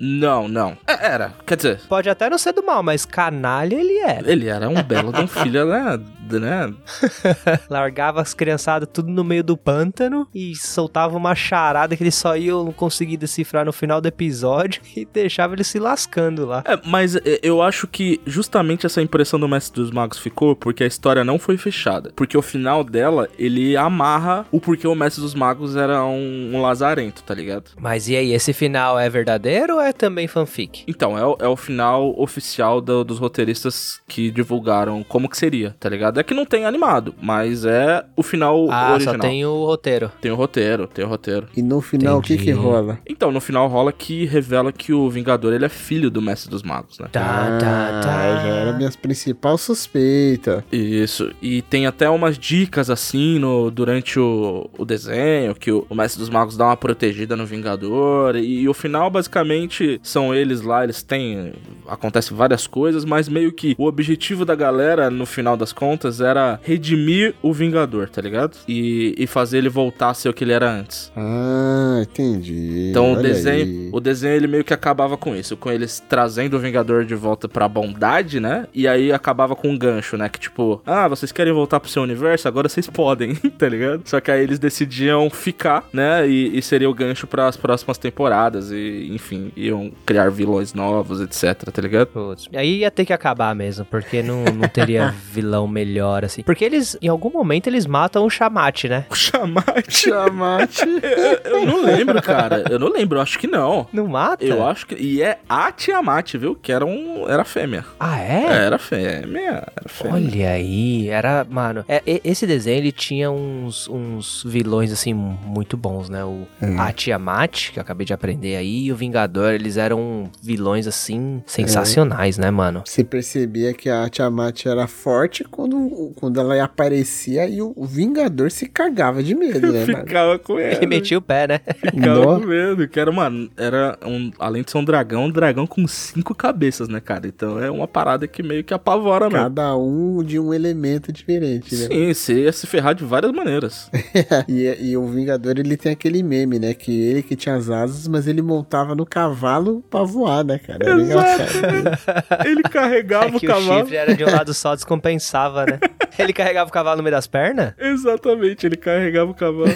[0.48, 0.78] Não, não.
[0.86, 1.32] É, era.
[1.46, 4.30] Quer dizer, Pode até não ser do mal, mas canalha ele era.
[4.30, 6.00] ele era um belo de um filho, né?
[6.34, 6.74] né?
[7.70, 12.36] Largava as criançadas tudo no meio do pântano e soltava uma charada que eles só
[12.36, 16.64] iam conseguir decifrar no final do episódio e deixava eles se lascando lá.
[16.66, 20.82] É, mas é, eu acho que justamente essa impressão do Mestre dos Magos ficou porque
[20.82, 22.12] a história não foi fechada.
[22.16, 26.60] Porque o final dela, ele amarra o porquê o Mestre dos Magos era um, um
[26.60, 27.70] lazarento, tá ligado?
[27.78, 30.84] Mas e aí, esse final é verdadeiro ou é também fanfic?
[30.86, 35.74] Então, é o, é o final oficial do- dos roteiristas que divulgaram como que seria,
[35.80, 36.20] tá ligado?
[36.20, 39.14] É que não tem animado, mas é o final Ah, original.
[39.14, 40.10] só tem o roteiro.
[40.20, 41.46] Tem o roteiro, tem o roteiro.
[41.56, 42.58] E no final, o que que Entendi.
[42.66, 42.98] rola?
[43.08, 46.62] Então, no final rola que revela que o Vingador, ele é filho do Mestre dos
[46.62, 47.08] Magos, né?
[47.12, 48.36] Tá, tá, tá.
[48.36, 50.64] já era minha principal suspeita.
[50.70, 55.94] Isso, e tem até umas dicas assim no, durante o, o desenho, que o, o
[55.94, 60.84] Mestre dos Magos dá uma protegida no Vingador, e, o final basicamente são eles lá,
[60.84, 61.52] eles têm.
[61.86, 66.60] Acontece várias coisas, mas meio que o objetivo da galera, no final das contas, era
[66.62, 68.56] redimir o Vingador, tá ligado?
[68.68, 71.12] E, e fazer ele voltar a ser o que ele era antes.
[71.16, 72.88] Ah, entendi.
[72.90, 73.90] Então o Olha desenho, aí.
[73.92, 77.48] o desenho ele meio que acabava com isso, com eles trazendo o Vingador de volta
[77.48, 78.66] pra bondade, né?
[78.74, 80.28] E aí acabava com um gancho, né?
[80.28, 82.48] Que tipo, ah, vocês querem voltar pro seu universo?
[82.48, 84.02] Agora vocês podem, tá ligado?
[84.04, 86.28] Só que aí eles decidiam ficar, né?
[86.28, 91.20] E, e seria o gancho para as próximas temporadas e, enfim, iam criar vilões novos,
[91.20, 92.06] etc, tá ligado?
[92.06, 96.42] Putz, Aí ia ter que acabar mesmo, porque não, não teria vilão melhor, assim.
[96.42, 99.04] Porque eles, em algum momento, eles matam o Chamate, né?
[99.10, 100.08] O Chamate.
[100.08, 100.86] Chamate.
[101.44, 102.64] eu, eu não lembro, cara.
[102.70, 103.86] Eu não lembro, eu acho que não.
[103.92, 104.44] Não mata?
[104.44, 104.94] Eu acho que.
[104.94, 106.54] E é a Tiamat, viu?
[106.54, 107.28] Que era um.
[107.28, 107.84] Era fêmea.
[108.00, 108.44] Ah, é?
[108.46, 109.64] É, era fêmea.
[109.76, 110.14] Era fêmea.
[110.14, 116.08] Olha aí, era, mano, é, esse desenho ele tinha uns, uns vilões assim muito bons,
[116.08, 116.24] né?
[116.24, 116.46] O
[116.78, 120.05] a Tiamat, que eu acabei de aprender aí, e o Vingador, eles eram
[120.42, 122.82] vilões assim sensacionais, né, mano?
[122.84, 128.66] Você percebia que a Tiamat era forte quando, quando ela aparecia e o, Vingador se
[128.66, 130.06] cagava de medo, né, mano?
[130.06, 130.74] Ficava com ela.
[130.74, 131.60] Ele metia o pé, né?
[131.90, 132.88] Ficava com medo.
[132.88, 134.30] Que era, mano, era um.
[134.38, 137.26] Além de ser um dragão, um dragão com cinco cabeças, né, cara?
[137.26, 139.44] Então é uma parada que meio que apavora, mano.
[139.44, 141.86] Cada um de um elemento diferente, né?
[141.86, 143.90] Sim, você ia se ferrar de várias maneiras.
[144.48, 146.74] e, e o Vingador, ele tem aquele meme, né?
[146.74, 150.78] Que ele que tinha as asas, mas ele montava no cavalo pra voar, né, cara?
[150.84, 152.46] Era engraçado.
[152.46, 153.80] Ele carregava É que o o cavalo.
[153.80, 155.78] chifre era de um lado só, descompensava, né?
[156.18, 157.74] Ele carregava o cavalo no meio das pernas?
[157.78, 159.68] Exatamente, ele carregava o cavalo.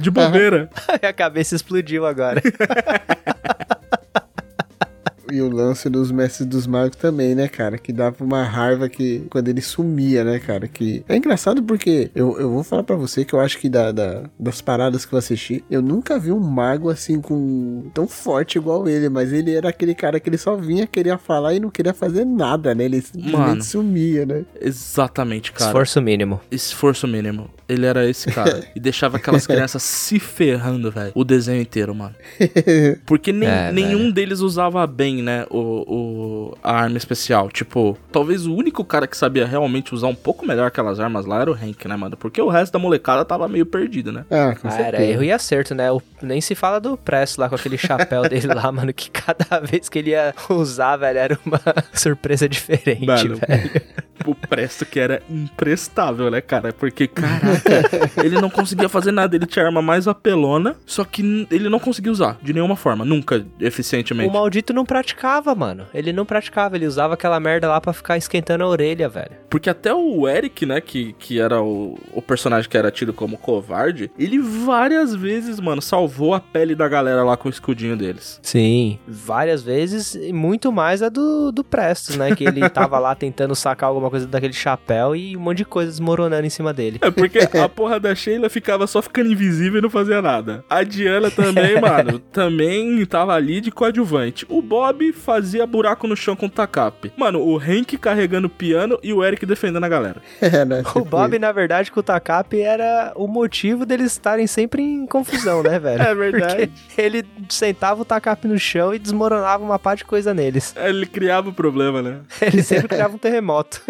[0.00, 0.70] De bobeira.
[1.02, 2.40] A cabeça explodiu agora.
[5.32, 7.78] E o lance dos mestres dos magos também, né, cara?
[7.78, 10.66] Que dava uma raiva que quando ele sumia, né, cara?
[10.66, 13.92] Que é engraçado porque eu, eu vou falar pra você que eu acho que da,
[13.92, 18.58] da- das paradas que eu assisti, eu nunca vi um mago assim com tão forte
[18.58, 21.70] igual ele, mas ele era aquele cara que ele só vinha, queria falar e não
[21.70, 22.84] queria fazer nada, né?
[22.84, 23.62] Ele simplesmente Mano.
[23.62, 24.44] sumia, né?
[24.60, 25.70] Exatamente, cara.
[25.70, 26.40] Esforço mínimo.
[26.50, 27.48] Esforço mínimo.
[27.70, 28.62] Ele era esse cara.
[28.74, 31.12] e deixava aquelas crianças se ferrando, velho.
[31.14, 32.14] O desenho inteiro, mano.
[33.06, 35.46] Porque nem- É, nenhum deles usava bem, né?
[35.50, 37.48] O, o- a arma especial.
[37.50, 41.40] Tipo, talvez o único cara que sabia realmente usar um pouco melhor aquelas armas lá
[41.42, 42.16] era o Hank, né, mano?
[42.16, 44.24] Porque o resto da molecada tava meio perdido, né?
[44.30, 44.96] Ah, com Ah, certeza.
[44.96, 45.90] era erro e acerto, né?
[45.92, 49.60] O- nem se fala do Presto lá com aquele chapéu dele lá, mano, que cada
[49.60, 51.60] vez que ele ia usar, velho, era uma
[51.92, 53.82] surpresa diferente, Mano, velho.
[54.26, 56.72] O Presto que era imprestável, né, cara?
[56.72, 57.90] Porque, caraca,
[58.22, 59.34] ele não conseguia fazer nada.
[59.36, 63.44] Ele tinha arma mais apelona, só que ele não conseguia usar de nenhuma forma, nunca
[63.60, 64.28] eficientemente.
[64.28, 65.86] O maldito não praticava, mano.
[65.94, 69.32] Ele não praticava, ele usava aquela merda lá pra ficar esquentando a orelha, velho.
[69.48, 73.36] Porque até o Eric, né, que, que era o, o personagem que era tido como
[73.36, 78.38] covarde, ele várias vezes, mano, salvou a pele da galera lá com o escudinho deles.
[78.42, 78.98] Sim.
[79.06, 82.34] Várias vezes, e muito mais a do, do Prestos, né?
[82.34, 85.90] Que ele tava lá tentando sacar alguma coisa daquele chapéu e um monte de coisa
[85.90, 86.98] desmoronando em cima dele.
[87.00, 90.64] É porque a porra da Sheila ficava só ficando invisível e não fazia nada.
[90.68, 94.44] A Diana também, mano, também tava ali de coadjuvante.
[94.48, 97.12] O Bob fazia buraco no chão com o Takap.
[97.16, 100.20] Mano, o Hank carregando o piano e o Eric defendendo a galera.
[100.50, 100.82] É, né?
[100.96, 105.62] O Bob, na verdade, com o Takap era o motivo deles estarem sempre em confusão,
[105.62, 106.02] né, velho?
[106.02, 106.66] É verdade.
[106.66, 110.74] Porque ele sentava o Takap no chão e desmoronava uma parte de coisa neles.
[110.76, 112.20] Ele criava o problema, né?
[112.40, 113.82] Ele sempre criava um terremoto.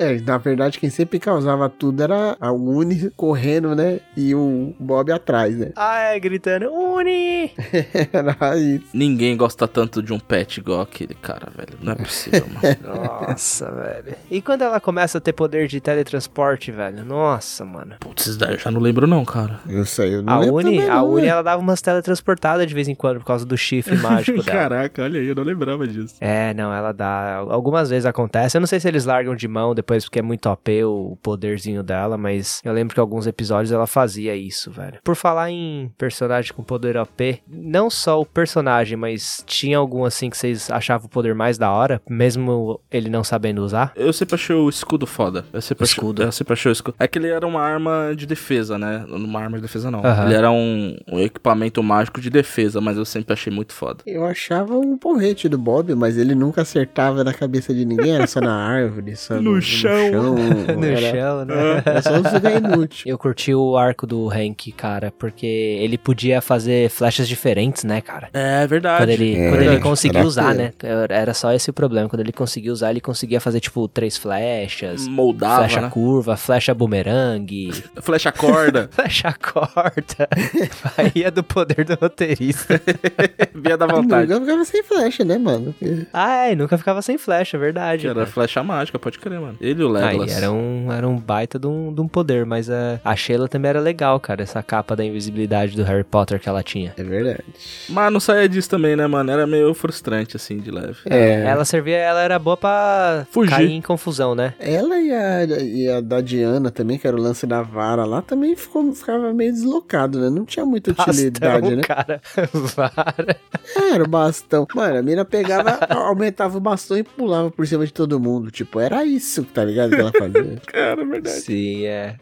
[0.00, 4.00] É, na verdade, quem sempre causava tudo era a Uni correndo, né?
[4.16, 5.72] E o Bob atrás, né?
[5.76, 7.52] ah, é, gritando, Uni!
[8.10, 8.86] Era isso.
[8.94, 11.78] Ninguém gosta tanto de um pet igual aquele cara, velho.
[11.82, 12.76] Não é possível, mano.
[13.28, 14.16] Nossa, velho.
[14.30, 17.04] E quando ela começa a ter poder de teletransporte, velho?
[17.04, 17.96] Nossa, mano.
[18.00, 19.60] Putz, isso daí eu já não lembro não, cara.
[19.68, 21.28] Eu sei, eu não A lembro Uni, também a não, Uni, né?
[21.28, 24.58] ela dava umas teletransportadas de vez em quando por causa do chifre mágico dela.
[24.58, 26.14] Caraca, olha aí, eu não lembrava disso.
[26.22, 27.36] É, não, ela dá.
[27.48, 28.56] Algumas vezes acontece.
[28.56, 31.82] Eu não sei se eles largam de mão depois porque é muito OP o poderzinho
[31.82, 34.98] dela, mas eu lembro que alguns episódios ela fazia isso, velho.
[35.02, 40.30] Por falar em personagem com poder OP, não só o personagem, mas tinha algum assim
[40.30, 43.92] que vocês achavam o poder mais da hora, mesmo ele não sabendo usar?
[43.96, 45.44] Eu sempre achei o escudo foda.
[45.52, 46.22] Eu sempre, achei, escudo.
[46.22, 46.96] eu sempre achei o escudo.
[46.98, 49.04] É que ele era uma arma de defesa, né?
[49.08, 50.04] Uma arma de defesa não.
[50.04, 50.26] Aham.
[50.26, 54.02] Ele era um, um equipamento mágico de defesa, mas eu sempre achei muito foda.
[54.06, 58.26] Eu achava um porrete do Bob, mas ele nunca acertava na cabeça de ninguém, era
[58.26, 60.76] só na árvore, só no, No no chão.
[60.76, 61.54] no era, chão, né?
[61.84, 63.02] era só uns lugar inútil.
[63.10, 68.28] Eu curti o arco do Hank, cara, porque ele podia fazer flechas diferentes, né, cara?
[68.32, 69.02] É verdade.
[69.02, 69.82] Quando ele, É, quando ele verdade.
[69.82, 70.72] conseguiu Era usar, né?
[71.08, 72.08] Era só esse o problema.
[72.08, 75.06] Quando ele conseguiu usar, ele conseguia fazer, tipo, três flechas.
[75.08, 75.90] Moldava, flecha né?
[75.90, 77.70] curva, flecha bumerangue,
[78.00, 78.88] Flecha corda.
[78.92, 80.28] flecha corta.
[80.96, 82.80] Aí é do poder do roteirista.
[83.54, 84.30] Via da E vontade.
[84.30, 85.74] nunca ficava sem flecha, né, mano?
[86.12, 88.06] Ah, é, e nunca ficava sem flecha, é verdade.
[88.06, 88.26] Era cara.
[88.26, 89.56] flecha mágica, pode crer, mano.
[89.70, 90.32] Ele e o Aí Legolas.
[90.36, 93.68] era um, era um baita de um, de um poder, mas a, a Sheila também
[93.70, 94.42] era legal, cara.
[94.42, 96.92] Essa capa da invisibilidade do Harry Potter que ela tinha.
[96.96, 97.44] É verdade.
[97.88, 99.30] Mas não saía disso também, né, mano?
[99.30, 100.96] Era meio frustrante, assim, de leve.
[101.06, 101.42] É.
[101.44, 103.50] Ela servia, ela era boa pra Fugir.
[103.50, 104.54] cair em confusão, né?
[104.58, 108.22] Ela e a, e a da Diana também, que era o lance da vara lá,
[108.22, 110.30] também ficou, ficava meio deslocado, né?
[110.30, 111.82] Não tinha muita utilidade, Bastão, né?
[111.82, 112.20] cara.
[112.52, 113.36] Vara.
[113.76, 114.66] É, Era o bastão.
[114.74, 118.50] Mano, a mina pegava, aumentava o bastão e pulava por cima de todo mundo.
[118.50, 119.90] Tipo, era isso, tá ligado?
[119.90, 120.56] Que ela fazia.
[120.66, 121.40] Cara, é verdade.
[121.40, 122.16] Sim, é.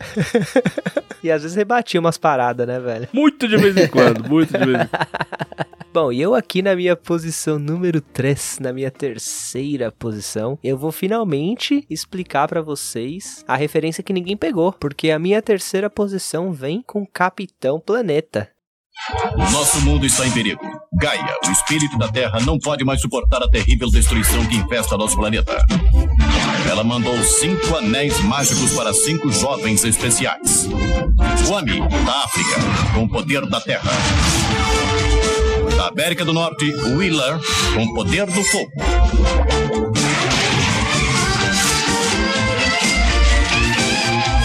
[1.22, 3.08] e às vezes rebatia umas paradas, né, velho?
[3.12, 5.68] Muito de vez em quando, muito de vez em quando.
[5.92, 10.92] Bom, e eu aqui na minha posição número 3, na minha terceira posição, eu vou
[10.92, 16.82] finalmente explicar pra vocês a referência que ninguém pegou, porque a minha terceira posição vem
[16.82, 18.48] com Capitão Planeta.
[19.52, 20.60] Nosso mundo está em perigo.
[21.00, 25.16] Gaia, o espírito da Terra, não pode mais suportar a terrível destruição que infesta nosso
[25.16, 25.64] planeta.
[26.68, 30.68] Ela mandou cinco anéis mágicos para cinco jovens especiais.
[31.46, 32.56] Kwame, da África,
[32.94, 33.90] com o poder da Terra.
[35.76, 36.64] Da América do Norte,
[36.96, 37.40] Wheeler,
[37.74, 38.70] com o poder do fogo.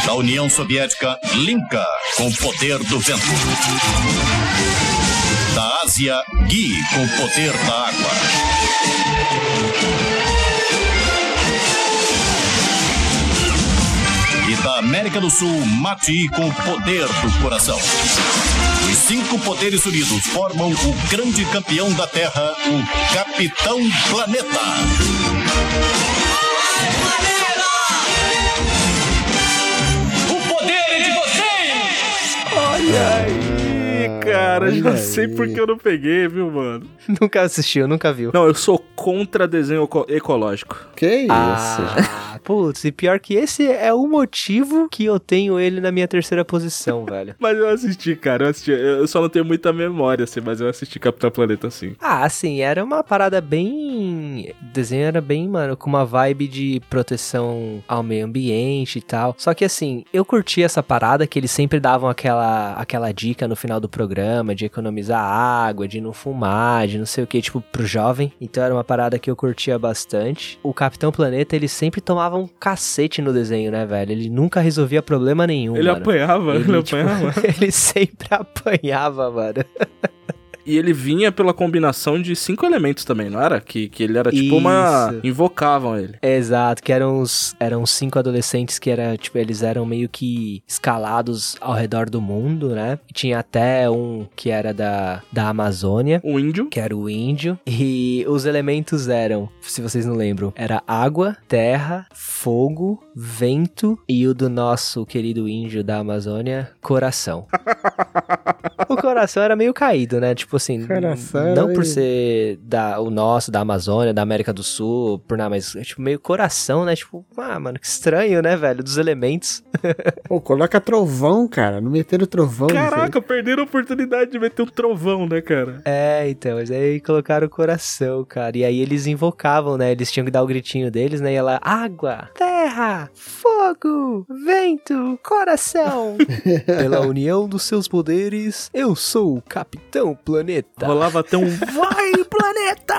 [0.06, 1.86] Da União Soviética, Linka,
[2.16, 3.26] com o poder do vento.
[5.54, 8.10] Da Ásia, Gui, com o poder da água.
[14.84, 17.78] América do Sul, Mati, com o poder do coração.
[18.92, 23.80] Os cinco poderes unidos formam o grande campeão da Terra, o Capitão
[24.10, 24.60] Planeta.
[30.30, 32.38] O poder é de vocês!
[32.54, 33.43] Olha aí,
[34.26, 34.72] cara.
[34.72, 35.36] Já Olha sei aí.
[35.36, 36.86] porque eu não peguei, viu, mano?
[37.22, 38.32] nunca assistiu, nunca viu.
[38.34, 40.78] Não, eu sou contra desenho eco- ecológico.
[40.96, 41.30] Que isso?
[41.30, 46.08] Ah, putz, e pior que esse é o motivo que eu tenho ele na minha
[46.08, 47.36] terceira posição, velho.
[47.40, 48.46] Mas eu assisti, cara.
[48.46, 48.72] Eu assisti.
[48.72, 51.96] Eu só não tenho muita memória, assim, mas eu assisti Capitão Planeta, assim.
[52.00, 54.54] Ah, assim, era uma parada bem.
[54.62, 59.36] O desenho era bem, mano, com uma vibe de proteção ao meio ambiente e tal.
[59.38, 63.56] Só que assim, eu curti essa parada que eles sempre davam aquela, aquela dica no
[63.56, 64.13] final do programa
[64.56, 68.32] de economizar água, de não fumar, de não sei o que, tipo, pro jovem.
[68.40, 70.60] Então era uma parada que eu curtia bastante.
[70.64, 74.12] O Capitão Planeta, ele sempre tomava um cacete no desenho, né, velho?
[74.12, 75.76] Ele nunca resolvia problema nenhum.
[75.76, 76.02] Ele mano.
[76.02, 77.34] apanhava, ele, tipo, apanhava.
[77.48, 79.64] ele sempre apanhava, mano.
[80.66, 83.60] E ele vinha pela combinação de cinco elementos também, não era?
[83.60, 85.10] Que, que ele era tipo uma.
[85.12, 85.28] Isso.
[85.28, 86.16] Invocavam ele.
[86.22, 91.56] Exato, que eram os eram cinco adolescentes que era, tipo, eles eram meio que escalados
[91.60, 93.00] ao redor do mundo, né?
[93.10, 96.68] E tinha até um que era da, da Amazônia, O índio.
[96.68, 102.06] que era o índio, e os elementos eram, se vocês não lembram, era água, terra,
[102.14, 107.48] fogo, vento e o do nosso querido índio da Amazônia, coração.
[108.90, 110.34] o coração era meio caído, né?
[110.36, 114.64] Tipo assim, Coração era não por ser da, o nosso, da Amazônia, da América do
[114.64, 116.96] Sul, por nada, mas tipo meio coração, né?
[116.96, 118.84] Tipo, ah, mano, que estranho, né, velho?
[118.84, 119.64] Dos elementos.
[120.28, 121.82] Pô, coloca trovão, cara.
[121.82, 122.68] Não meteram trovão.
[122.68, 125.82] Caraca, perderam a oportunidade de meter um trovão, né, cara?
[125.86, 128.58] É, então, mas aí colocaram o coração, cara.
[128.58, 129.92] E aí eles invocavam, né?
[129.92, 131.34] Eles tinham que dar o gritinho deles, né?
[131.34, 132.30] E ela, água,
[132.64, 136.16] terra, fogo, vento, coração.
[136.66, 140.86] Pela união dos seus poderes, eu sou o Capitão Planeta.
[140.86, 142.94] Rolava até um Vai, planeta!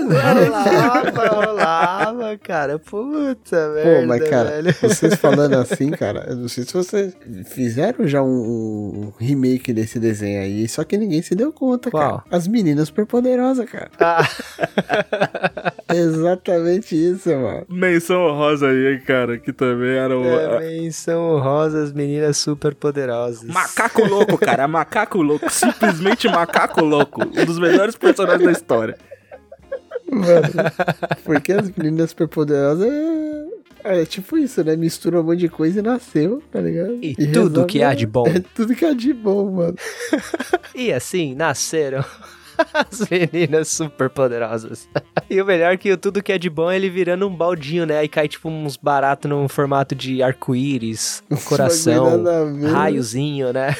[0.00, 2.78] rolava, rolava, cara.
[2.78, 4.74] Puta merda, Pô, mas cara, velho.
[4.80, 7.16] vocês falando assim, cara, eu não sei se vocês
[7.46, 12.18] fizeram já um, um remake desse desenho aí, só que ninguém se deu conta, Qual?
[12.18, 12.24] cara.
[12.30, 13.90] As meninas superpoderosas, cara.
[13.98, 14.28] Ah,
[15.92, 17.66] Exatamente isso, mano.
[17.68, 20.22] Menção honrosa aí, cara, que também era o.
[20.24, 23.44] também são rosas meninas super poderosas.
[23.44, 28.96] Macaco louco, cara, macaco louco, simplesmente macaco louco, um dos melhores personagens da história.
[30.10, 30.48] Mano,
[31.24, 32.86] porque as meninas superpoderosas
[33.84, 34.76] é, é tipo isso, né?
[34.76, 36.98] Mistura um monte de coisa e nasceu, tá ligado?
[37.02, 38.26] E tudo resolve- que há de bom.
[38.26, 39.76] É tudo que há de bom, mano.
[40.74, 42.04] E assim nasceram
[42.72, 44.88] As meninas super poderosas.
[45.30, 47.86] E o melhor é que tudo que é de bom é ele virando um baldinho,
[47.86, 47.98] né?
[47.98, 52.22] Aí cai tipo uns baratos num formato de arco-íris, um coração,
[52.70, 53.74] raiozinho, né?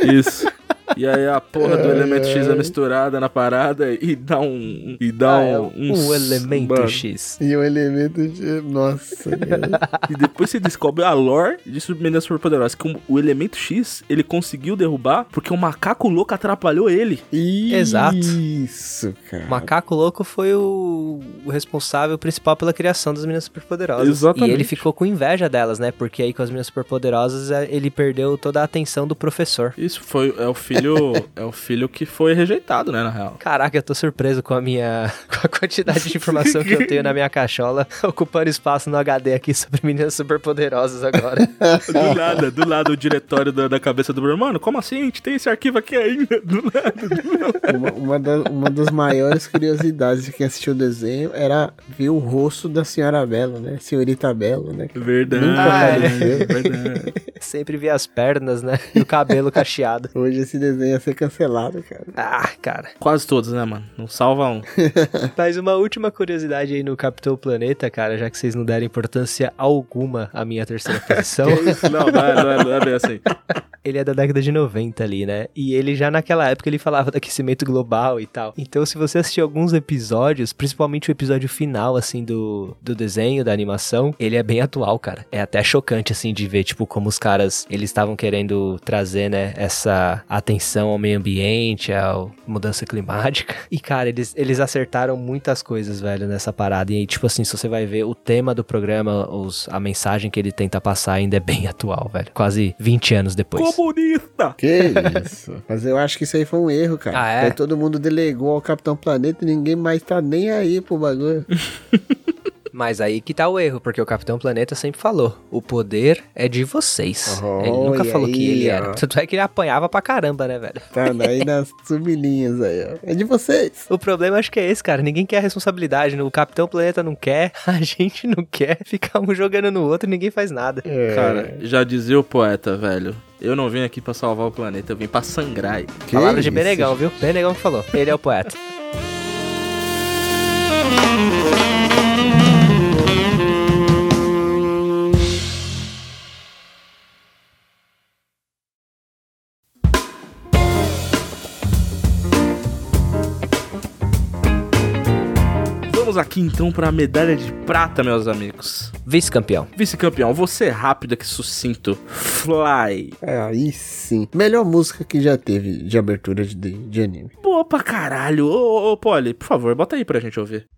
[0.00, 0.46] Isso.
[0.96, 4.96] E aí a porra do elemento X é misturada na parada e dá um.
[5.00, 5.72] E dá Ah, é um.
[5.92, 6.88] um elemento mano.
[6.88, 7.38] X.
[7.40, 8.60] E o elemento de...
[8.62, 9.30] Nossa.
[10.10, 12.74] E depois você descobre a lore de Meninas Superpoderosas.
[12.74, 17.20] Que o- elemento X ele conseguiu derrubar porque o macaco louco atrapalhou ele.
[17.32, 18.16] Exato.
[18.16, 19.44] Isso, cara.
[19.44, 24.08] O macaco louco foi o, o responsável principal pela criação das meninas superpoderosas.
[24.08, 24.50] Exatamente.
[24.50, 25.90] E ele ficou com inveja delas, né?
[25.92, 29.72] Porque aí com as meninas superpoderosas é, ele perdeu toda a atenção do professor.
[29.78, 30.34] Isso foi.
[30.38, 31.12] É o filho.
[31.36, 33.36] é o filho que foi rejeitado, né, na real.
[33.38, 35.12] Caraca, eu tô surpreso com a minha.
[35.28, 39.34] com a quantidade de informação que eu tenho na minha cachola, ocupando espaço no HD
[39.34, 41.44] aqui sobre meninas superpoderosas agora.
[41.86, 44.36] Do nada, do lado o diretório da, da cabeça do Bruno.
[44.38, 45.00] Mano, como assim?
[45.02, 46.40] A gente tem esse arquivo aqui ainda.
[46.40, 47.76] Do nada.
[47.76, 52.18] Uma, uma, da- uma das maiores curiosidades de quem assistiu o desenho era ver o
[52.18, 53.78] rosto da senhora Bela, né?
[53.80, 54.88] Senhorita Bela, né?
[54.94, 55.46] Verdade.
[55.46, 56.38] Nunca apareceu.
[56.46, 57.14] verdade.
[57.40, 58.78] Sempre vi as pernas, né?
[58.94, 60.08] E o cabelo cacheado.
[60.14, 62.04] Hoje esse desenho ia ser cancelado, cara.
[62.16, 62.90] Ah, cara.
[62.98, 63.84] Quase todos, né, mano?
[63.96, 64.62] Não salva um.
[65.36, 69.52] Mas uma última curiosidade aí no Capitão Planeta, cara, já que vocês não deram importância
[69.56, 71.48] alguma à minha terceira posição.
[71.48, 73.20] Não, não é, não é, não é bem assim.
[73.84, 75.46] ele é da década de 90 ali, né?
[75.54, 78.54] E ele já naquela época ele falava do aquecimento global e tal.
[78.56, 83.52] Então, se você assistir alguns episódios, principalmente o episódio final, assim, do, do desenho, da
[83.52, 85.26] animação, ele é bem atual, cara.
[85.30, 89.52] É até chocante, assim, de ver, tipo, como os caras, eles estavam querendo trazer, né,
[89.56, 93.54] essa atenção ao meio ambiente, à mudança climática.
[93.70, 96.92] E, cara, eles, eles acertaram muitas coisas, velho, nessa parada.
[96.92, 100.38] E tipo assim, se você vai ver o tema do programa, os, a mensagem que
[100.38, 102.28] ele tenta passar ainda é bem atual, velho.
[102.34, 103.74] Quase 20 anos depois.
[103.74, 104.54] Comunista!
[104.56, 104.92] Que
[105.24, 105.62] isso.
[105.68, 107.20] Mas eu acho que isso aí foi um erro, cara.
[107.20, 107.40] Ah, é?
[107.46, 111.44] Aí todo mundo delegou ao Capitão Planeta e ninguém mais tá nem aí pro bagulho.
[112.74, 116.48] Mas aí que tá o erro, porque o Capitão Planeta sempre falou: o poder é
[116.48, 117.40] de vocês.
[117.60, 118.72] ele nunca falou que aí, ele ó.
[118.74, 118.92] era.
[118.94, 120.82] Tanto é que ele apanhava pra caramba, né, velho?
[120.92, 122.96] Tá aí nas sublinhas aí, ó.
[123.04, 123.86] É de vocês.
[123.88, 125.02] O problema acho que é esse, cara.
[125.02, 126.20] Ninguém quer a responsabilidade.
[126.20, 128.78] O Capitão Planeta não quer, a gente não quer.
[128.84, 130.82] Ficar um jogando no outro e ninguém faz nada.
[130.84, 131.14] É.
[131.14, 133.14] Cara, já dizia o poeta, velho.
[133.40, 135.84] Eu não vim aqui pra salvar o planeta, eu vim pra sangrar.
[136.08, 137.12] Que Palavra de Benegão, viu?
[137.20, 137.84] Benegão que falou.
[137.94, 138.56] Ele é o poeta.
[156.14, 158.92] Vamos aqui então pra medalha de prata, meus amigos.
[159.04, 159.66] Vice-campeão.
[159.76, 161.98] Vice-campeão, você é rápido que sucinto.
[162.06, 163.12] Fly.
[163.20, 164.28] É, aí sim.
[164.32, 167.30] Melhor música que já teve de abertura de, de anime.
[167.42, 168.46] Boa pra caralho.
[168.46, 170.68] Ô, ô, ô, Polly, por favor, bota aí pra gente ouvir.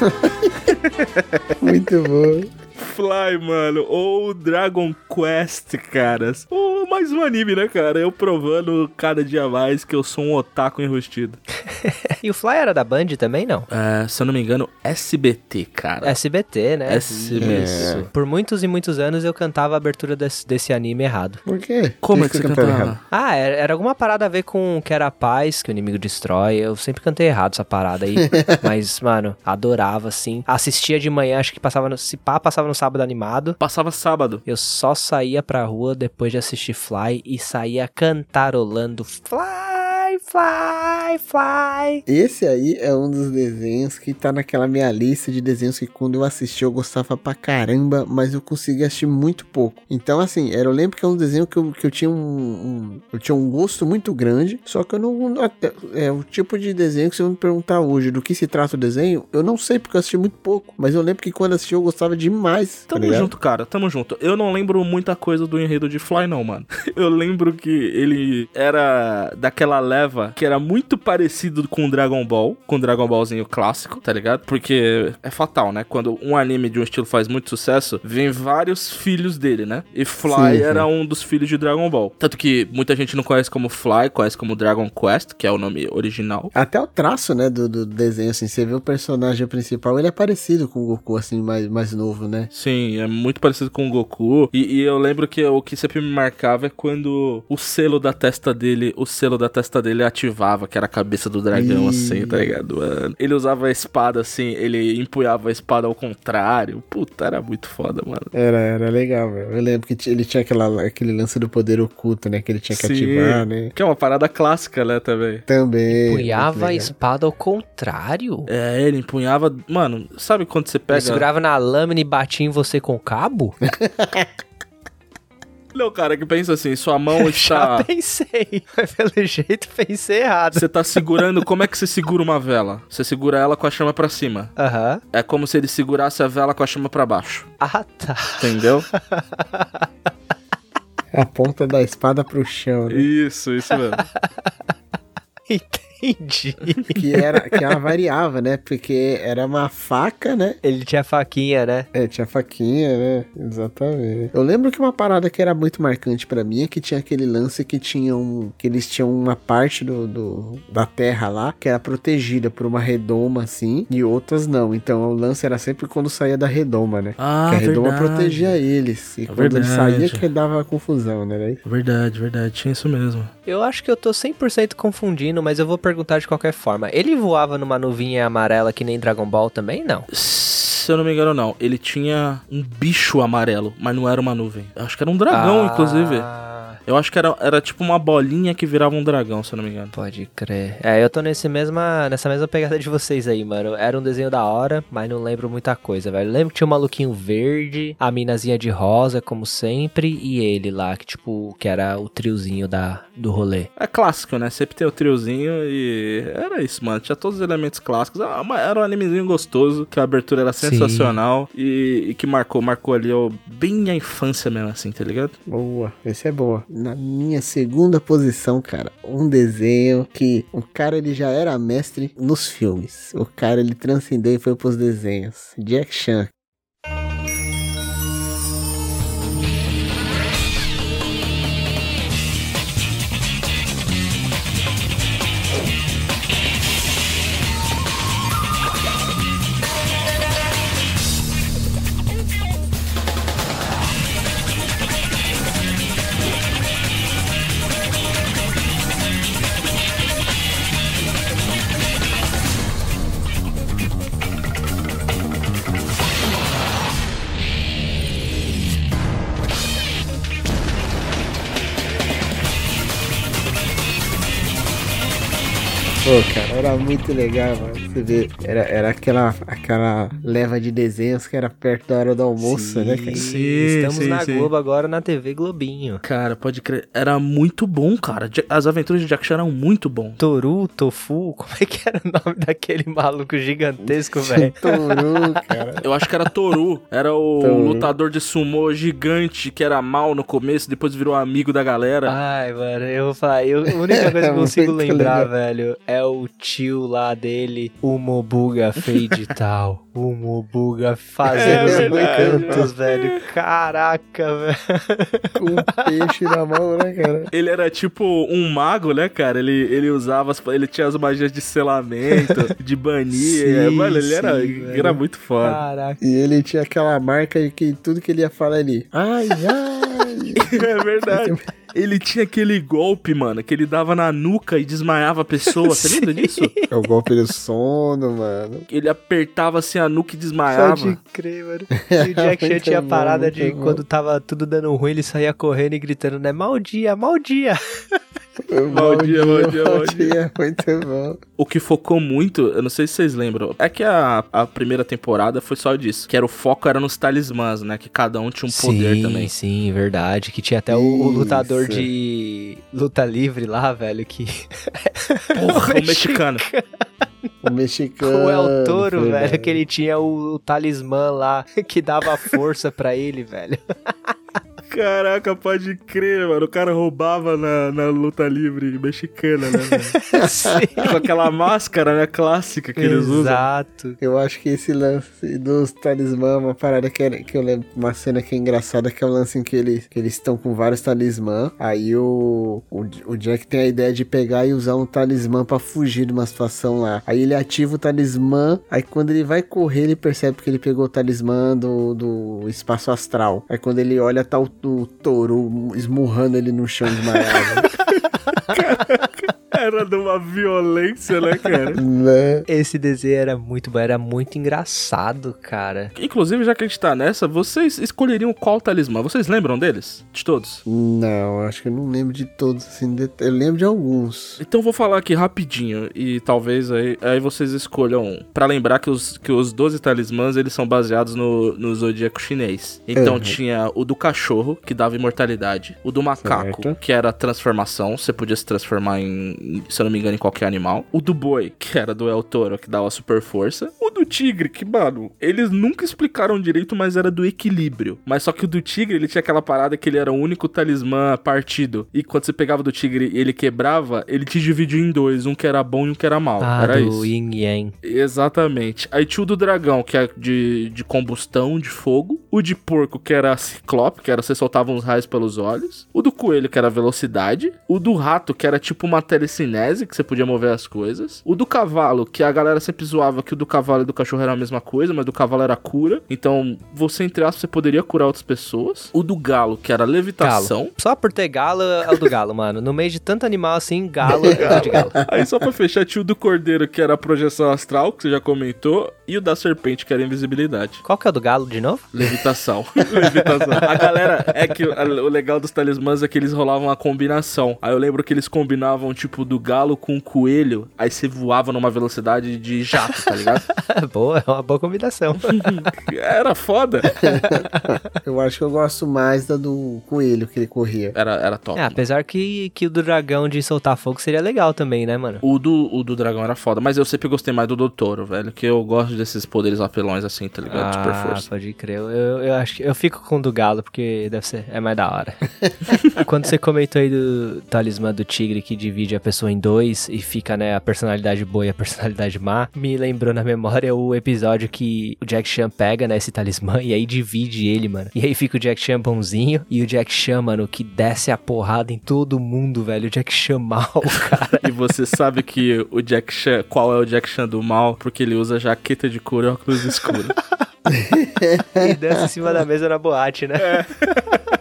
[1.60, 2.60] Muito bom.
[2.94, 3.84] Fly, mano.
[3.88, 6.46] Ou Dragon Quest, caras.
[6.50, 7.98] Ou mais um anime, né, cara?
[7.98, 11.38] Eu provando cada dia mais que eu sou um otaku enrustido.
[12.22, 13.66] E o Fly era da Band também, não?
[13.70, 16.06] É, se eu não me engano, SBT, cara.
[16.10, 16.94] SBT, né?
[16.94, 17.62] SBT.
[17.62, 18.08] Isso.
[18.12, 21.38] Por muitos e muitos anos eu cantava a abertura desse, desse anime errado.
[21.42, 21.94] Por quê?
[21.98, 22.90] Como é que você cantaram cantava?
[22.90, 23.00] errado?
[23.10, 25.98] Ah, era, era alguma parada a ver com que era a paz, que o inimigo
[25.98, 26.56] destrói.
[26.56, 28.16] Eu sempre cantei errado essa parada aí.
[28.62, 30.42] mas, mano, adorava, assim.
[30.46, 31.96] Assistia de manhã, acho que passava no.
[31.96, 33.54] Se pá, passava no sábado animado.
[33.58, 34.42] Passava sábado.
[34.46, 39.40] Eu só saía pra rua depois de assistir Fly e saía cantarolando Fly,
[40.22, 42.04] fly, fly.
[42.06, 46.14] Esse aí é um dos desenhos que tá naquela minha lista de desenhos que quando
[46.16, 49.82] eu assisti eu gostava pra caramba, mas eu consegui assistir muito pouco.
[49.90, 52.14] Então, assim, era, eu lembro que é um desenho que eu, que eu tinha um,
[52.14, 55.34] um- Eu tinha um gosto muito grande, só que eu não.
[55.94, 58.76] É o tipo de desenho que você vai me perguntar hoje do que se trata
[58.76, 60.72] o desenho, eu não sei porque eu assisti muito pouco.
[60.76, 62.84] Mas eu lembro que quando assisti eu gostava demais.
[62.86, 63.20] tá Tamo ligado?
[63.20, 64.16] junto, cara, tamo junto.
[64.20, 66.66] Eu não lembro muita coisa do enredo de Fly, não, mano.
[66.96, 72.56] Eu lembro que ele era daquela leva que era muito parecido com o Dragon Ball,
[72.66, 74.44] com o Dragon Ballzinho clássico, tá ligado?
[74.46, 75.84] Porque é fatal, né?
[75.84, 79.82] Quando um anime de um estilo faz muito sucesso, vem vários filhos dele, né?
[79.94, 80.62] E Fly Sim, sim.
[80.62, 82.14] era um dos filhos de Dragon Ball.
[82.18, 85.58] Tanto que muita gente não conhece como Fly, conhece como Dragon Quest, que é o
[85.58, 86.50] nome original.
[86.54, 90.12] Até o traço, né, do, do desenho, assim, você vê o personagem principal, ele é
[90.12, 92.48] parecido com o Goku, assim, mais, mais novo, né?
[92.50, 94.48] Sim, é muito parecido com o Goku.
[94.52, 98.12] E, e eu lembro que o que sempre me marcava é quando o selo da
[98.12, 101.88] testa dele, o selo da testa dele ativava, que era a cabeça do dragão, Ih.
[101.88, 102.76] assim, tá ligado?
[102.76, 103.14] Mano?
[103.18, 106.82] Ele usava a espada assim, ele empunhava a espada ao contrário.
[106.88, 108.22] Puta, era muito foda, mano.
[108.32, 109.52] Era, era legal, velho.
[109.52, 112.40] Eu lembro que ele tinha aquela, aquele lance do poder oculto, né?
[112.42, 112.92] Que ele tinha que Sim.
[112.94, 113.70] ativar, né?
[113.74, 115.38] Que é uma parada clássica, né, também.
[115.46, 116.14] Também.
[116.16, 118.44] Punhava muito a espada ao contrário.
[118.48, 119.54] É, ele empunhava.
[119.68, 121.00] Mano, sabe quando você Ele pega.
[121.00, 123.54] segurava na lâmina e batia em você com o cabo?
[125.74, 127.84] Não, cara, que pensa assim, sua mão Já está.
[127.84, 128.62] pensei.
[128.76, 130.54] Mas pelo jeito pensei errado.
[130.58, 131.44] Você tá segurando.
[131.44, 132.82] Como é que você segura uma vela?
[132.88, 134.50] Você segura ela com a chama pra cima.
[134.58, 135.00] Aham.
[135.12, 137.46] É como se ele segurasse a vela com a chama pra baixo.
[137.58, 138.16] Ah, tá.
[138.38, 138.82] Entendeu?
[141.12, 142.94] A ponta da espada pro chão, né?
[142.94, 143.96] Isso, isso mesmo.
[145.48, 145.89] Entendi.
[146.00, 148.56] Que, era, que ela variava, né?
[148.56, 150.54] Porque era uma faca, né?
[150.62, 151.86] Ele tinha faquinha, né?
[151.92, 153.24] É, tinha faquinha, né?
[153.38, 154.30] Exatamente.
[154.34, 157.26] Eu lembro que uma parada que era muito marcante pra mim é que tinha aquele
[157.26, 158.50] lance que tinha um.
[158.58, 162.80] que eles tinham uma parte do, do- da terra lá que era protegida por uma
[162.80, 164.74] redoma assim e outras não.
[164.74, 167.14] Então o lance era sempre quando saía da redoma, né?
[167.18, 168.08] Ah, que a redoma verdade.
[168.14, 169.18] protegia eles.
[169.18, 169.76] E É quando ele verdade.
[169.76, 171.38] saía que dava confusão, né?
[171.38, 172.50] Daí- Verdade, verdade.
[172.52, 173.26] Tinha isso mesmo.
[173.50, 176.88] Eu acho que eu tô 100% confundindo, mas eu vou perguntar de qualquer forma.
[176.92, 179.82] Ele voava numa nuvinha amarela que nem Dragon Ball também?
[179.84, 180.04] Não.
[180.12, 181.56] Se eu não me engano, não.
[181.58, 184.66] Ele tinha um bicho amarelo, mas não era uma nuvem.
[184.76, 186.16] Eu acho que era um dragão, Ah, inclusive.
[186.90, 189.62] Eu acho que era, era tipo uma bolinha que virava um dragão, se eu não
[189.64, 189.90] me engano.
[189.92, 190.76] Pode crer.
[190.82, 193.76] É, eu tô nesse mesma, nessa mesma pegada de vocês aí, mano.
[193.76, 196.28] Era um desenho da hora, mas não lembro muita coisa, velho.
[196.30, 200.96] Lembro que tinha um maluquinho verde, a minazinha de rosa, como sempre, e ele lá,
[200.96, 203.66] que tipo, que era o triozinho da, do rolê.
[203.78, 204.50] É clássico, né?
[204.50, 206.98] Sempre tem o triozinho e era isso, mano.
[206.98, 208.20] Tinha todos os elementos clássicos.
[208.20, 212.94] Ah, Era um animezinho gostoso, que a abertura era sensacional e, e que marcou, marcou
[212.94, 215.30] ali ó, bem a infância mesmo, assim, tá ligado?
[215.46, 216.64] Boa, esse é boa.
[216.80, 222.48] Na minha segunda posição, cara, um desenho que o cara ele já era mestre nos
[222.48, 223.12] filmes.
[223.14, 225.52] O cara ele transcendeu e foi pros desenhos.
[225.58, 226.26] Jack Chan.
[266.10, 267.72] Pô, cara, era muito legal, mano.
[267.72, 272.22] Você vê, era, era aquela, aquela leva de desenhos que era perto da hora do
[272.24, 273.14] almoço, né, cara?
[273.14, 274.36] Sim, Estamos sim, na sim.
[274.36, 276.00] Globo agora na TV Globinho.
[276.02, 276.88] Cara, pode crer.
[276.92, 278.28] Era muito bom, cara.
[278.48, 280.12] As aventuras de Jack Chan eram muito bom.
[280.18, 284.52] Toru, Tofu, como é que era o nome daquele maluco gigantesco, velho?
[284.60, 285.76] Toru, cara.
[285.84, 286.82] Eu acho que era Toru.
[286.90, 287.68] Era o Toru.
[287.68, 292.10] lutador de sumô gigante que era mal no começo, depois virou amigo da galera.
[292.10, 295.30] Ai, mano, eu vou falar, eu, a única coisa que eu consigo Muito lembrar, legal.
[295.30, 299.86] velho, é o tio lá dele, o Mobuga Fade tal.
[299.92, 303.20] O Mobuga fazendo os É verdade, encantos, velho.
[303.34, 304.56] Caraca, velho.
[305.38, 307.24] Com um peixe na mão, né, cara?
[307.32, 309.40] Ele era tipo um mago, né, cara?
[309.40, 313.10] Ele, ele usava, as, ele tinha as magias de selamento, de banir.
[313.44, 314.78] Sim, é, mano, ele era, sim, velho.
[314.78, 315.50] era muito foda.
[315.50, 315.98] Caraca.
[316.04, 318.86] E ele tinha aquela marca de que tudo que ele ia falar ele.
[318.92, 319.89] Ai, ai.
[320.52, 321.40] É verdade.
[321.74, 325.68] Ele tinha aquele golpe, mano, que ele dava na nuca e desmaiava a pessoa.
[325.68, 326.40] Você lembra disso?
[326.68, 328.62] É o golpe do sono, mano.
[328.70, 330.76] Ele apertava assim a nuca e desmaiava.
[330.76, 331.66] Pode crer, mano.
[331.90, 333.62] E o Jack Chan tinha a parada de bom.
[333.62, 336.32] quando tava tudo dando ruim, ele saía correndo e gritando, né?
[336.32, 337.58] Mal dia, mal dia.
[338.74, 340.32] Bom dia, bom dia, bom dia.
[340.38, 341.16] Muito bom.
[341.36, 344.84] O que focou muito, eu não sei se vocês lembram, é que a, a primeira
[344.84, 346.08] temporada foi só disso.
[346.08, 347.78] Que era o foco era nos talismãs, né?
[347.78, 349.28] Que cada um tinha um poder sim, também.
[349.28, 350.32] Sim, verdade.
[350.32, 354.26] Que tinha até o, o lutador de luta livre lá, velho, que...
[355.38, 356.38] Porra, o mexicano.
[357.42, 358.26] O mexicano.
[358.26, 359.28] O El Toro, verdade.
[359.28, 363.58] velho, que ele tinha o, o talismã lá que dava força pra ele, velho.
[364.70, 366.44] Caraca, pode crer, mano.
[366.46, 369.58] O cara roubava na, na luta livre mexicana, né.
[370.90, 373.20] Com aquela máscara, né, clássica que eles usam.
[373.32, 373.96] Exato.
[374.00, 377.66] Eu acho que esse lance dos talismã é uma parada que, é- que eu lembro,
[377.76, 380.36] uma cena que é engraçada, que é o lance em que eles que eles estão
[380.36, 381.50] com vários talismã.
[381.58, 385.58] Aí o, o, o Jack tem a ideia de pegar e usar um talismã pra
[385.58, 387.02] fugir de uma situação lá.
[387.06, 390.84] Aí ele ativa o talismã, aí quando ele vai correr, ele percebe que ele pegou
[390.84, 393.44] o talismã do, do espaço astral.
[393.48, 397.68] Aí quando ele olha, tá o, o touro esmurrando ele no chão desmaiado.
[399.70, 401.70] Era de uma violência, né, cara?
[401.80, 402.42] né?
[402.48, 405.92] Esse desenho era muito bom, era muito engraçado, cara.
[406.00, 409.02] Inclusive, já que a gente tá nessa, vocês escolheriam qual talismã?
[409.02, 410.04] Vocês lembram deles?
[410.12, 410.62] De todos?
[410.66, 414.38] Não, acho que eu não lembro de todos, assim, de- eu lembro de alguns.
[414.40, 418.22] Então vou falar aqui rapidinho e talvez aí, aí vocês escolham um.
[418.34, 422.82] Pra lembrar que os, que os 12 talismãs eles são baseados no, no zodíaco chinês.
[422.86, 423.20] Então Uhum.
[423.20, 425.76] tinha o do cachorro, que dava imortalidade.
[425.84, 426.78] O do macaco, Certo.
[426.80, 427.96] que era transformação.
[427.96, 430.84] Você podia se transformar em, em, se eu não me engano, em qualquer animal.
[430.92, 433.72] O do boi, que era do El Toro, que dava super força.
[433.80, 437.98] O do tigre, que, mano, eles nunca explicaram direito, mas era do equilíbrio.
[438.04, 440.48] Mas só que o do tigre, ele tinha aquela parada que ele era o único
[440.48, 441.86] talismã partido.
[441.92, 445.34] E quando você pegava do tigre e ele quebrava, ele te dividia em dois, um
[445.34, 446.40] que era bom e um que era mal.
[446.42, 447.06] Ah, era do isso.
[447.06, 447.72] Yin Yang.
[447.82, 448.88] Exatamente.
[448.90, 452.20] Aí tinha o do dragão, que é de, de combustão, de fogo.
[452.30, 455.88] O de porco, que era ciclope, que era você soltava uns raios pelos olhos.
[455.92, 457.52] O do coelho, que era velocidade.
[457.68, 459.49] O do rato, que era tipo uma telecinese,
[459.86, 461.22] que você podia mover as coisas.
[461.24, 464.22] O do cavalo, que a galera sempre zoava que o do cavalo e do cachorro
[464.22, 466.02] era a mesma coisa, mas do cavalo era cura.
[466.08, 468.90] Então, você, entre aspas, você poderia curar outras pessoas.
[468.92, 470.64] O do galo, que era levitação.
[470.64, 470.72] Galo.
[470.78, 472.60] Só por ter galo é o do galo, mano.
[472.60, 474.90] No meio de tanto animal assim, galo é o de galo.
[475.10, 478.10] Aí só pra fechar, tinha o do cordeiro, que era a projeção astral, que você
[478.10, 478.92] já comentou.
[479.06, 480.80] E o da serpente, que era a invisibilidade.
[480.84, 481.82] Qual que é o do galo de novo?
[481.92, 482.64] Levitação.
[482.74, 483.58] Levitação.
[483.60, 484.70] A galera, é que o
[485.04, 487.58] o legal dos talismãs é que eles rolavam a combinação.
[487.60, 490.68] Aí eu lembro que eles combinavam, tipo, do galo com o coelho.
[490.78, 493.42] Aí você voava numa velocidade de jato, tá ligado?
[493.92, 495.16] boa, é uma boa combinação.
[495.92, 496.80] Era foda.
[498.04, 500.92] Eu acho que eu gosto mais da do coelho que ele corria.
[500.94, 501.58] Era, era top.
[501.58, 505.18] É, apesar que, que o do dragão de soltar fogo seria legal também, né, mano?
[505.22, 508.04] O do, o do dragão era foda, mas eu sempre gostei mais do do touro,
[508.06, 508.32] velho.
[508.32, 510.74] Que eu gosto desses poderes apelões assim, tá ligado?
[510.74, 511.28] Super Ah, força.
[511.30, 511.78] pode crer.
[511.78, 514.60] Eu, eu, eu acho que eu fico com o do galo, porque deve ser, é
[514.60, 515.14] mais da hora.
[516.06, 519.98] Quando você comentou aí do talismã do tigre que divide a pessoa em dois e
[519.98, 524.48] fica, né, a personalidade boa e a personalidade má, me lembrou na memória o episódio
[524.48, 527.90] que o Jack Chan pega, né, esse talismã e aí divide ele, mano.
[527.94, 531.18] E aí fica o Jack Chan bonzinho e o Jack Chan, mano, que desce a
[531.18, 532.86] porrada em todo mundo, velho.
[532.86, 534.40] O Jack Chan mal, cara.
[534.46, 537.76] E você sabe que o Jack Chan, qual é o Jack Chan do mal?
[537.76, 540.06] Porque ele usa jaqueta de couro e óculos escuros.
[541.54, 543.36] e dança em cima da mesa na boate, né?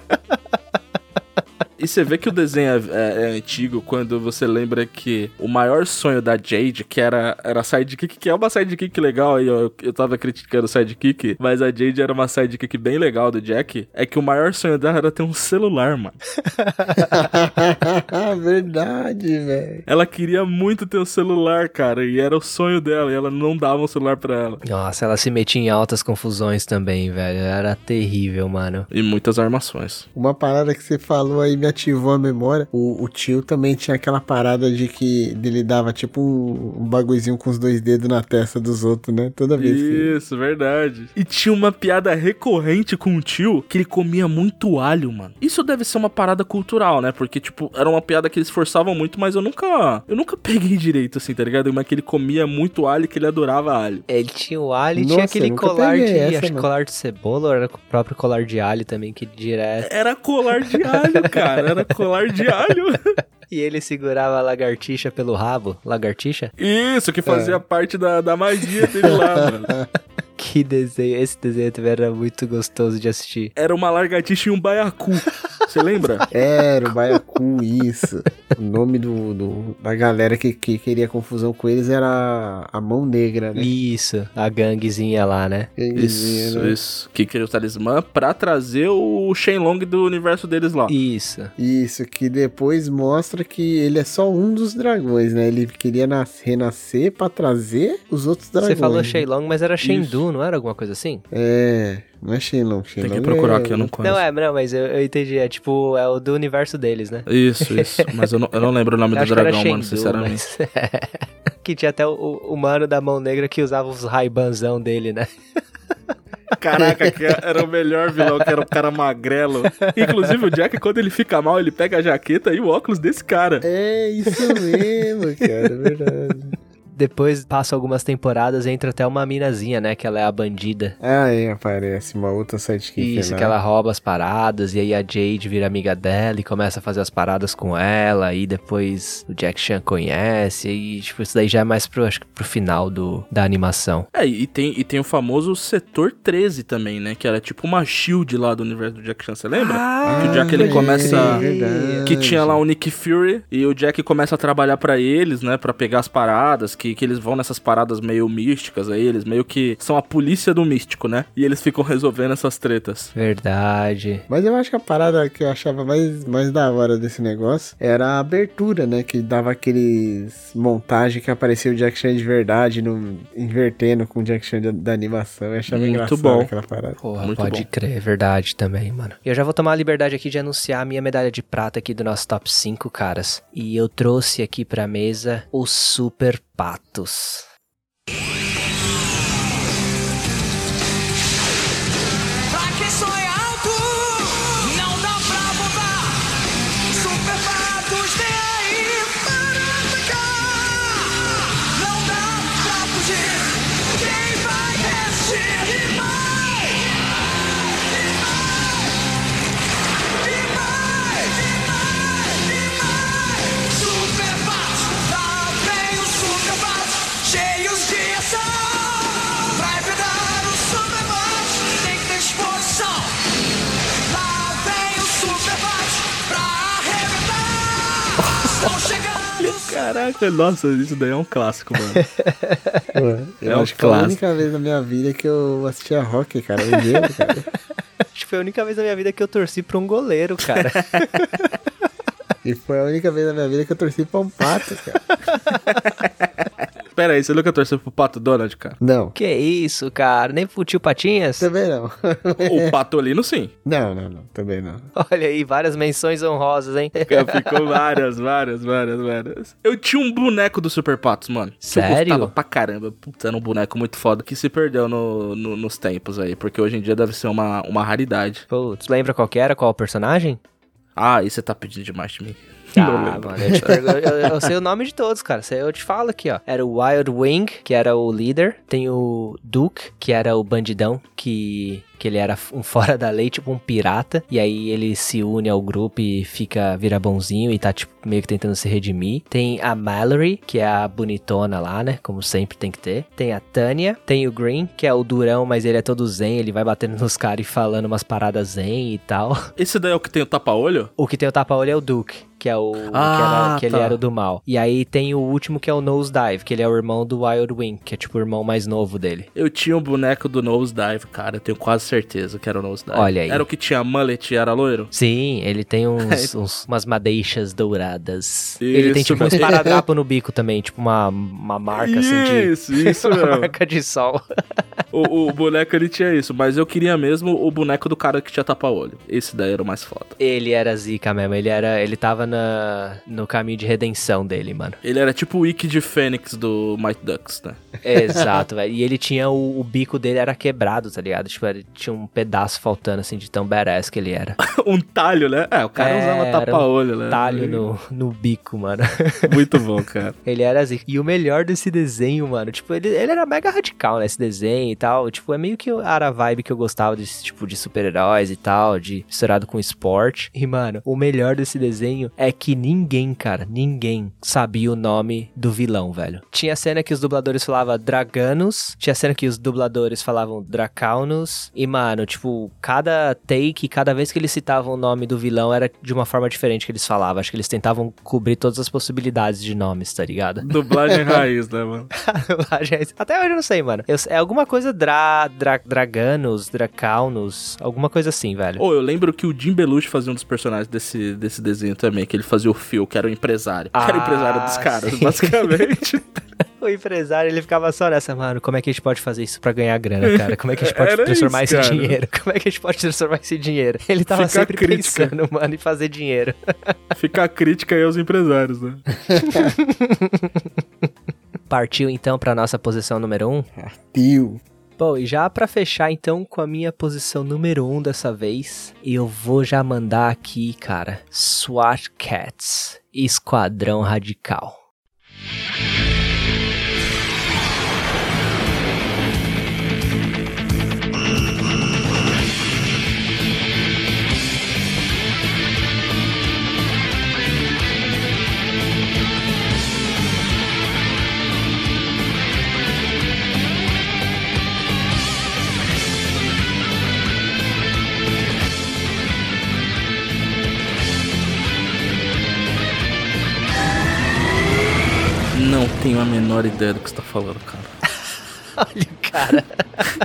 [1.80, 5.48] E você vê que o desenho é, é- é antigo quando você lembra que o
[5.48, 9.74] maior sonho da Jade, que era, era sidekick, que é uma sidekick legal, e eu,
[9.82, 13.88] eu tava criticando o sidekick, mas a Jade era uma sidekick bem legal do Jack,
[13.94, 16.14] é que o maior sonho dela era ter um celular, mano.
[18.44, 19.84] Verdade, velho.
[19.86, 23.56] Ela queria muito ter um celular, cara, e era o sonho dela, e ela não
[23.56, 24.60] dava um celular pra ela.
[24.68, 27.40] Nossa, ela se metia em altas confusões também, velho.
[27.40, 28.86] Era terrível, mano.
[28.92, 30.08] E muitas armações.
[30.16, 32.68] Uma parada que você falou aí me ativou a memória.
[32.72, 37.38] O, o tio também tinha aquela parada de que ele dava tipo um, um bagulhozinho
[37.38, 39.32] com os dois dedos na testa dos outros, né?
[39.36, 40.18] Toda vez que.
[40.18, 41.10] Isso, verdade.
[41.16, 45.34] E tinha uma piada recorrente com o tio que ele comia muito alho, mano.
[45.41, 47.12] Isso deve ser uma parada cultural, né?
[47.12, 50.04] Porque, tipo, era uma piada que eles forçavam muito, mas eu nunca.
[50.08, 51.72] Eu nunca peguei direito, assim, tá ligado?
[51.74, 54.04] Mas que ele comia muito alho e que ele adorava alho.
[54.08, 56.04] Ele tinha o alho e tinha aquele colar de.
[56.04, 59.26] essa, acho que colar de cebola ou era o próprio colar de alho também, que
[59.26, 59.91] direto.
[59.91, 61.59] Era colar de alho, cara.
[61.60, 62.88] Era colar de alho.
[63.52, 65.76] E ele segurava a lagartixa pelo rabo.
[65.84, 66.52] Lagartixa?
[66.56, 69.65] Isso, que fazia parte da, da magia dele lá, mano.
[70.41, 71.18] Que desenho.
[71.18, 73.52] Esse desenho também era muito gostoso de assistir.
[73.57, 75.11] Era uma lagartixa e um baiacu.
[75.68, 76.18] Você lembra?
[76.32, 78.24] Era o baiacu, isso.
[78.57, 83.06] O nome do, do- da galera que, que queria confusão com eles era a Mão
[83.06, 83.61] Negra, né?
[83.61, 85.68] Isso, a ganguezinha lá, né?
[85.78, 86.72] Ganguezinha, Isso, né?
[86.72, 87.10] isso.
[87.14, 90.88] Que queria o talismã pra trazer o Shenlong do universo deles lá.
[90.90, 91.41] Isso.
[91.57, 95.48] Isso, que depois mostra que ele é só um dos dragões, né?
[95.49, 98.74] Ele queria nas- renascer pra trazer os outros dragões.
[98.74, 99.03] Você falou né?
[99.03, 101.22] Shenlong, mas era Shendu, não era alguma coisa assim?
[101.32, 102.84] É, não é Shenlong.
[102.84, 103.58] Tem Shenlong que procurar é...
[103.58, 104.14] aqui, eu não conheço.
[104.14, 105.38] Não, é, não, mas eu, eu entendi.
[105.38, 107.24] É tipo, é o do universo deles, né?
[107.28, 108.04] Isso, isso.
[108.14, 110.44] Mas eu não, eu não lembro o nome do dragão, mano, sinceramente.
[110.60, 110.70] mas-
[111.64, 115.28] que tinha até o, o mano da mão negra que usava os raibanzão dele, né?
[116.60, 119.62] Caraca, que era o melhor vilão, que era o cara magrelo.
[119.96, 123.24] Inclusive, o Jack, quando ele fica mal, ele pega a jaqueta e o óculos desse
[123.24, 123.60] cara.
[123.64, 126.59] É isso mesmo, cara, é verdade.
[127.00, 129.96] Depois passa algumas temporadas entra até uma minazinha, né?
[129.96, 130.98] Que ela é a bandida.
[131.02, 133.38] Ah, é, aparece uma outra sidekick Isso, lá.
[133.38, 136.82] que ela rouba as paradas, e aí a Jade vira amiga dela e começa a
[136.82, 141.48] fazer as paradas com ela, e depois o Jack Chan conhece, e tipo, isso daí
[141.48, 144.06] já é mais pro, acho que pro final do, da animação.
[144.14, 147.16] É, e tem, e tem o famoso Setor 13 também, né?
[147.16, 149.78] Que era tipo uma shield lá do universo do Jack Chan, você lembra?
[150.22, 151.38] que o Jack ele é, começa.
[151.38, 152.04] verdade.
[152.06, 155.58] Que tinha lá o Nick Fury e o Jack começa a trabalhar pra eles, né?
[155.58, 159.44] Pra pegar as paradas, que, que eles vão nessas paradas meio místicas aí, eles meio
[159.44, 161.26] que são a polícia do místico, né?
[161.36, 163.11] E eles ficam resolvendo essas tretas.
[163.16, 164.22] Verdade.
[164.28, 167.76] Mas eu acho que a parada que eu achava mais, mais da hora desse negócio
[167.80, 169.03] era a abertura, né?
[169.03, 174.24] Que dava aqueles montagem que aparecia o Jack Chan de verdade, no, invertendo com o
[174.24, 175.48] Jack Chan da, da animação.
[175.48, 176.41] Eu achava Muito engraçado bom.
[176.41, 176.95] aquela parada.
[176.95, 177.68] Porra, Muito pode bom.
[177.72, 179.14] crer, é verdade também, mano.
[179.26, 181.80] E eu já vou tomar a liberdade aqui de anunciar a minha medalha de prata
[181.80, 183.41] aqui do nosso top 5, caras.
[183.53, 187.48] E eu trouxe aqui pra mesa os Super Patos.
[229.80, 231.94] Caraca, nossa, isso daí é um clássico, mano.
[233.42, 234.26] É um acho que foi a clássico.
[234.26, 236.62] única vez na minha vida que eu assistia rock, cara.
[236.62, 237.36] Eu lembro, cara.
[238.00, 240.36] Acho que foi a única vez na minha vida que eu torci pra um goleiro,
[240.38, 240.72] cara.
[242.46, 245.02] E foi a única vez na minha vida que eu torci pra um pato, cara.
[247.00, 248.76] Pera aí, você nunca torceu pro Pato Donald, cara?
[248.82, 250.34] Não, que isso, cara?
[250.34, 251.40] Nem pro tio Patinhas?
[251.40, 251.86] também não.
[251.86, 253.50] O Patolino, sim.
[253.66, 254.76] Não, não, não, também não.
[255.10, 256.92] Olha aí, várias menções honrosas, hein?
[256.94, 259.56] Ficou várias, várias, várias, várias.
[259.64, 261.52] Eu tinha um boneco do Super Patos, mano.
[261.52, 262.14] que Sério?
[262.14, 262.92] Eu gostava pra caramba.
[262.92, 266.36] Puta, era um boneco muito foda que se perdeu no, no- nos tempos aí.
[266.36, 268.46] Porque hoje em dia deve ser uma, uma raridade.
[268.50, 269.56] Putz, lembra qual que era?
[269.56, 270.38] Qual o personagem?
[270.96, 272.36] Ah, e você tá pedindo demais de mim.
[272.78, 275.41] Ah, mano, eu, pergunto- eu- eu sei o nome de todos, cara.
[275.52, 276.40] Eu te falo aqui, ó.
[276.46, 278.58] Era o Wild Wing, que era o líder.
[278.68, 283.30] Tem o Duke, que era o bandidão, que, que ele era um fora da lei,
[283.30, 284.24] tipo um pirata.
[284.32, 288.22] E aí ele se une ao grupo e fica, vira bonzinho e tá, tipo, meio
[288.22, 289.22] que tentando se redimir.
[289.30, 292.00] Tem a Mallory, que é a bonitona lá, né?
[292.02, 293.06] Como sempre tem que ter.
[293.16, 293.98] Tem a Tânia.
[294.06, 296.38] Tem o Green, que é o durão, mas ele é todo zen.
[296.38, 299.38] Ele vai batendo nos caras e falando umas paradas zen e tal.
[299.58, 300.90] Esse daí é o que tem o tapa-olho?
[300.96, 303.66] O que tem o tapa-olho é o Duke, que é o que, Ah, era- que
[303.66, 303.82] ele tá.
[303.84, 304.42] era o do mal.
[304.48, 307.24] E aí tem o último que é o Nosedive, que ele é o irmão do
[307.26, 309.26] Wild Wing, que é tipo o irmão mais novo dele.
[309.36, 311.38] Eu tinha um boneco do Nosedive, cara.
[311.38, 312.98] Eu tenho quase certeza que era o Nosedive.
[312.98, 313.30] Olha aí.
[313.30, 314.88] Era o que tinha mullet e era loiro?
[314.91, 318.57] Sim, ele tem uns, uns- umas madeixas douradas.
[318.61, 319.45] ele tem Isso tipo uns mesmo.
[319.45, 322.52] paradrapos no bico também, tipo uma, uma marca assim de.
[322.52, 323.40] Isso, isso uma mesmo.
[323.41, 324.22] marca de sol.
[324.91, 328.32] o, o boneco ele tinha isso, mas eu queria mesmo o boneco do cara que
[328.32, 328.98] tinha tapa-olho.
[329.07, 330.06] Esse daí era o mais foda.
[330.20, 331.82] Ele era zica mesmo, ele era.
[331.82, 334.74] Ele tava na, no caminho de redenção dele, mano.
[334.84, 337.56] Ele era tipo o Wiki de Fênix do Might Ducks, né?
[337.84, 338.74] Exato, velho.
[338.74, 341.28] E ele tinha o, o bico dele era quebrado, tá ligado?
[341.30, 344.36] Tipo, ele tinha um pedaço faltando, assim, de tão badass que ele era.
[344.66, 345.48] um talho, né?
[345.50, 347.10] É, o cara É, usava tapa-olho, um né?
[347.10, 348.84] Talho no, no bico, mano.
[349.34, 350.14] Muito bom, cara.
[350.26, 350.80] Ele era assim.
[350.88, 354.06] E o melhor desse desenho, mano, tipo, ele, ele era mega radical, né?
[354.06, 355.10] Esse desenho e tal.
[355.10, 358.36] Tipo, é meio que era a vibe que eu gostava desse tipo de super-heróis e
[358.36, 360.30] tal, de misturado com esporte.
[360.34, 365.52] E, mano, o melhor desse desenho é que ninguém, cara, ninguém sabia o nome do
[365.52, 366.22] vilão, velho.
[366.32, 371.66] Tinha cena que os dubladores falavam Draganos, tinha cena que os dubladores falavam Dracaunus, e,
[371.70, 375.94] mano, tipo, cada take, cada vez que eles citavam o nome do vilão era de
[375.94, 377.20] uma forma diferente que eles falavam.
[377.20, 380.41] Acho que eles tentavam cobrir todas as possibilidades de nomes, tá ligado?
[380.41, 381.88] Dublagem raiz, né, mano?
[382.28, 382.94] Dublagem raiz.
[382.98, 383.84] Até hoje eu não sei, mano.
[383.88, 388.62] Eu- é alguma coisa dra, dra, Draganos, Dracaunus, alguma coisa assim, velho.
[388.62, 392.06] Ô, eu lembro que o Jim Belushi fazia um dos personagens desse, desse desenho também,
[392.06, 393.70] que ele fazia o Phil, que era o empresário.
[393.72, 395.00] que era o Ah, empresário dos caras, sim.
[395.04, 396.02] basicamente.
[396.61, 399.40] O empresário, ele ficava só nessa, mano, como é que a gente pode fazer isso
[399.40, 400.36] pra ganhar grana, cara?
[400.36, 401.76] Como é que a gente pode Era transformar isso, esse cara.
[401.81, 402.07] dinheiro?
[402.23, 403.80] Como é que a gente pode transformar esse dinheiro?
[403.88, 405.07] Ele tava Fica sempre crítica.
[405.07, 406.34] pensando, mano, em fazer dinheiro.
[406.98, 408.76] Fica a crítica aí aos empresários, né?
[411.48, 413.38] Partiu então pra nossa posição número 1?
[413.38, 413.44] Um?
[413.94, 414.41] Tio.
[414.77, 418.73] Bom, e já pra fechar então com a minha posição número 1 um dessa vez,
[418.84, 424.56] eu vou já mandar aqui, cara, SWAT Cats, Esquadrão Radical.
[455.60, 457.65] Não tenho a menor ideia do que você tá falando, cara.
[458.73, 459.45] Olha o cara.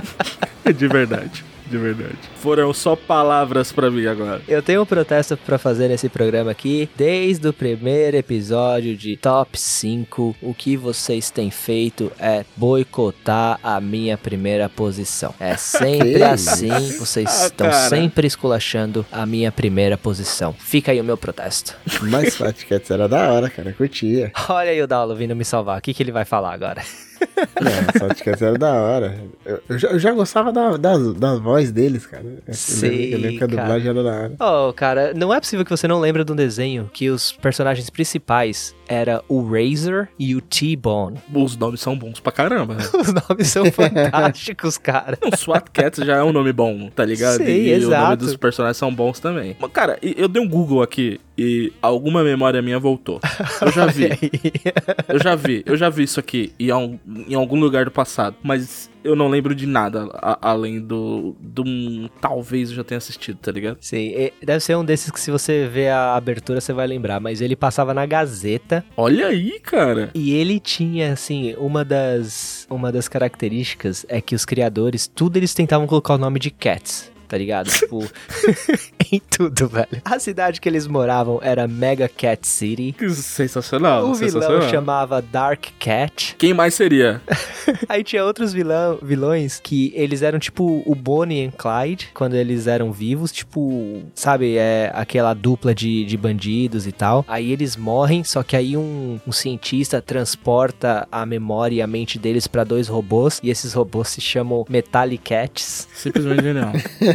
[0.75, 2.15] De verdade, de verdade.
[2.37, 4.41] Foram só palavras pra mim agora.
[4.47, 6.89] Eu tenho um protesto pra fazer nesse programa aqui.
[6.95, 13.79] Desde o primeiro episódio de Top 5, o que vocês têm feito é boicotar a
[13.81, 15.33] minha primeira posição.
[15.39, 16.69] É sempre assim,
[16.99, 17.89] vocês Ah, estão cara.
[17.89, 20.53] sempre esculachando a minha primeira posição.
[20.53, 21.75] Fica aí o meu protesto.
[22.03, 23.73] Mas Fat Cats era da hora, cara.
[23.73, 24.31] Curtia.
[24.49, 25.79] Olha aí o Daulo vindo me salvar.
[25.79, 26.81] O que, que ele vai falar agora?
[27.19, 29.17] É, Fat Cats era da hora.
[29.45, 32.23] Eu, eu já, eu já gostava da, da, da voz deles, cara.
[32.47, 34.35] Eu Sei, lembro- eu lembro que a dublagem era da hora.
[34.69, 37.89] Oh, cara, não é possível que você não lembra de um desenho que os personagens
[37.89, 41.17] principais era o Razor e o T-Bone.
[41.33, 42.75] Os nomes são bons pra caramba.
[42.75, 42.83] né?
[42.93, 45.17] Os nomes são fantásticos, cara.
[45.23, 47.37] O SWAT Cats já é um nome bom, tá ligado?
[47.37, 48.25] Sim, e o nome exato.
[48.25, 49.55] dos personagens são bons também.
[49.59, 53.19] Mas, cara, eu dei um Google aqui e alguma memória minha voltou.
[53.61, 54.09] Eu já vi.
[55.07, 56.69] Eu já vi, eu já vi isso aqui em,
[57.27, 61.63] em algum lugar do passado, mas eu não lembro de nada a- além do, do
[61.65, 63.77] um talvez eu já tenha assistido, tá ligado?
[63.81, 67.19] Sim, e deve ser um desses que se você ver a abertura você vai lembrar,
[67.19, 70.09] mas ele passava na Gazeta Olha aí, cara.
[70.15, 75.53] e ele tinha assim, uma das uma das características é que os criadores, tudo eles
[75.53, 77.11] tentavam colocar o nome de Cats.
[77.27, 77.69] Tá ligado?
[77.69, 78.03] Tipo,
[79.11, 80.01] em tudo, velho.
[80.03, 82.93] A cidade que eles moravam era Mega Cat City.
[82.97, 84.69] Que sensacional, o vilão sensacional.
[84.69, 86.35] chamava Dark Cat.
[86.37, 87.21] Quem mais seria?
[87.89, 92.67] Aí tinha outros vilão, vilões que eles eram tipo o Bonnie e Clyde quando eles
[92.67, 97.25] eram vivos, tipo, sabe, é aquela dupla de, de bandidos e tal.
[97.27, 102.19] Aí eles morrem, só que aí um, um cientista transporta a memória e a mente
[102.19, 105.87] deles pra dois robôs e esses robôs se chamam Metallic Cats.
[105.93, 106.71] Simplesmente genial.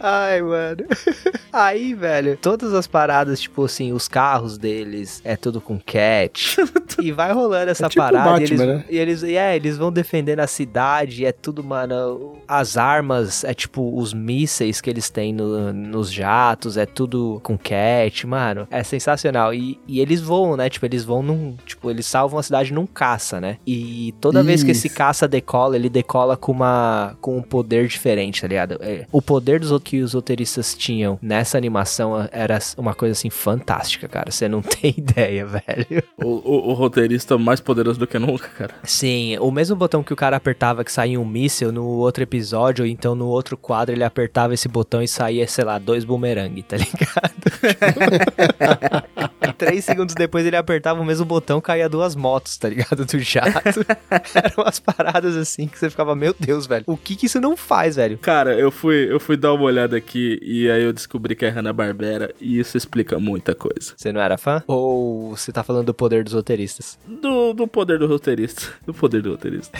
[0.00, 0.84] Ai, mano.
[1.52, 6.56] Aí, velho, todas as paradas, tipo assim, os carros deles é tudo com cat.
[7.00, 8.40] e vai rolando essa É tipo parada.
[8.40, 8.84] e eles, Batman, né?
[8.90, 12.36] e eles, e é, eles vão defendendo a cidade, é tudo, mano.
[12.46, 17.56] As armas, é tipo os mísseis que eles têm no- nos jatos, é tudo com
[17.58, 18.68] cat, mano.
[18.70, 19.52] É sensacional.
[19.54, 20.68] E, e eles voam, né?
[20.68, 21.56] Tipo, eles vão num.
[21.66, 23.56] Tipo, eles salvam a cidade num caça, né?
[23.66, 24.96] E toda vez que esse Isso.
[24.96, 28.78] caça decola, ele decola com uma com um poder diferente, tá ligado?
[28.80, 34.06] É, o poder dos, que os roteiristas tinham nessa animação era uma coisa assim fantástica,
[34.06, 34.30] cara.
[34.30, 36.02] Você não tem ideia, velho.
[36.22, 38.74] o, o- o roteirista mais poderoso do que nunca, cara.
[38.84, 42.84] Sim, o mesmo botão que o cara apertava que saía um míssil no outro episódio,
[42.84, 46.62] ou então no outro quadro ele apertava esse botão e saía, sei lá, dois bumerangue,
[46.62, 47.32] tá ligado?
[49.56, 53.04] Três segundos depois ele apertava o mesmo botão, caía duas motos, tá ligado?
[53.04, 53.80] Do jato.
[54.34, 56.84] Eram umas paradas assim que você ficava, meu Deus, velho.
[56.86, 58.18] O que que isso não faz, velho?
[58.18, 61.48] Cara, eu fui, eu fui dar uma olhada aqui e aí eu descobri que é
[61.48, 63.94] Hanna-Barbera e isso explica muita coisa.
[63.96, 64.62] Você não era fã?
[64.66, 66.98] Ou você tá falando do poder dos roteiristas?
[67.06, 68.62] Do, do poder do roteirista.
[68.88, 69.78] Do poder do roteirista.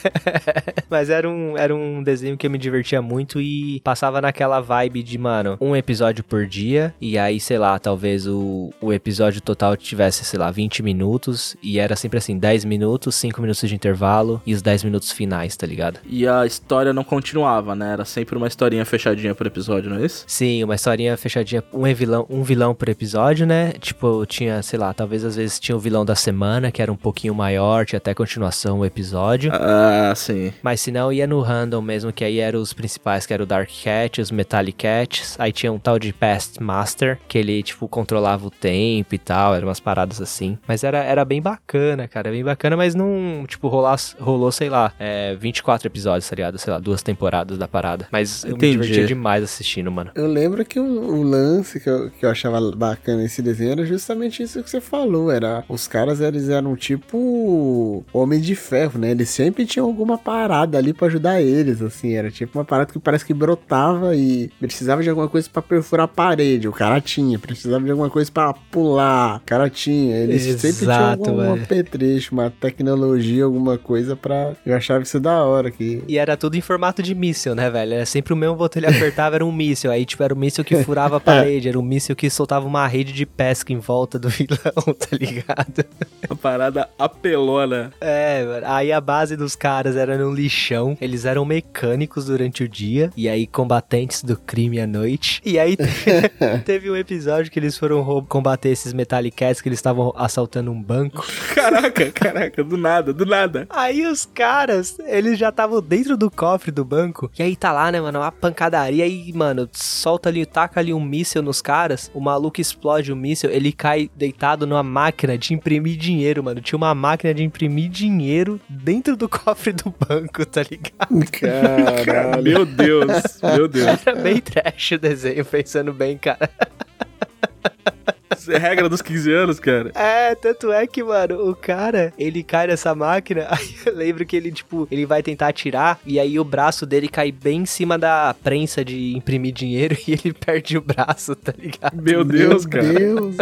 [0.88, 5.02] Mas era um, era um desenho que eu me divertia muito e passava naquela vibe
[5.02, 6.94] de, mano, um episódio por dia.
[7.00, 11.56] E aí, sei lá, talvez o, o, episódio total tivesse, sei lá, 20 minutos.
[11.62, 15.56] E era sempre assim, 10 minutos, 5 minutos de intervalo e os 10 minutos finais,
[15.56, 16.00] tá ligado?
[16.06, 17.92] E a história não continuava, né?
[17.92, 20.24] Era sempre uma historinha fechadinha por episódio, não é isso?
[20.26, 23.72] Sim, uma historinha fechadinha, um vilão, um vilão por episódio, né?
[23.80, 26.96] Tipo, tinha, sei lá, talvez às vezes tinha o vilão da semana, que era um
[26.96, 29.50] pouquinho maior, tinha até continuação o episódio.
[29.54, 30.52] Ah, sim.
[30.62, 33.46] Mas se não, ia no random mesmo, que aí eram os principais, que era o
[33.46, 35.36] Dark Cat, os Metallic Cats.
[35.38, 39.54] Aí tinha um tal de Past Master, que ele, tipo, controlava o tempo e tal,
[39.54, 40.58] eram umas paradas assim.
[40.66, 44.92] Mas era, era bem bacana, cara, bem bacana, mas não, tipo, rolar, rolou, sei lá,
[44.98, 46.58] é, 24 episódios, tá ligado?
[46.58, 48.06] Sei lá, duas temporadas da parada.
[48.10, 48.76] Mas eu Entendi.
[48.78, 50.10] me divertia demais assistindo, mano.
[50.14, 53.86] Eu lembro que o, o lance que eu, que eu achava bacana nesse desenho era
[53.86, 55.30] justamente isso que você falou.
[55.30, 59.10] Era os caras eles eram tipo homem de ferro, né?
[59.10, 62.14] Eles sempre tinham alguma parada ali pra ajudar eles, assim.
[62.14, 66.04] Era tipo uma parada que parece que brotava e precisava de alguma coisa pra perfurar
[66.04, 66.68] a parede.
[66.68, 67.38] O cara tinha.
[67.38, 69.36] Precisava de alguma coisa pra pular.
[69.38, 70.16] O cara tinha.
[70.16, 71.62] Eles sempre tinham Exato, algum velho.
[71.62, 74.52] apetrecho, uma tecnologia, alguma coisa pra.
[74.64, 75.70] Eu achava isso da hora.
[75.70, 76.02] Que...
[76.06, 77.94] E era tudo em formato de míssil, né, velho?
[77.94, 79.90] Era sempre o mesmo botão, ele apertava, era um míssil.
[79.90, 82.86] Aí, tipo, era o míssil que furava a parede, era o míssil que soltava uma
[82.86, 85.84] rede de pesca em volta do vilão, tá ligado?
[86.28, 87.92] Uma parada apelona.
[88.00, 88.66] É, mano.
[88.66, 90.96] aí a base dos caras era no lixão.
[91.00, 93.10] Eles eram mecânicos durante o dia.
[93.16, 95.40] E aí, combatentes do crime à noite.
[95.44, 99.68] E aí, te- teve um episódio que eles foram rou- combater esses Metallic Cats que
[99.68, 101.24] eles estavam assaltando um banco.
[101.54, 103.66] Caraca, caraca, do nada, do nada.
[103.68, 107.30] Aí os caras, eles já estavam dentro do cofre do banco.
[107.38, 109.04] E aí tá lá, né, mano, uma pancadaria.
[109.04, 112.10] Aí, mano, solta ali, taca ali um míssil nos caras.
[112.14, 113.50] O maluco explode o míssil.
[113.50, 116.60] Ele cai deitado numa máquina de imprimir dinheiro, mano.
[116.60, 121.30] Tinha uma máquina de imprimir dinheiro dentro do cofre do banco, tá ligado?
[121.30, 122.42] Caralho.
[122.42, 124.06] Meu Deus, meu Deus.
[124.06, 126.48] Era bem trash o desenho, pensando bem, cara.
[128.36, 129.90] Isso é regra dos 15 anos, cara.
[129.94, 134.36] É, tanto é que, mano, o cara, ele cai nessa máquina, aí eu lembro que
[134.36, 137.98] ele, tipo, ele vai tentar atirar, e aí o braço dele cai bem em cima
[137.98, 142.00] da prensa de imprimir dinheiro e ele perde o braço, tá ligado?
[142.00, 142.92] Meu Deus, cara.
[142.92, 143.36] Deus.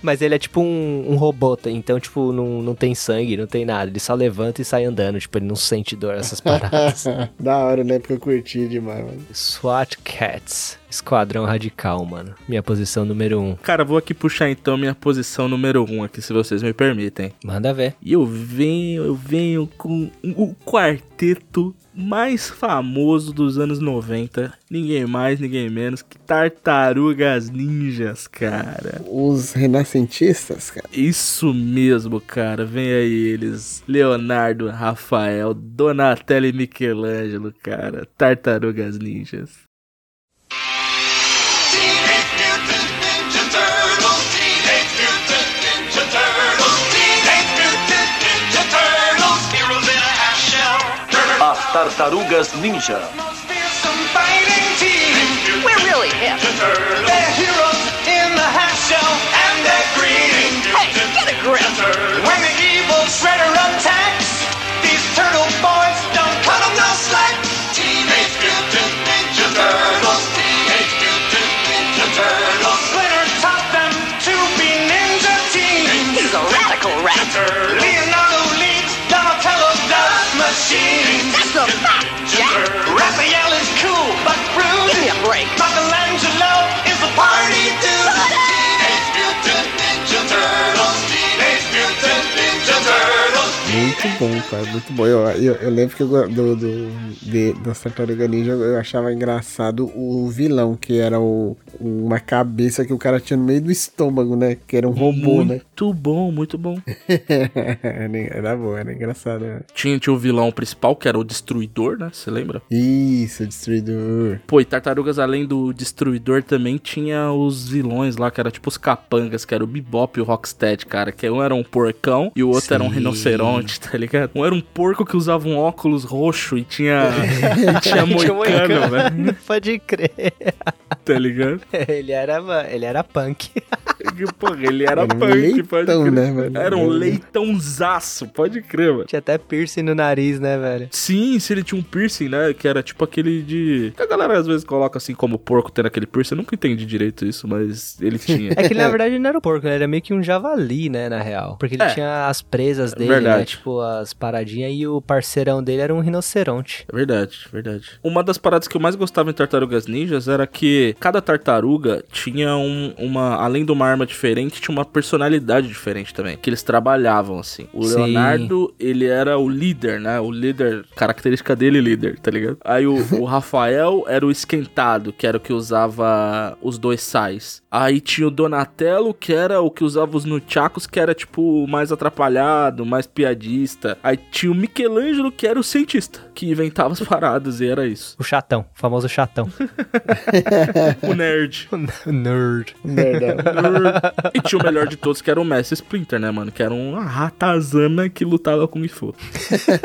[0.00, 1.70] Mas ele é tipo um, um robô, tá?
[1.70, 3.90] então, tipo, não, não tem sangue, não tem nada.
[3.90, 7.04] Ele só levanta e sai andando, tipo, ele não sente dor, essas paradas.
[7.38, 7.98] da hora, né?
[7.98, 9.20] Porque eu curti demais, mano.
[9.32, 12.34] SWAT Cats, Esquadrão Radical, mano.
[12.48, 13.56] Minha posição número um.
[13.56, 17.32] Cara, vou aqui puxar então minha posição número 1 um aqui, se vocês me permitem.
[17.44, 17.94] Manda ver.
[18.02, 24.52] E eu venho, eu venho com o quarteto mais famoso dos anos 90.
[24.70, 29.02] Ninguém mais, ninguém menos que Tartarugas Ninjas, cara.
[29.04, 30.88] Os renascentistas, cara.
[30.92, 32.64] Isso mesmo, cara.
[32.64, 33.82] Vem aí eles.
[33.88, 38.06] Leonardo, Rafael, Donatello e Michelangelo, cara.
[38.16, 39.67] Tartarugas Ninjas.
[51.78, 52.98] Tartarugas Ninja.
[53.14, 55.62] Most fearsome fighting team.
[55.62, 56.40] We're really hip.
[57.06, 59.14] They're heroes in the half shell.
[59.46, 60.58] And they're green.
[60.74, 62.47] Hey, get a grip.
[94.18, 95.06] Bom, cara, muito bom.
[95.06, 96.90] Eu, eu, eu lembro que eu, do, do,
[97.22, 102.92] de, das Tartaruga Ninja eu achava engraçado o vilão, que era o, uma cabeça que
[102.92, 104.56] o cara tinha no meio do estômago, né?
[104.66, 105.60] Que era um robô, né?
[105.78, 106.80] Muito bom, muito bom.
[108.30, 109.44] era bom, era engraçado.
[109.44, 109.60] Né?
[109.72, 112.10] Tinha, tinha o vilão principal, que era o Destruidor, né?
[112.12, 112.60] Você lembra?
[112.68, 114.40] Isso, Destruidor.
[114.46, 118.76] Pô, e Tartarugas, além do Destruidor, também tinha os vilões lá, que era tipo os
[118.76, 121.12] capangas, que era o Bebop e o Rocksteady, cara.
[121.12, 122.94] Que um era um porcão e o outro era um Sim.
[122.94, 124.07] rinoceronte, tá ligado?
[124.34, 127.08] Um era um porco que usava um óculos roxo e tinha,
[127.76, 129.36] e tinha moicano, velho.
[129.46, 130.10] Pode crer.
[131.04, 131.60] Tá ligado?
[131.88, 132.40] Ele era,
[132.70, 133.50] ele era punk.
[133.50, 136.12] Que, Porra, ele era, Era um punk, pode leitão, crer.
[136.12, 136.58] né, mano?
[136.58, 139.04] Era um leitãozaço, pode crer, mano.
[139.04, 140.88] Tinha até piercing no nariz, né, velho?
[140.90, 142.52] Sim, se ele tinha um piercing, né?
[142.52, 143.92] Que era tipo aquele de.
[143.96, 146.34] Que a galera às vezes coloca assim como porco tendo aquele piercing.
[146.34, 148.52] Eu nunca entendi direito isso, mas ele tinha.
[148.56, 149.72] É que na verdade ele não era um porco, né?
[149.74, 151.56] Ele era meio que um javali, né, na real.
[151.58, 151.88] Porque ele É.
[151.94, 153.38] tinha as presas dele, Verdade.
[153.40, 153.44] né?
[153.44, 156.84] Tipo, as paradinhas, e o parceirão dele era um rinoceronte.
[156.92, 157.90] É verdade, verdade.
[158.02, 162.56] Uma das paradas que eu mais gostava em Tartarugas Ninjas era que cada tartaruga tinha
[162.56, 163.36] um- uma.
[163.36, 167.66] Além de uma arma diferente, tinha uma personalidade diferente também, que eles trabalhavam assim.
[167.72, 167.96] O Sim.
[167.96, 170.20] Leonardo, ele era o líder, né?
[170.20, 172.58] O líder, característica dele líder, tá ligado?
[172.64, 177.62] Aí o, o Rafael era o esquentado, que era o que usava os dois sais.
[177.70, 181.92] Aí tinha o Donatello, que era o que usava os nunchakus, que era tipo mais
[181.92, 183.98] atrapalhado, mais piadista.
[184.02, 188.14] Aí tinha o Michelangelo, que era o cientista, que inventava as paradas e era isso.
[188.16, 189.50] O chatão, o famoso chatão.
[191.02, 191.68] O nerd.
[192.06, 192.76] Nerd.
[192.84, 193.36] Nerdão.
[194.34, 196.52] E tinha o melhor de todos, que era o Messi Splinter, né, mano?
[196.52, 199.14] Que era uma ratazana que lutava com o Fu.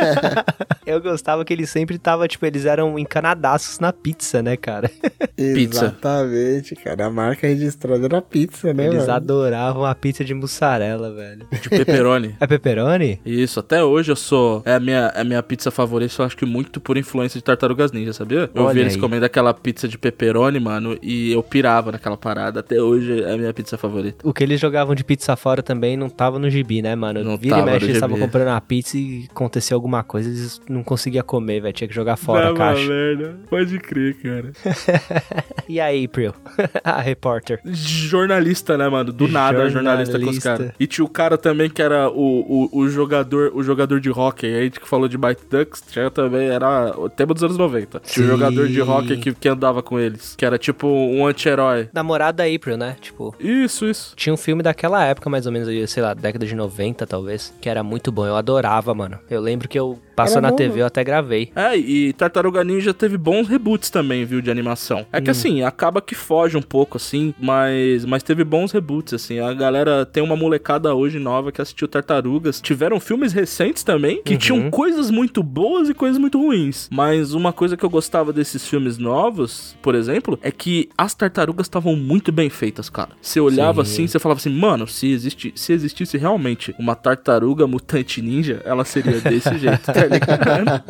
[0.85, 4.91] Eu gostava que ele sempre tava, tipo, eles eram encanadaços na pizza, né, cara?
[5.35, 5.85] Pizza.
[5.85, 7.05] Exatamente, cara.
[7.05, 9.13] A marca registrada era pizza, né, Eles mano?
[9.13, 11.47] adoravam a pizza de mussarela, velho.
[11.61, 12.35] De pepperoni.
[12.39, 13.19] É pepperoni?
[13.25, 14.61] Isso, até hoje eu sou.
[14.65, 17.43] É a minha, é a minha pizza favorita, eu acho que muito por influência de
[17.43, 18.49] Tartarugas Ninja, sabia?
[18.53, 18.99] Eu Olha vi eles aí.
[18.99, 22.59] comendo aquela pizza de pepperoni, mano, e eu pirava naquela parada.
[22.59, 24.27] Até hoje é a minha pizza favorita.
[24.27, 27.23] O que eles jogavam de pizza fora também não tava no gibi, né, mano?
[27.23, 30.29] Não Vira tava e mexe, no eles estavam comprando uma pizza e aconteceu alguma coisa,
[30.29, 31.73] eles não conseguiam comer, velho.
[31.73, 32.87] Tinha que jogar fora a caixa.
[32.87, 33.39] merda.
[33.49, 34.51] Pode crer, cara.
[35.69, 36.33] E a April?
[36.83, 37.59] a repórter.
[37.65, 39.13] Jornalista, né, mano?
[39.13, 40.57] Do nada, jornalista, com os Jornalista.
[40.57, 40.71] caras.
[40.79, 44.47] E tinha o cara também que era o, o, o jogador o jogador de hockey.
[44.47, 47.57] Aí a gente que falou de Mighty Ducks, tinha também, era o tema dos anos
[47.57, 47.99] 90.
[47.99, 48.33] Tinha o Sim.
[48.33, 51.89] jogador de hockey que, que andava com eles, que era tipo um anti-herói.
[51.93, 52.95] Namorada da April, né?
[52.99, 54.13] Tipo, Isso, isso.
[54.15, 57.69] tinha um filme daquela época, mais ou menos, sei lá, década de 90, talvez, que
[57.69, 58.25] era muito bom.
[58.25, 59.19] Eu adorava, mano.
[59.29, 61.51] Eu lembro que eu passou Era na bom, TV, eu até gravei.
[61.55, 65.05] É, e Tartaruga Ninja teve bons reboots também, viu, de animação.
[65.11, 69.39] É que assim, acaba que foge um pouco, assim, mas, mas teve bons reboots, assim.
[69.39, 72.61] A galera tem uma molecada hoje nova que assistiu Tartarugas.
[72.61, 74.39] Tiveram filmes recentes também, que Uhum.
[74.39, 76.87] tinham coisas muito boas e coisas muito ruins.
[76.91, 81.65] Mas uma coisa que eu gostava desses filmes novos, por exemplo, é que as tartarugas
[81.65, 83.09] estavam muito bem feitas, cara.
[83.21, 83.91] Você olhava Sim.
[83.91, 88.83] assim, você falava assim, mano, se, existe, se existisse realmente uma tartaruga mutante ninja, ela
[88.85, 90.83] seria desse jeito, tá ligado?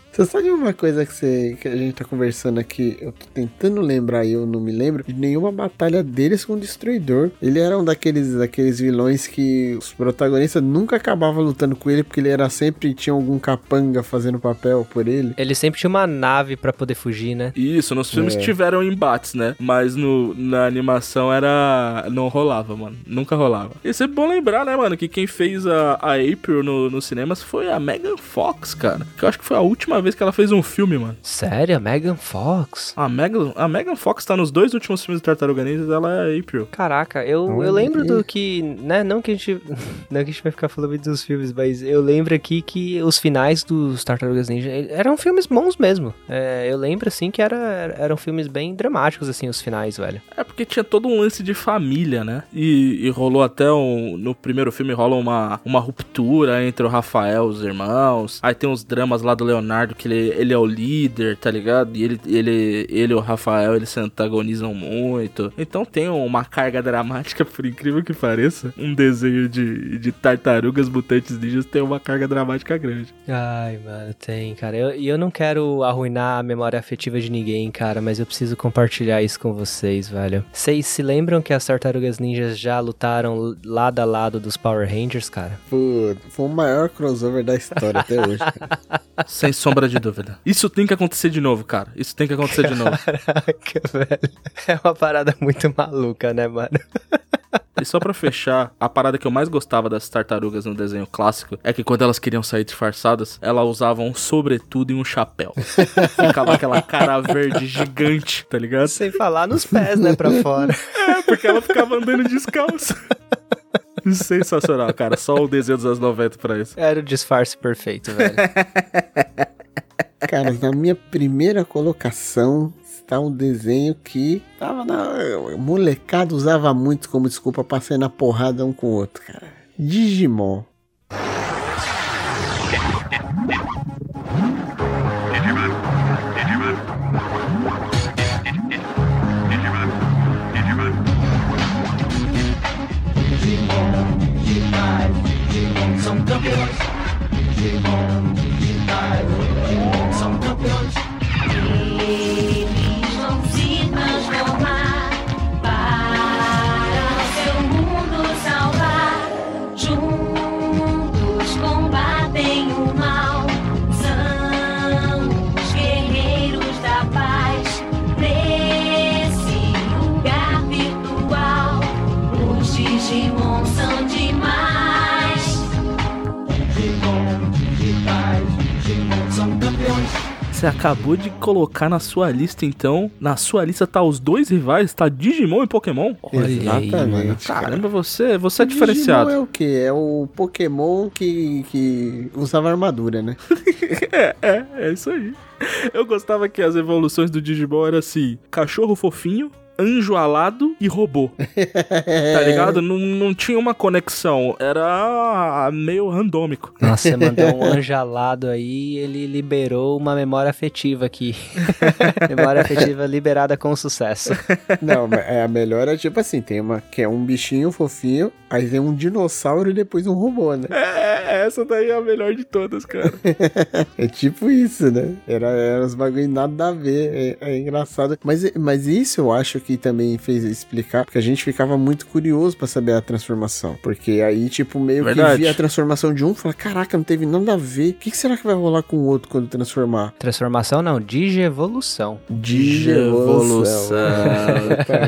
[0.12, 2.96] Você sabe uma coisa que, você, que a gente tá conversando aqui?
[3.00, 6.60] Eu tô tentando lembrar e eu não me lembro de nenhuma batalha deles com o
[6.60, 7.30] Destruidor.
[7.40, 12.20] Ele era um daqueles, daqueles vilões que os protagonistas nunca acabavam lutando com ele porque
[12.20, 15.32] ele era sempre tinha algum capanga fazendo papel por ele.
[15.36, 17.52] Ele sempre tinha uma nave pra poder fugir, né?
[17.56, 18.38] Isso, nos filmes É.
[18.40, 19.54] tiveram embates, né?
[19.58, 22.06] Mas no, na animação era.
[22.10, 22.96] Não rolava, mano.
[23.06, 23.70] Nunca rolava.
[23.84, 27.42] E é bom lembrar, né, mano, que quem fez a, a April no, nos cinemas
[27.42, 28.39] foi a Megan Fox,
[28.74, 29.06] cara.
[29.16, 31.16] Que eu acho que foi a última vez que ela fez um filme, mano.
[31.22, 31.76] Sério?
[31.76, 32.92] A Megan Fox?
[32.96, 36.36] A Megan, a Megan Fox tá nos dois últimos filmes de Tartaruga Ninja, ela é
[36.36, 36.66] a April.
[36.70, 39.60] Caraca, eu, eu Olha lembro do que, né, não que a gente,
[40.10, 43.02] não que a gente vai ficar falando muito dos filmes, mas eu lembro aqui que
[43.02, 46.14] os finais dos Tartarugas Ninja eram filmes bons mesmo.
[46.28, 50.20] É, eu lembro, assim, que era, eram filmes bem dramáticos, assim, os finais, velho.
[50.36, 52.42] É porque tinha todo um lance de família, né?
[52.52, 54.16] E, e rolou até um.
[54.16, 58.29] No primeiro filme rola uma, uma ruptura entre o Rafael e os irmãos.
[58.42, 61.96] Aí tem os dramas lá do Leonardo, que ele, ele é o líder, tá ligado?
[61.96, 65.52] E ele, ele, ele e o Rafael, eles se antagonizam muito.
[65.58, 68.72] Então tem uma carga dramática, por incrível que pareça.
[68.78, 73.12] Um desenho de, de tartarugas mutantes ninjas tem uma carga dramática grande.
[73.28, 74.76] Ai, mano, tem, cara.
[74.76, 78.56] Eu- E eu, não quero arruinar a memória afetiva de ninguém, cara, mas eu preciso
[78.56, 80.44] compartilhar isso com vocês, velho.
[80.52, 85.28] Vocês se lembram que as Tartarugas Ninjas já lutaram lado a lado dos Power Rangers,
[85.28, 85.58] cara?
[85.70, 88.38] Pô, foi o maior crossover da história até hoje.
[88.38, 88.80] cara.
[89.26, 90.38] Sem sombra de dúvida.
[90.44, 91.92] Isso tem que acontecer de novo, cara.
[91.94, 92.96] Isso tem que acontecer de novo.
[92.98, 94.32] Caraca, velho.
[94.66, 96.78] É uma parada muito maluca, né, mano?
[97.80, 101.58] E só pra fechar, a parada que eu mais gostava das tartarugas no desenho clássico
[101.64, 105.54] é que quando elas queriam sair disfarçadas, elas usavam um sobretudo e um chapéu.
[105.56, 108.88] Ficava aquela cara verde gigante, tá ligado?
[108.88, 110.76] Sem falar nos pés, né, pra fora.
[110.94, 112.94] É, porque ela ficava andando descalça.
[114.12, 115.16] Sensacional, cara.
[115.16, 116.74] Só o desenho dos anos 90 pra isso.
[116.78, 118.34] Era o disfarce perfeito, velho.
[120.28, 125.08] Cara, na minha primeira colocação está um desenho que tava na.
[125.58, 129.48] Molecada usava muito como desculpa pra sair na porrada um com o outro, cara.
[129.78, 130.62] Digimon.
[180.60, 183.10] Você acabou de colocar na sua lista, então.
[183.18, 186.14] Na sua lista tá os dois rivais, tá Digimon e Pokémon?
[186.22, 186.58] Olha aí.
[186.58, 187.46] Exatamente.
[187.46, 187.60] cara.
[187.62, 189.30] Caramba, você, você é O diferenciado.
[189.30, 189.82] Digimon é o quê?
[189.86, 193.36] É o Pokémon que, que usava armadura, né?
[194.12, 195.32] É, é, é isso aí.
[195.94, 199.50] Eu gostava que as evoluções do Digimon eram assim: cachorro fofinho,
[199.80, 201.30] anjo alado e robô.
[202.32, 202.80] Tá ligado?
[202.82, 204.56] Não, não tinha uma conexão.
[204.58, 206.72] Era meio randômico.
[206.80, 211.34] Nossa, você mandou um anjo alado aí ele liberou uma memória afetiva aqui.
[212.28, 214.30] memória afetiva liberada com sucesso.
[214.80, 218.68] Não, é, a melhor é tipo assim, tem uma que é um bichinho fofinho, aí
[218.68, 220.68] tem um dinossauro e depois um robô, né?
[220.70, 223.12] É, essa daí é a melhor de todas, cara.
[223.96, 225.14] É tipo isso, né?
[225.26, 227.36] Era, era uns bagulho nada a ver.
[227.40, 228.18] É, é engraçado.
[228.24, 232.56] Mas, mas isso eu acho que também fez explicar, porque a gente ficava muito curioso
[232.56, 233.76] pra saber a transformação.
[233.82, 235.32] Porque aí, tipo, meio Verdade.
[235.32, 237.90] que via a transformação de um e fala: caraca, não teve nada a ver.
[237.90, 240.12] O que, que será que vai rolar com o outro quando transformar?
[240.18, 242.20] Transformação não, digievolução.
[242.28, 243.96] Digievolução.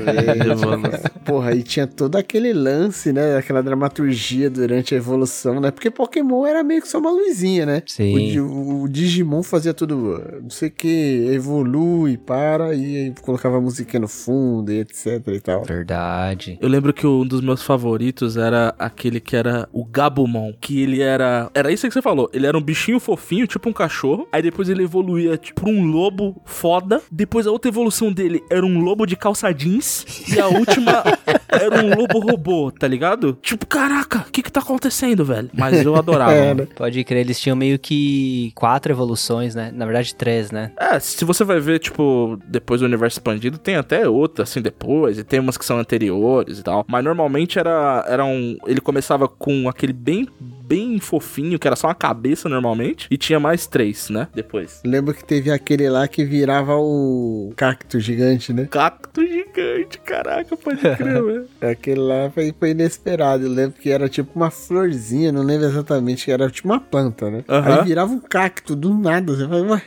[0.03, 0.81] Digievolução.
[1.25, 3.37] Porra, aí tinha todo aquele lance, né?
[3.37, 5.71] Aquela dramaturgia durante a evolução, né?
[5.71, 7.83] Porque Pokémon era meio que só uma luzinha, né?
[7.87, 8.41] Sim.
[8.41, 13.61] O, o Digimon fazia tudo, não sei o que, evolui, para, e aí colocava a
[13.61, 15.65] musiquinha no fundo, e etc e tal.
[15.65, 16.59] Verdade.
[16.61, 20.53] Eu lembro que um dos meus favoritos era aquele que era o Gabumon.
[20.61, 21.51] Que ele era.
[21.55, 22.31] Era isso que você falou.
[22.33, 24.29] Ele era um bichinho fofinho, tipo um cachorro.
[24.33, 27.01] Aí depois ele evoluía, tipo, um lobo foda.
[27.11, 30.05] Depois a outra evolução dele era um lobo de calça jeans.
[30.29, 31.03] E a última
[31.53, 33.39] era um lobo robô, tá ligado?
[33.43, 35.51] Tipo, caraca, o que que tá acontecendo, velho?
[35.53, 36.33] Mas eu adorava.
[36.43, 36.67] É, mano.
[36.75, 39.71] Pode crer, eles tinham meio que quatro evoluções, né?
[39.75, 40.73] Na verdade, três, né?
[40.79, 45.19] É, se você vai ver, tipo, depois do universo expandido, tem até outra, assim, depois,
[45.19, 46.85] e tem umas que são anteriores e tal.
[46.89, 48.57] Mas normalmente era, era um.
[48.67, 50.27] Ele começava com aquele bem,
[50.67, 54.29] bem fofinho, que era só uma cabeça normalmente, e tinha mais três, né?
[54.35, 54.81] Depois.
[54.85, 58.67] Lembro que teve aquele lá que virava o cacto gigante, né?
[58.71, 61.49] Cacto gigante, caraca, pode crer, velho.
[61.61, 63.45] Aquele lá foi, foi inesperado.
[63.45, 67.31] Eu lembro que era tipo uma florzinha, não lembro exatamente, que era tipo uma planta,
[67.31, 67.45] né?
[67.49, 69.35] Aí virava um cacto do nada.
[69.35, 69.83] Você fala, ué,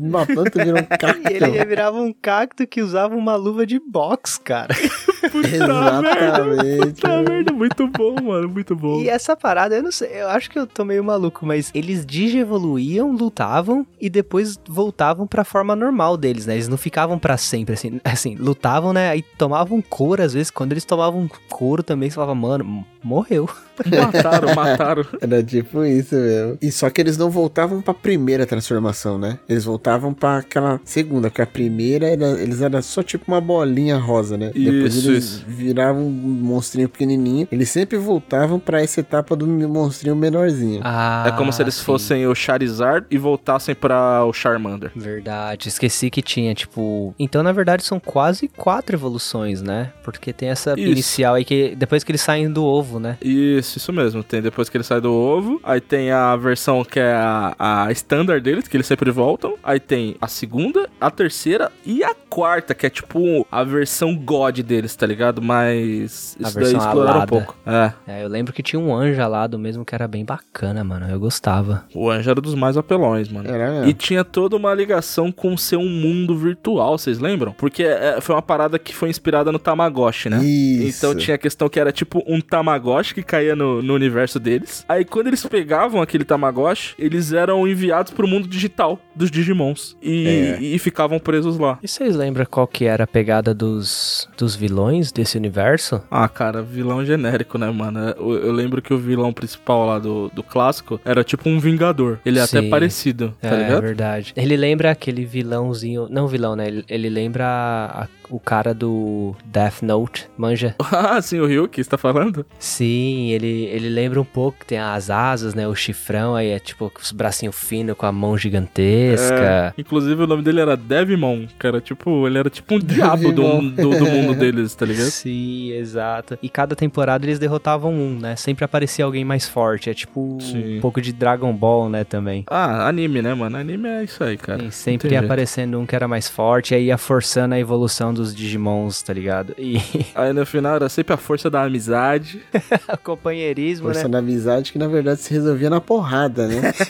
[0.00, 1.30] uma planta virou um cacto.
[1.30, 4.74] E ele virava um cacto que usava uma luva de boxe, cara.
[5.34, 7.02] Exatamente.
[7.02, 9.00] Puta merda, muito bom, mano, muito bom.
[9.00, 12.04] E essa parada, eu não sei, eu acho que eu tô meio maluco, mas eles
[12.04, 16.54] digievoluíam, lutavam e depois voltavam pra forma normal deles, né?
[16.54, 19.10] Eles não ficavam pra sempre, assim, assim, lutavam, né?
[19.10, 23.48] Aí tomavam couro, às vezes, quando eles tomavam couro também, você falava, mano, morreu.
[23.86, 25.06] Mataram, mataram.
[25.20, 26.58] Era tipo isso mesmo.
[26.60, 29.38] E só que eles não voltavam pra primeira transformação, né?
[29.48, 33.96] Eles voltavam pra aquela segunda, porque a primeira era, eles eram só tipo uma bolinha
[33.96, 34.50] rosa, né?
[34.54, 35.44] Depois Isso, eles isso.
[35.46, 37.48] viravam um monstrinho pequenininho.
[37.50, 40.80] Eles sempre voltavam pra essa etapa do monstrinho menorzinho.
[40.84, 41.84] Ah, É como se eles sim.
[41.84, 44.90] fossem o Charizard e voltassem pra o Charmander.
[44.94, 47.14] Verdade, esqueci que tinha, tipo.
[47.18, 49.92] Então, na verdade, são quase quatro evoluções, né?
[50.02, 50.80] Porque tem essa Isso.
[50.90, 53.18] inicial aí que depois que eles saem do ovo, né?
[53.22, 54.24] Isso, isso mesmo.
[54.24, 55.60] Tem depois que ele sai do ovo.
[55.62, 59.54] Aí tem a versão que é a, a standard deles, que eles sempre voltam.
[59.62, 64.58] Aí tem a segunda, a terceira e a quarta, que é tipo a versão God
[64.60, 65.42] deles, tá ligado?
[65.42, 67.56] Mas A isso daí exploraram um pouco.
[67.66, 67.92] É.
[68.06, 71.06] É, eu lembro que tinha um anjo alado mesmo que era bem bacana, mano.
[71.08, 71.84] Eu gostava.
[71.94, 73.48] O anjo era dos mais apelões, mano.
[73.48, 73.88] Era mesmo.
[73.88, 77.52] E tinha toda uma ligação com ser um mundo virtual, vocês lembram?
[77.52, 80.42] Porque é, foi uma parada que foi inspirada no Tamagotchi, né?
[80.42, 80.98] Isso.
[80.98, 82.79] Então tinha a questão que era tipo um Tamagotchi
[83.14, 84.84] que caía no, no universo deles.
[84.88, 89.96] Aí quando eles pegavam aquele Tamagotchi, eles eram enviados pro mundo digital dos Digimons.
[90.02, 90.58] E, É.
[90.62, 91.78] e ficavam presos lá.
[91.82, 96.02] E vocês lembram qual que era a pegada dos, dos vilões desse universo?
[96.10, 98.00] Ah, cara, vilão genérico, né, mano?
[98.18, 102.18] Eu, eu lembro que o vilão principal lá do, do clássico era tipo um Vingador.
[102.24, 102.70] Ele é até Sim.
[102.70, 103.82] parecido, tá é, ligado?
[103.82, 104.32] verdade.
[104.36, 106.06] Ele lembra aquele vilãozinho.
[106.10, 106.66] Não vilão, né?
[106.68, 110.74] Ele, ele lembra a- o cara do Death Note, manja?
[110.92, 112.46] ah, sim, o Ryuki, você tá falando?
[112.70, 115.66] Sim, ele, ele lembra um pouco que tem as asas, né?
[115.66, 119.34] O chifrão, aí é tipo os bracinhos finos com a mão gigantesca.
[119.34, 121.80] É, inclusive o nome dele era Devimon, cara.
[121.80, 125.10] Tipo, ele era tipo um diabo do, do, do mundo deles, tá ligado?
[125.10, 126.38] Sim, exato.
[126.42, 128.36] E cada temporada eles derrotavam um, né?
[128.36, 129.90] Sempre aparecia alguém mais forte.
[129.90, 130.78] É tipo Sim.
[130.78, 132.04] um pouco de Dragon Ball, né?
[132.04, 132.44] Também.
[132.48, 133.56] Ah, anime, né, mano?
[133.56, 134.62] Anime é isso aí, cara.
[134.62, 135.24] Sim, sempre jeito.
[135.24, 139.54] aparecendo um que era mais forte, aí ia forçando a evolução dos Digimons, tá ligado?
[139.58, 139.80] E
[140.14, 142.40] Aí no final era sempre a força da amizade.
[143.02, 144.08] companheirismo, Força né?
[144.08, 146.72] da amizade que na verdade se resolvia na porrada, né?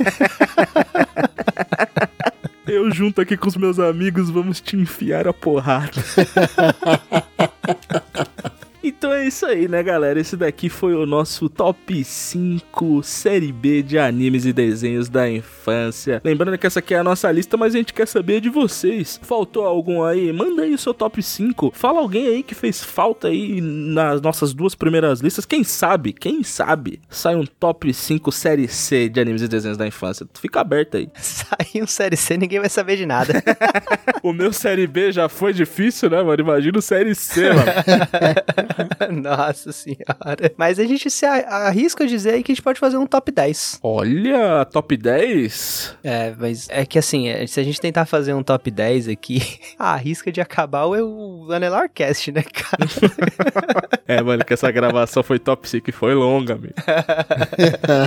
[2.66, 5.90] Eu junto aqui com os meus amigos, vamos te enfiar a porrada.
[9.00, 10.20] Então é isso aí, né, galera?
[10.20, 16.20] Esse daqui foi o nosso top 5 série B de animes e desenhos da infância.
[16.22, 19.18] Lembrando que essa aqui é a nossa lista, mas a gente quer saber de vocês.
[19.22, 20.30] Faltou algum aí?
[20.34, 21.72] Manda aí o seu top 5.
[21.74, 25.46] Fala alguém aí que fez falta aí nas nossas duas primeiras listas.
[25.46, 29.86] Quem sabe, quem sabe, sai um top 5 série C de animes e desenhos da
[29.86, 30.26] infância.
[30.34, 31.08] Fica aberto aí.
[31.16, 33.42] Sai um série C, ninguém vai saber de nada.
[34.22, 36.42] o meu série B já foi difícil, né, mano?
[36.42, 38.89] Imagina o série C, mano.
[39.10, 40.52] Nossa senhora.
[40.56, 43.30] Mas a gente se arrisca a dizer aí que a gente pode fazer um top
[43.30, 43.80] 10.
[43.82, 45.96] Olha, top 10?
[46.02, 49.42] É, mas é que assim, é, se a gente tentar fazer um top 10 aqui,
[49.78, 52.80] a risca de acabar o, o Anelarcast, né, cara?
[54.10, 56.74] É, mano, que essa gravação foi top 5 e foi longa, amigo.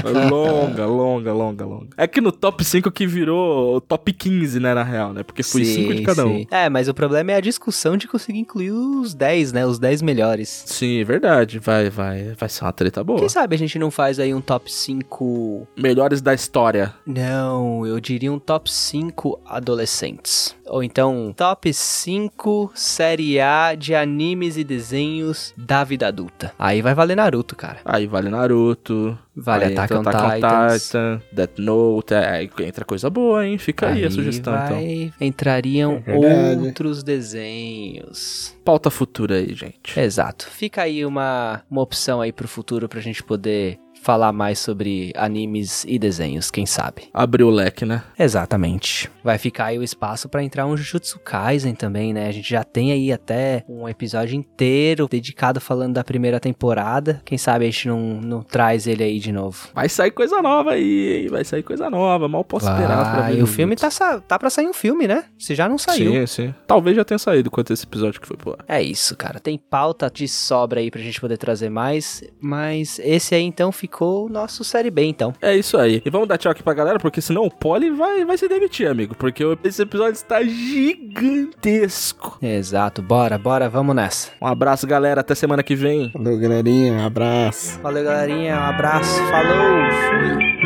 [0.01, 1.88] Foi longa, longa, longa, longa.
[1.95, 5.23] É que no top 5 que virou o top 15, né, na real, né?
[5.23, 6.39] Porque foi 5 de Sim, cada um.
[6.39, 6.47] sim.
[6.51, 9.65] É, mas o problema é a discussão de conseguir incluir os 10, né?
[9.65, 10.65] Os 10 melhores.
[10.73, 11.59] Sim, é verdade.
[11.59, 13.19] Vai, vai, vai ser uma treta boa.
[13.19, 15.67] Quem sabe a gente não faz aí um top 5.
[15.77, 16.93] Melhores da história.
[17.05, 20.55] Não, eu diria um top 5 adolescentes.
[20.73, 26.51] Ou então, top 5 série A de animes e desenhos da vida adulta.
[26.57, 27.77] Aí vai valer Naruto, cara.
[27.85, 29.15] Aí vale Naruto.
[29.35, 30.83] Vale aí Attack entra on Titans.
[30.85, 32.13] Titan, Death Note.
[32.15, 33.57] é, Aí entra coisa boa, hein?
[33.59, 34.75] Fica aí, a sugestão, então.
[34.77, 38.55] vai- Entrariam É outros desenhos.
[38.65, 39.99] Pauta futura aí, gente.
[39.99, 40.47] Exato.
[40.49, 45.85] Fica aí uma, uma opção aí pro futuro pra gente poder falar mais sobre animes
[45.88, 47.03] e desenhos, quem sabe.
[47.13, 48.03] Abriu o leque, né?
[48.19, 49.09] Exatamente.
[49.23, 52.27] Vai ficar aí o espaço pra entrar um Jujutsu Kaisen também, né?
[52.27, 57.21] A gente já tem aí até um episódio inteiro dedicado falando da primeira temporada.
[57.23, 59.69] Quem sabe a gente não, não traz ele aí de novo.
[59.73, 61.27] Vai sair coisa nova aí, hein?
[61.30, 62.27] Vai sair coisa nova.
[62.27, 63.39] Mal posso esperar pra ver.
[63.39, 63.89] e o filme tá,
[64.27, 65.23] tá pra sair um filme, né?
[65.39, 66.11] Se já não saiu.
[66.11, 66.55] Sim, sim.
[66.67, 68.65] Talvez já tenha saído quanto esse episódio que foi pro ar.
[68.67, 69.39] É isso, cara.
[69.39, 72.21] Tem pauta de sobra aí pra gente poder trazer mais.
[72.41, 75.34] Mas esse aí então ficou o nosso Série B, então.
[75.41, 76.02] É isso aí.
[76.06, 78.88] E vamos dar tchau aqui pra galera, porque senão o Poli vai, vai se demitir,
[78.90, 79.15] amigo.
[79.15, 82.38] Porque o- esse episódio está gigantesco.
[82.41, 83.02] Exato.
[83.02, 84.32] Bora, bora, vamos nessa.
[84.41, 85.22] Um abraço, galera.
[85.22, 86.10] Até semana que vem.
[86.11, 86.94] Falou, galerinha.
[86.94, 87.80] Um abraço.
[87.82, 88.56] Valeu, galerinha.
[88.56, 89.20] Um abraço.
[89.28, 89.90] Falou.
[90.10, 90.62] Fui.